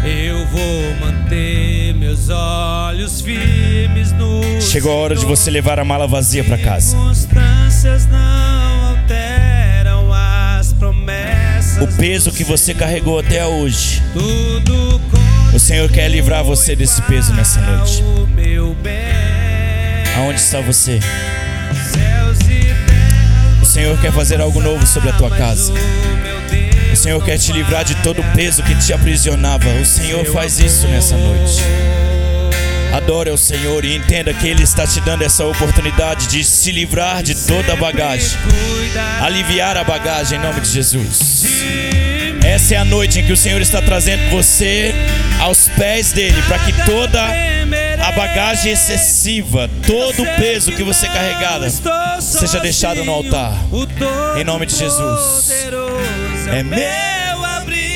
Eu 0.09 0.47
vou 0.47 0.95
manter 1.01 1.93
meus 1.95 2.31
olhos 2.31 3.21
firmes 3.21 4.11
no 4.13 4.41
Chegou 4.59 4.91
a 4.91 4.95
hora 4.95 5.15
de 5.15 5.27
você 5.27 5.51
levar 5.51 5.79
a 5.79 5.85
mala 5.85 6.07
vazia 6.07 6.43
para 6.43 6.57
casa. 6.57 6.97
não 8.11 8.89
alteram 8.89 10.11
as 10.11 10.73
promessas. 10.73 11.83
O 11.83 11.97
peso 11.99 12.33
que 12.33 12.43
você 12.43 12.73
carregou 12.73 13.19
até 13.19 13.45
hoje. 13.45 14.03
O 15.53 15.59
Senhor 15.59 15.91
quer 15.91 16.09
livrar 16.09 16.43
você 16.43 16.75
desse 16.75 17.03
peso 17.03 17.35
nessa 17.35 17.61
noite. 17.61 18.03
Aonde 20.17 20.41
está 20.41 20.63
você? 20.63 21.01
O 23.61 23.67
Senhor 23.67 24.01
quer 24.01 24.13
fazer 24.13 24.41
algo 24.41 24.59
novo 24.63 24.87
sobre 24.87 25.11
a 25.11 25.13
tua 25.13 25.29
casa. 25.31 25.75
O 26.99 27.01
Senhor 27.01 27.25
quer 27.25 27.39
te 27.39 27.53
livrar 27.53 27.85
de 27.85 27.95
todo 28.03 28.21
o 28.21 28.25
peso 28.35 28.61
que 28.61 28.75
te 28.75 28.93
aprisionava. 28.93 29.69
O 29.81 29.87
Senhor 29.87 30.25
faz 30.33 30.59
isso 30.59 30.89
nessa 30.89 31.17
noite. 31.17 31.63
Adore 32.93 33.31
ao 33.31 33.39
Senhor 33.39 33.85
e 33.85 33.95
entenda 33.95 34.35
que 34.35 34.49
Ele 34.49 34.65
está 34.65 34.85
te 34.85 35.01
dando 35.03 35.23
essa 35.23 35.47
oportunidade 35.47 36.27
de 36.27 36.43
se 36.43 36.73
livrar 36.73 37.23
de 37.23 37.37
toda 37.37 37.75
a 37.75 37.77
bagagem, 37.77 38.37
aliviar 39.23 39.77
a 39.77 39.85
bagagem 39.85 40.41
em 40.41 40.43
nome 40.43 40.61
de 40.61 40.71
Jesus. 40.71 41.45
Essa 42.45 42.75
é 42.75 42.79
a 42.79 42.85
noite 42.85 43.21
em 43.21 43.25
que 43.25 43.33
o 43.33 43.37
Senhor 43.37 43.61
está 43.61 43.81
trazendo 43.81 44.29
você 44.31 44.93
aos 45.39 45.69
pés 45.69 46.11
dele, 46.11 46.43
para 46.49 46.59
que 46.59 46.73
toda 46.85 47.23
a 47.23 48.11
bagagem 48.11 48.73
excessiva, 48.73 49.71
todo 49.87 50.25
o 50.25 50.27
peso 50.37 50.73
que 50.73 50.83
você 50.83 51.07
carregava, 51.07 51.71
seja 52.21 52.59
deixado 52.59 53.05
no 53.05 53.13
altar, 53.13 53.55
em 54.37 54.43
nome 54.43 54.67
de 54.67 54.75
Jesus. 54.75 55.53
É 56.51 56.63
meu 56.63 57.45
abrigo, 57.45 57.89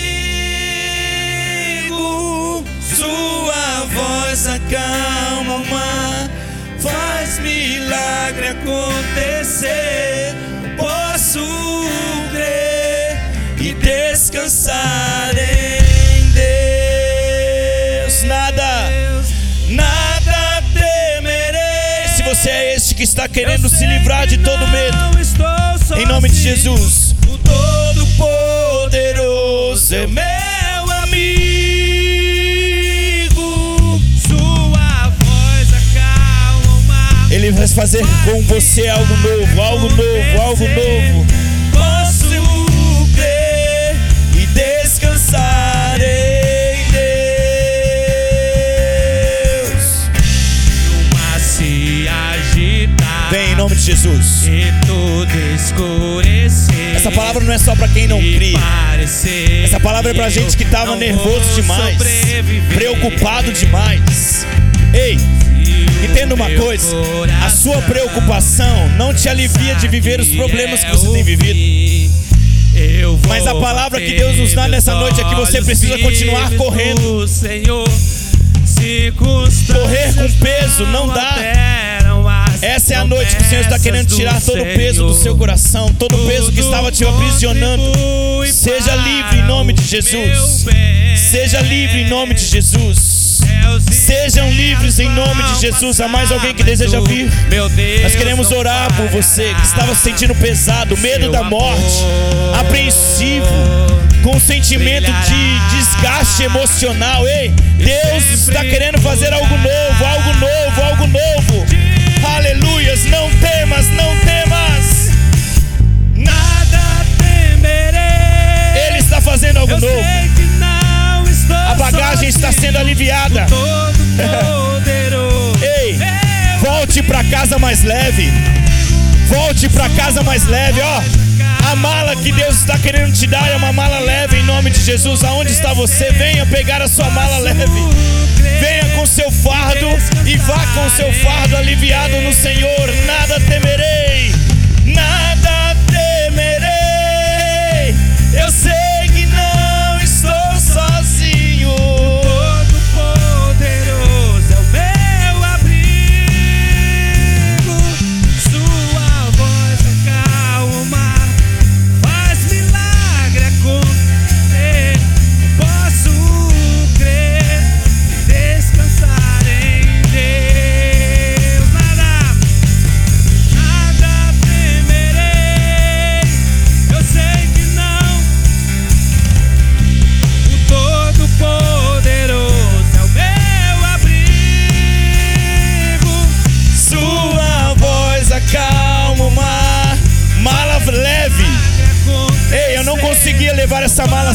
sua 2.94 3.86
voz 3.86 4.46
acalma 4.46 5.54
o 5.54 5.66
mar, 5.70 6.30
faz 6.78 7.38
milagre 7.38 8.48
acontecer. 8.48 10.34
Posso 10.76 11.40
crer 12.30 13.18
e 13.58 13.72
descansar 13.72 15.30
em 15.34 16.30
Deus. 18.04 18.22
Nada, 18.24 18.90
nada 19.70 20.62
temerei. 20.74 22.06
Se 22.14 22.22
você 22.22 22.50
é 22.50 22.74
este 22.74 22.94
que 22.94 23.02
está 23.02 23.26
querendo 23.26 23.66
se 23.70 23.86
livrar 23.86 24.26
de 24.26 24.36
todo 24.36 24.68
medo, 24.68 24.98
em 25.96 26.04
nome 26.04 26.28
de 26.28 26.38
Jesus 26.38 27.12
Todo-Poderoso 28.16 29.94
é 29.94 30.06
meu 30.06 30.24
amigo. 31.02 31.20
Sua 34.26 35.08
voz 35.08 35.68
acalma. 35.72 37.28
Ele 37.30 37.52
vai 37.52 37.68
fazer 37.68 38.04
com 38.24 38.42
você 38.42 38.88
algo 38.88 39.16
novo, 39.16 39.62
algo 39.62 39.88
novo, 39.90 40.40
algo 40.40 40.64
novo. 40.68 41.41
Vem 53.32 53.52
em 53.52 53.54
nome 53.54 53.74
de 53.74 53.80
Jesus. 53.80 54.42
Essa 56.94 57.10
palavra 57.10 57.42
não 57.42 57.50
é 57.54 57.56
só 57.56 57.74
para 57.74 57.88
quem 57.88 58.06
não 58.06 58.18
crê. 58.18 58.52
Essa 59.64 59.80
palavra 59.80 60.10
é 60.10 60.14
para 60.14 60.28
gente 60.28 60.54
que 60.54 60.64
estava 60.64 60.94
nervoso 60.96 61.54
demais, 61.54 61.96
preocupado 62.74 63.50
demais. 63.52 64.46
Ei, 64.92 65.16
entenda 66.04 66.34
uma 66.34 66.50
coisa: 66.50 66.94
a 67.42 67.48
sua 67.48 67.80
preocupação 67.80 68.90
não 68.98 69.14
te 69.14 69.26
alivia 69.30 69.76
de 69.76 69.88
viver 69.88 70.20
os 70.20 70.28
problemas 70.28 70.84
que 70.84 70.90
você 70.90 71.08
tem 71.08 71.24
vivido. 71.24 72.12
Mas 73.26 73.46
a 73.46 73.54
palavra 73.54 73.98
que 73.98 74.12
Deus 74.12 74.36
nos 74.36 74.52
dá 74.52 74.68
nessa 74.68 74.94
noite 74.94 75.22
é 75.22 75.24
que 75.24 75.34
você 75.36 75.62
precisa 75.62 75.98
continuar 76.00 76.50
correndo. 76.56 77.24
Correr 79.72 80.12
com 80.12 80.44
peso 80.44 80.84
não 80.84 81.08
dá. 81.08 81.91
Essa 82.62 82.94
é 82.94 82.96
a 82.96 83.04
noite 83.04 83.34
que 83.34 83.42
o 83.42 83.44
Senhor 83.44 83.62
está 83.62 83.76
querendo 83.76 84.06
tirar 84.06 84.40
todo 84.40 84.62
o 84.62 84.64
peso 84.64 85.04
do 85.04 85.14
seu 85.14 85.36
coração, 85.36 85.92
todo 85.98 86.14
o 86.14 86.26
peso 86.28 86.52
que 86.52 86.60
estava 86.60 86.92
te 86.92 87.04
aprisionando. 87.04 87.82
Seja 88.46 88.94
livre 88.94 89.40
em 89.40 89.42
nome 89.42 89.72
de 89.72 89.84
Jesus. 89.84 90.64
Seja 91.16 91.60
livre 91.60 92.02
em 92.02 92.08
nome 92.08 92.34
de 92.34 92.44
Jesus. 92.44 93.40
Sejam 93.90 94.48
livres 94.52 95.00
em 95.00 95.08
nome 95.08 95.42
de 95.42 95.60
Jesus. 95.60 96.00
Há 96.00 96.06
mais 96.06 96.30
alguém 96.30 96.54
que 96.54 96.62
deseja 96.62 97.00
vir? 97.00 97.28
Nós 98.00 98.14
queremos 98.14 98.52
orar 98.52 98.94
por 98.94 99.08
você 99.08 99.52
que 99.54 99.66
estava 99.66 99.92
se 99.96 100.02
sentindo 100.02 100.34
pesado, 100.36 100.96
medo 100.98 101.32
da 101.32 101.42
morte, 101.42 102.04
apreensivo, 102.60 103.46
com 104.22 104.36
um 104.36 104.40
sentimento 104.40 105.10
de 105.10 105.76
desgaste 105.76 106.44
emocional. 106.44 107.26
Ei, 107.26 107.50
Deus 107.76 108.24
está 108.46 108.64
querendo 108.64 109.00
fazer 109.00 109.32
algo 109.32 109.56
novo, 109.56 110.04
algo 110.04 110.38
novo, 110.38 110.82
algo 110.82 111.06
novo. 111.08 111.81
Aleluias, 112.36 113.04
não 113.06 113.30
temas, 113.36 113.88
não 113.90 114.16
temas. 114.20 115.10
Nada 116.16 117.04
temerei. 117.18 118.88
Ele 118.88 118.98
está 118.98 119.20
fazendo 119.20 119.58
algo 119.58 119.78
novo. 119.78 120.04
A 121.68 121.74
bagagem 121.74 122.28
está 122.28 122.50
sendo 122.52 122.78
aliviada. 122.78 123.46
Ei, 125.62 125.98
volte 126.60 127.02
para 127.02 127.22
casa 127.24 127.58
mais 127.58 127.82
leve. 127.82 128.32
Volte 129.28 129.68
para 129.68 129.88
casa 129.90 130.22
mais 130.22 130.44
leve, 130.44 130.80
ó. 130.80 131.02
A 131.70 131.76
mala 131.76 132.16
que 132.16 132.32
Deus 132.32 132.56
está 132.56 132.76
querendo 132.78 133.12
te 133.12 133.26
dar 133.26 133.48
é 133.50 133.56
uma 133.56 133.72
mala 133.72 133.98
leve 134.00 134.38
em 134.38 134.44
nome 134.44 134.70
de 134.70 134.80
Jesus. 134.80 135.22
Aonde 135.24 135.52
está 135.52 135.72
você? 135.72 136.10
Venha 136.12 136.44
pegar 136.46 136.82
a 136.82 136.88
sua 136.88 137.08
mala 137.10 137.38
leve. 137.38 137.62
Venha 138.60 138.88
com 138.96 139.06
seu 139.06 139.30
fardo 139.30 139.88
e 140.26 140.36
vá 140.38 140.66
com 140.74 140.88
seu 140.88 141.12
fardo 141.14 141.56
aliviado 141.56 142.20
no 142.20 142.32
Senhor. 142.32 142.92
Nada 143.06 143.40
temerei. 143.40 144.41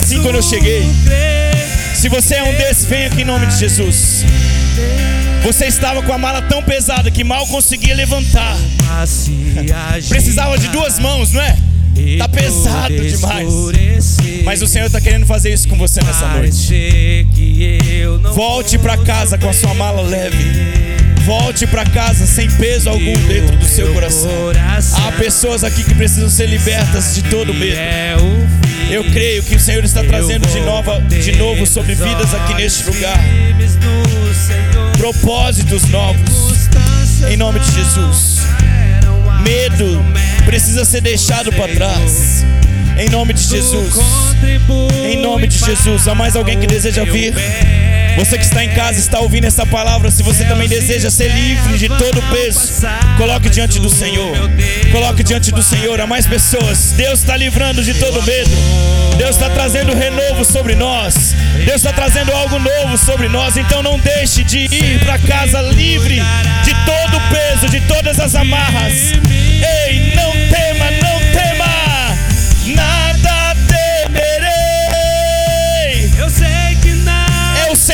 Assim 0.07 0.21
quando 0.21 0.35
eu 0.35 0.41
cheguei. 0.41 0.83
Se 1.93 2.07
você 2.07 2.35
é 2.35 2.43
um 2.43 2.53
desses, 2.53 2.85
vem 2.85 3.05
aqui 3.07 3.23
em 3.23 3.25
nome 3.25 3.45
de 3.47 3.57
Jesus. 3.57 4.23
Você 5.43 5.65
estava 5.65 6.01
com 6.01 6.13
a 6.13 6.17
mala 6.17 6.41
tão 6.43 6.63
pesada 6.63 7.11
que 7.11 7.25
mal 7.25 7.45
conseguia 7.47 7.93
levantar. 7.93 8.55
Precisava 10.07 10.57
de 10.57 10.69
duas 10.69 10.97
mãos, 10.97 11.33
não 11.33 11.41
é? 11.41 11.57
Tá 12.19 12.29
pesado 12.29 12.95
demais. 12.95 14.17
Mas 14.45 14.61
o 14.61 14.67
Senhor 14.67 14.85
está 14.85 15.01
querendo 15.01 15.25
fazer 15.25 15.51
isso 15.51 15.67
com 15.67 15.77
você 15.77 16.01
nessa 16.01 16.25
noite. 16.29 17.27
Volte 18.33 18.77
para 18.77 18.95
casa 18.97 19.37
com 19.37 19.49
a 19.49 19.53
sua 19.53 19.73
mala 19.73 20.03
leve. 20.03 20.37
Volte 21.25 21.67
para 21.67 21.83
casa 21.83 22.25
sem 22.25 22.49
peso 22.51 22.89
algum 22.89 23.13
dentro 23.27 23.57
do 23.57 23.65
seu 23.65 23.93
coração. 23.93 24.31
Há 25.05 25.11
pessoas 25.13 25.65
aqui 25.65 25.83
que 25.83 25.95
precisam 25.95 26.29
ser 26.29 26.47
libertas 26.47 27.13
de 27.15 27.23
todo 27.23 27.53
medo. 27.53 27.75
Eu 28.89 29.03
creio 29.11 29.43
que 29.43 29.55
o 29.55 29.59
Senhor 29.59 29.83
está 29.83 30.03
trazendo 30.03 30.47
de, 30.47 30.59
nova, 30.61 31.01
de 31.01 31.31
novo 31.33 31.65
sobre 31.65 31.93
vidas 31.93 32.33
aqui 32.33 32.53
neste 32.55 32.85
lugar 32.85 33.17
propósitos 34.97 35.83
novos. 35.89 36.67
Em 37.29 37.37
nome 37.37 37.59
de 37.59 37.71
Jesus. 37.71 38.39
Medo 39.43 40.03
precisa 40.45 40.83
ser 40.83 41.01
deixado 41.01 41.51
para 41.53 41.73
trás. 41.73 42.43
Em 42.97 43.09
nome 43.09 43.33
de 43.33 43.43
Jesus. 43.43 43.95
Em 45.05 45.21
nome 45.21 45.47
de 45.47 45.57
Jesus. 45.57 46.07
Há 46.07 46.15
mais 46.15 46.35
alguém 46.35 46.59
que 46.59 46.65
deseja 46.65 47.03
vir? 47.03 47.33
Você 48.17 48.35
que 48.35 48.43
está 48.43 48.63
em 48.63 48.69
casa, 48.69 48.99
está 48.99 49.19
ouvindo 49.19 49.45
essa 49.45 49.63
palavra, 49.63 50.09
se 50.09 50.23
você 50.23 50.43
também 50.43 50.67
deseja 50.67 51.11
ser 51.11 51.31
livre 51.31 51.77
de 51.77 51.87
todo 51.87 52.19
peso, 52.31 52.59
coloque 53.15 53.47
diante 53.47 53.79
do 53.79 53.89
Senhor. 53.89 54.35
Coloque 54.91 55.21
diante 55.23 55.51
do 55.51 55.61
Senhor. 55.61 56.01
Há 56.01 56.07
mais 56.07 56.25
pessoas. 56.25 56.93
Deus 56.93 57.19
está 57.19 57.37
livrando 57.37 57.83
de 57.83 57.93
todo 57.93 58.23
medo. 58.23 58.49
Deus 59.17 59.35
está 59.35 59.51
trazendo 59.51 59.93
renovo 59.93 60.43
sobre 60.43 60.73
nós. 60.73 61.35
Deus 61.63 61.75
está 61.75 61.93
trazendo 61.93 62.31
algo 62.31 62.57
novo 62.57 62.97
sobre 62.97 63.29
nós. 63.29 63.55
Então 63.55 63.83
não 63.83 63.99
deixe 63.99 64.43
de 64.43 64.65
ir 64.65 64.99
para 65.05 65.19
casa 65.19 65.61
livre 65.61 66.15
de 66.63 66.73
todo 66.85 67.17
o 67.17 67.29
peso, 67.29 67.69
de 67.69 67.81
todas 67.81 68.19
as 68.19 68.33
amarras. 68.33 68.93
Ei, 69.13 70.13
não 70.15 70.31
tema, 70.31 70.89
não 71.03 71.16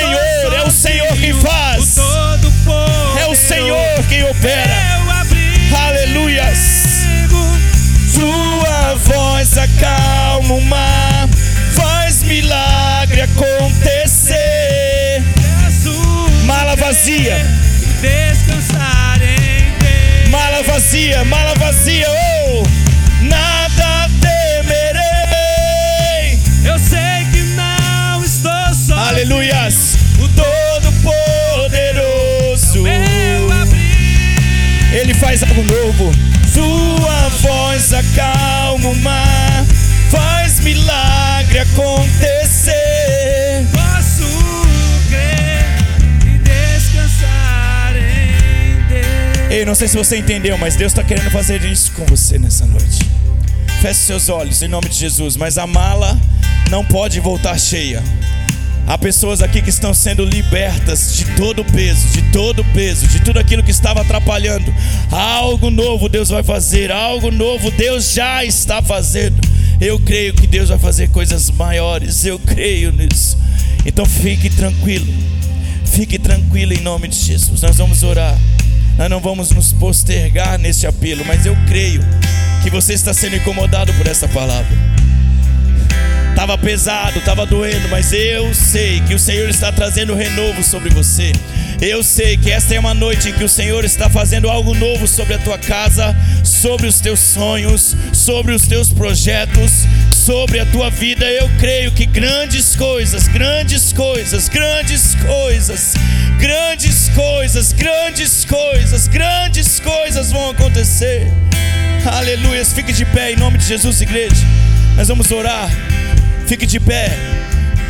Senhor, 0.03 0.53
é 0.53 0.63
o 0.63 0.71
Senhor 0.71 1.17
quem 1.17 1.33
faz. 1.33 1.97
É 3.19 3.25
o 3.27 3.35
Senhor 3.35 4.03
quem 4.09 4.23
opera. 4.23 4.73
Aleluias. 5.87 6.57
Sua 8.13 8.95
voz 8.95 9.57
acalma 9.57 10.53
o 10.55 10.61
mar, 10.61 11.29
faz 11.73 12.23
milagre 12.23 13.21
acontecer. 13.21 15.23
Mala 16.45 16.75
vazia, 16.75 17.37
Descansar 18.01 19.19
em 19.21 19.71
Deus. 19.79 20.29
mala 20.29 20.63
vazia, 20.63 21.23
mala 21.25 21.53
vazia. 21.55 22.05
Oh, 22.09 22.63
nada 23.21 23.62
Algo 35.53 35.71
novo. 35.71 36.11
Sua 36.51 37.29
voz 37.41 37.93
acalma 37.93 38.89
o 38.89 38.95
mar, 39.01 39.63
faz 40.09 40.59
milagre 40.61 41.59
acontecer. 41.59 42.73
Posso 43.71 44.23
crer 45.09 45.77
e 46.25 46.39
descansar 46.39 47.95
em 47.95 48.87
Deus. 48.87 49.51
Ei, 49.51 49.63
não 49.63 49.75
sei 49.75 49.87
se 49.87 49.95
você 49.95 50.17
entendeu, 50.17 50.57
mas 50.57 50.75
Deus 50.75 50.91
está 50.91 51.03
querendo 51.03 51.29
fazer 51.29 51.63
isso 51.65 51.91
com 51.91 52.03
você 52.05 52.39
nessa 52.39 52.65
noite. 52.65 53.07
Feche 53.79 53.99
seus 53.99 54.29
olhos 54.29 54.63
em 54.63 54.67
nome 54.67 54.89
de 54.89 54.95
Jesus, 54.95 55.37
mas 55.37 55.59
a 55.59 55.67
mala 55.67 56.17
não 56.71 56.83
pode 56.83 57.19
voltar 57.19 57.59
cheia. 57.59 58.01
Há 58.85 58.97
pessoas 58.97 59.41
aqui 59.41 59.61
que 59.61 59.69
estão 59.69 59.93
sendo 59.93 60.25
libertas 60.25 61.15
de 61.15 61.25
todo 61.37 61.61
o 61.61 61.65
peso, 61.65 62.07
de 62.09 62.21
todo 62.31 62.61
o 62.61 62.65
peso, 62.65 63.07
de 63.07 63.21
tudo 63.21 63.39
aquilo 63.39 63.63
que 63.63 63.71
estava 63.71 64.01
atrapalhando. 64.01 64.73
Algo 65.09 65.69
novo 65.69 66.09
Deus 66.09 66.29
vai 66.29 66.43
fazer, 66.43 66.91
algo 66.91 67.31
novo 67.31 67.71
Deus 67.71 68.11
já 68.11 68.43
está 68.43 68.81
fazendo. 68.81 69.39
Eu 69.79 69.99
creio 69.99 70.33
que 70.33 70.45
Deus 70.45 70.69
vai 70.69 70.77
fazer 70.77 71.09
coisas 71.09 71.49
maiores, 71.49 72.25
eu 72.25 72.37
creio 72.37 72.91
nisso. 72.91 73.37
Então 73.85 74.05
fique 74.05 74.49
tranquilo, 74.49 75.11
fique 75.85 76.19
tranquilo 76.19 76.73
em 76.73 76.81
nome 76.81 77.07
de 77.07 77.17
Jesus. 77.17 77.61
Nós 77.61 77.77
vamos 77.77 78.03
orar, 78.03 78.37
nós 78.97 79.09
não 79.09 79.21
vamos 79.21 79.51
nos 79.51 79.71
postergar 79.71 80.59
nesse 80.59 80.85
apelo, 80.85 81.23
mas 81.25 81.45
eu 81.45 81.55
creio 81.67 82.01
que 82.61 82.69
você 82.69 82.93
está 82.93 83.13
sendo 83.13 83.37
incomodado 83.37 83.93
por 83.93 84.07
essa 84.07 84.27
palavra. 84.27 84.92
Estava 86.43 86.57
pesado, 86.57 87.19
estava 87.19 87.45
doendo, 87.45 87.87
mas 87.87 88.11
eu 88.11 88.53
sei 88.53 88.99
que 89.07 89.15
o 89.15 89.19
Senhor 89.19 89.47
está 89.47 89.71
trazendo 89.71 90.13
renovo 90.13 90.61
sobre 90.61 90.89
você. 90.89 91.31
Eu 91.79 92.03
sei 92.03 92.35
que 92.35 92.51
esta 92.51 92.75
é 92.75 92.79
uma 92.81 92.93
noite 92.93 93.29
em 93.29 93.33
que 93.33 93.45
o 93.45 93.47
Senhor 93.47 93.85
está 93.85 94.09
fazendo 94.09 94.49
algo 94.49 94.73
novo 94.73 95.07
sobre 95.07 95.35
a 95.35 95.37
tua 95.37 95.57
casa, 95.57 96.13
sobre 96.43 96.85
os 96.85 96.99
teus 96.99 97.21
sonhos, 97.21 97.95
sobre 98.11 98.51
os 98.51 98.67
teus 98.67 98.89
projetos, 98.89 99.71
sobre 100.13 100.59
a 100.59 100.65
tua 100.65 100.89
vida. 100.89 101.25
Eu 101.25 101.49
creio 101.59 101.93
que 101.93 102.05
grandes 102.05 102.75
coisas, 102.75 103.25
grandes 103.25 103.93
coisas, 103.93 104.49
grandes 104.49 105.15
coisas, 105.15 105.93
grandes 106.39 107.09
coisas, 107.15 107.71
grandes 107.71 108.43
coisas, 108.43 109.07
grandes 109.07 109.79
coisas 109.79 110.29
vão 110.29 110.49
acontecer. 110.49 111.25
Aleluia. 112.05 112.65
Fique 112.65 112.91
de 112.91 113.05
pé 113.05 113.31
em 113.31 113.37
nome 113.37 113.57
de 113.57 113.65
Jesus, 113.65 114.01
igreja. 114.01 114.45
Nós 114.97 115.07
vamos 115.07 115.31
orar. 115.31 115.71
Fique 116.47 116.65
de 116.65 116.79
pé. 116.79 117.09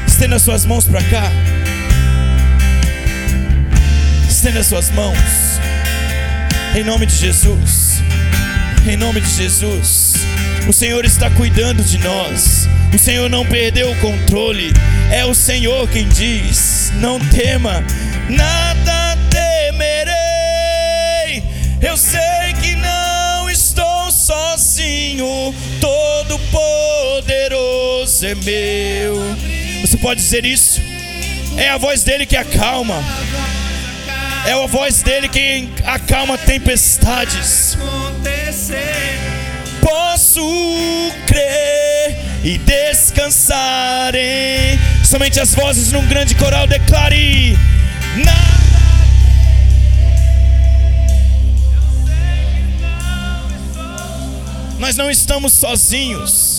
Estenda 0.08 0.38
suas 0.38 0.66
mãos 0.66 0.86
para 0.86 1.02
cá. 1.04 1.32
Estenda 4.30 4.64
suas 4.64 4.92
mãos. 4.92 5.18
Em 6.76 6.84
nome 6.84 7.06
de 7.06 7.16
Jesus. 7.16 8.02
Em 8.88 8.96
nome 8.96 9.22
de 9.22 9.30
Jesus. 9.30 10.14
O 10.68 10.74
Senhor 10.74 11.04
está 11.04 11.30
cuidando 11.32 11.84
de 11.84 11.98
nós. 11.98 12.70
O 12.94 13.00
Senhor 13.00 13.30
não 13.30 13.46
perdeu 13.46 13.92
o 13.92 13.96
controle. 14.00 14.72
É 15.12 15.26
o 15.26 15.34
Senhor 15.34 15.88
quem 15.90 16.08
diz: 16.10 16.92
Não 16.96 17.20
tema, 17.20 17.84
nada 18.30 19.18
temerei. 19.30 20.14
Eu 21.82 21.98
sei 21.98 22.54
que 22.62 22.76
não 22.76 23.50
estou 23.50 24.12
sozinho. 24.12 25.54
Todo 25.82 26.38
poderoso 26.52 27.73
é 28.04 28.36
meu. 28.36 29.16
Você 29.80 29.96
pode 29.96 30.20
dizer 30.20 30.46
isso? 30.46 30.82
É 31.56 31.70
a 31.70 31.78
voz 31.78 32.04
dele 32.04 32.26
que 32.26 32.36
acalma. 32.36 33.02
É 34.46 34.52
a 34.52 34.66
voz 34.68 35.02
dele 35.02 35.30
que 35.30 35.70
acalma 35.86 36.38
tempestades. 36.38 37.78
Posso 39.80 40.42
crer 41.26 42.18
e 42.44 42.58
descansar 42.58 44.14
em. 44.16 44.78
Somente 45.06 45.40
as 45.40 45.56
vozes 45.56 45.94
num 45.94 46.06
grande 46.06 46.36
coral 46.36 46.68
declare: 46.68 47.58
Nada. 48.18 48.54
Nós 54.78 54.98
não 54.98 55.10
estamos 55.10 55.54
sozinhos. 55.54 56.53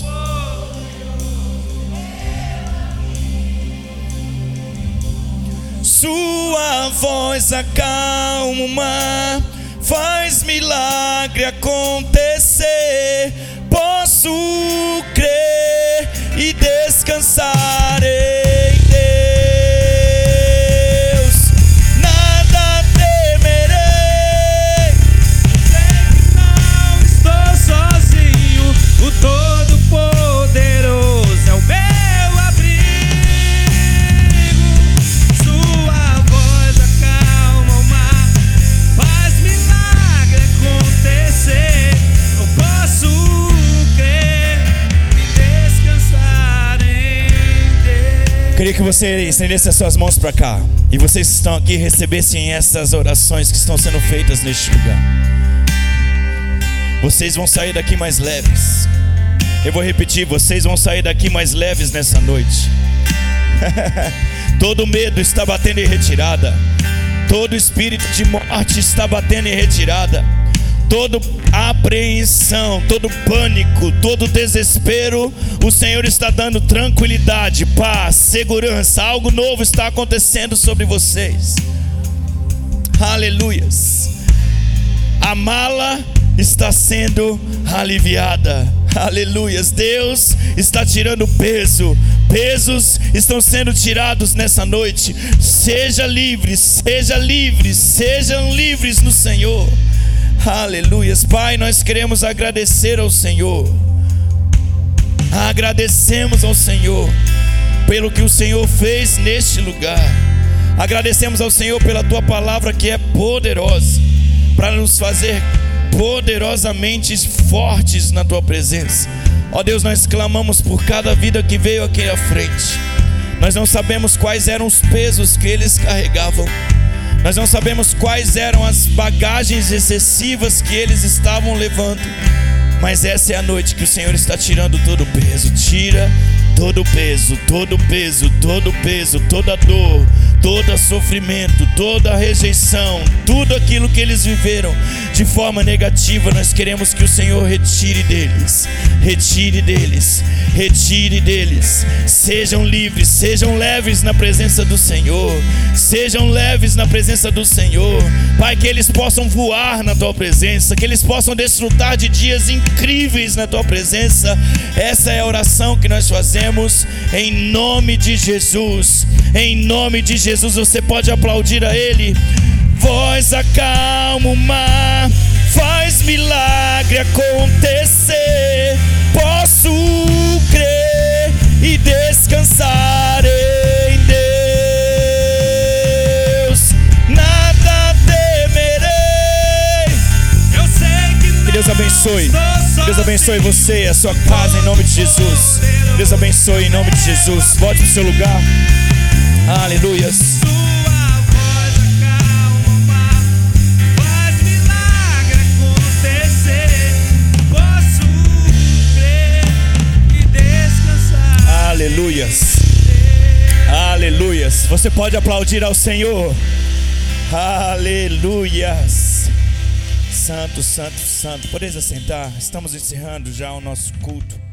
Sua 6.04 6.90
voz 6.90 7.50
acalma 7.50 8.62
o 8.62 8.68
mar, 8.68 9.40
faz 9.80 10.42
milagre 10.42 11.46
acontecer. 11.46 13.32
Posso 13.70 14.28
crer 15.14 16.10
e 16.36 16.52
descansar 16.52 18.02
que 48.74 48.82
você 48.82 49.28
estendesse 49.28 49.68
as 49.68 49.76
suas 49.76 49.96
mãos 49.96 50.18
para 50.18 50.32
cá 50.32 50.60
e 50.90 50.98
vocês 50.98 51.28
que 51.28 51.34
estão 51.34 51.54
aqui 51.54 51.76
recebessem 51.76 52.52
essas 52.52 52.92
orações 52.92 53.50
que 53.52 53.56
estão 53.56 53.78
sendo 53.78 54.00
feitas 54.00 54.42
neste 54.42 54.68
lugar. 54.72 54.98
Vocês 57.00 57.36
vão 57.36 57.46
sair 57.46 57.72
daqui 57.72 57.96
mais 57.96 58.18
leves. 58.18 58.88
Eu 59.64 59.72
vou 59.72 59.82
repetir, 59.82 60.26
vocês 60.26 60.64
vão 60.64 60.76
sair 60.76 61.02
daqui 61.02 61.30
mais 61.30 61.52
leves 61.52 61.92
nessa 61.92 62.20
noite. 62.20 62.68
Todo 64.58 64.86
medo 64.88 65.20
está 65.20 65.46
batendo 65.46 65.78
em 65.78 65.86
retirada. 65.86 66.52
Todo 67.28 67.54
espírito 67.54 68.06
de 68.08 68.24
morte 68.24 68.80
está 68.80 69.06
batendo 69.06 69.46
em 69.46 69.54
retirada. 69.54 70.24
Toda 70.88 71.18
apreensão, 71.52 72.82
todo 72.88 73.08
pânico, 73.26 73.92
todo 74.00 74.28
desespero, 74.28 75.32
o 75.64 75.70
Senhor 75.70 76.04
está 76.04 76.30
dando 76.30 76.60
tranquilidade, 76.60 77.66
paz, 77.66 78.16
segurança. 78.16 79.02
Algo 79.02 79.30
novo 79.30 79.62
está 79.62 79.86
acontecendo 79.88 80.56
sobre 80.56 80.84
vocês. 80.84 81.56
Aleluias. 83.00 84.10
A 85.20 85.34
mala 85.34 85.98
está 86.38 86.70
sendo 86.70 87.40
aliviada. 87.72 88.72
Aleluias. 88.94 89.70
Deus 89.70 90.36
está 90.56 90.84
tirando 90.86 91.26
peso. 91.26 91.96
Pesos 92.28 93.00
estão 93.12 93.40
sendo 93.40 93.72
tirados 93.72 94.34
nessa 94.34 94.64
noite. 94.64 95.14
Seja 95.40 96.06
livre, 96.06 96.56
seja 96.56 97.16
livre, 97.16 97.74
sejam 97.74 98.54
livres 98.54 99.00
no 99.00 99.10
Senhor. 99.10 99.68
Aleluias. 100.44 101.24
Pai, 101.24 101.56
nós 101.56 101.82
queremos 101.82 102.24
agradecer 102.24 102.98
ao 102.98 103.10
Senhor. 103.10 103.68
Agradecemos 105.48 106.44
ao 106.44 106.54
Senhor 106.54 107.10
pelo 107.86 108.10
que 108.10 108.22
o 108.22 108.28
Senhor 108.28 108.66
fez 108.68 109.18
neste 109.18 109.60
lugar. 109.60 110.00
Agradecemos 110.78 111.40
ao 111.40 111.50
Senhor 111.50 111.82
pela 111.82 112.02
tua 112.02 112.22
palavra 112.22 112.72
que 112.72 112.90
é 112.90 112.98
poderosa 112.98 114.00
para 114.56 114.72
nos 114.72 114.98
fazer 114.98 115.42
poderosamente 115.96 117.16
fortes 117.48 118.10
na 118.10 118.24
tua 118.24 118.42
presença. 118.42 119.08
Ó 119.52 119.62
Deus, 119.62 119.82
nós 119.82 120.06
clamamos 120.06 120.60
por 120.60 120.84
cada 120.84 121.14
vida 121.14 121.42
que 121.42 121.56
veio 121.56 121.84
aqui 121.84 122.08
à 122.08 122.16
frente. 122.16 122.78
Nós 123.40 123.54
não 123.54 123.66
sabemos 123.66 124.16
quais 124.16 124.48
eram 124.48 124.66
os 124.66 124.80
pesos 124.80 125.36
que 125.36 125.46
eles 125.46 125.78
carregavam. 125.78 126.46
Nós 127.24 127.36
não 127.36 127.46
sabemos 127.46 127.94
quais 127.94 128.36
eram 128.36 128.62
as 128.62 128.86
bagagens 128.86 129.72
excessivas 129.72 130.60
que 130.60 130.74
eles 130.74 131.04
estavam 131.04 131.54
levando. 131.54 132.02
Mas 132.82 133.02
essa 133.02 133.32
é 133.32 133.36
a 133.36 133.40
noite 133.40 133.74
que 133.74 133.82
o 133.82 133.86
Senhor 133.86 134.14
está 134.14 134.36
tirando 134.36 134.78
todo 134.84 135.04
o 135.04 135.06
peso. 135.06 135.50
Tira 135.54 136.10
todo 136.56 136.84
peso, 136.84 137.36
todo 137.46 137.78
peso, 137.78 138.30
todo 138.40 138.72
peso, 138.82 139.20
toda 139.28 139.56
dor, 139.56 140.06
todo 140.40 140.76
sofrimento, 140.78 141.66
toda 141.76 142.16
rejeição, 142.16 143.02
tudo 143.26 143.54
aquilo 143.54 143.88
que 143.88 144.00
eles 144.00 144.24
viveram 144.24 144.74
de 145.12 145.24
forma 145.24 145.62
negativa, 145.62 146.30
nós 146.32 146.52
queremos 146.52 146.92
que 146.92 147.02
o 147.02 147.08
Senhor 147.08 147.44
retire 147.44 148.02
deles, 148.04 148.68
retire 149.00 149.62
deles, 149.62 150.22
retire 150.54 151.20
deles. 151.20 151.86
Sejam 152.06 152.64
livres, 152.64 153.08
sejam 153.08 153.56
leves 153.56 154.02
na 154.02 154.14
presença 154.14 154.64
do 154.64 154.76
Senhor, 154.76 155.32
sejam 155.74 156.28
leves 156.28 156.76
na 156.76 156.86
presença 156.86 157.30
do 157.30 157.44
Senhor, 157.44 158.02
Pai, 158.38 158.56
que 158.56 158.66
eles 158.66 158.90
possam 158.90 159.28
voar 159.28 159.82
na 159.82 159.94
tua 159.94 160.12
presença, 160.12 160.76
que 160.76 160.84
eles 160.84 161.02
possam 161.02 161.34
desfrutar 161.34 161.96
de 161.96 162.08
dias 162.08 162.48
incríveis 162.48 163.36
na 163.36 163.46
tua 163.46 163.64
presença. 163.64 164.38
Essa 164.76 165.12
é 165.12 165.20
a 165.20 165.26
oração 165.26 165.76
que 165.78 165.88
nós 165.88 166.08
fazemos 166.08 166.43
em 167.12 167.50
nome 167.50 167.96
de 167.96 168.16
Jesus. 168.16 169.06
Em 169.34 169.64
nome 169.64 170.02
de 170.02 170.18
Jesus, 170.18 170.56
você 170.56 170.82
pode 170.82 171.10
aplaudir 171.10 171.64
a 171.64 171.74
Ele. 171.74 172.14
Voz 172.76 173.32
acalma 173.32 174.28
o 174.28 174.36
mar, 174.36 175.08
faz 175.52 176.02
milagre 176.02 176.98
acontecer. 176.98 178.76
Posso 179.14 179.70
crer 180.50 181.32
e 181.62 181.78
descansar 181.78 183.24
em 183.24 183.98
Deus. 186.44 186.74
Nada 187.08 187.96
temerei. 188.06 189.86
Eu 190.54 190.66
sei 190.68 191.14
que 191.22 191.52
Deus 191.52 191.70
abençoe. 191.70 192.30
Deus 192.84 192.98
abençoe 192.98 193.38
você 193.38 193.84
e 193.84 193.88
a 193.88 193.94
sua 193.94 194.14
casa 194.14 194.58
em 194.58 194.62
nome 194.62 194.84
de 194.84 194.90
Jesus. 194.90 195.60
Deus 195.96 196.12
abençoe 196.12 196.64
em 196.64 196.70
nome 196.70 196.90
de 196.90 197.00
Jesus. 197.00 197.56
Volte 197.56 197.82
o 197.82 197.86
seu 197.86 198.02
lugar. 198.02 198.40
Aleluias. 199.62 200.40
Aleluias. 211.70 212.56
Aleluias. 213.92 214.66
Você 214.66 214.90
pode 214.90 215.16
aplaudir 215.16 215.64
ao 215.64 215.74
Senhor. 215.74 216.34
Aleluias. 217.32 219.03
Santo, 220.24 220.62
santo, 220.62 220.98
santo. 220.98 221.48
Podeis 221.48 221.76
assentar. 221.76 222.32
Estamos 222.38 222.74
encerrando 222.74 223.30
já 223.30 223.52
o 223.52 223.60
nosso 223.60 223.92
culto. 223.98 224.43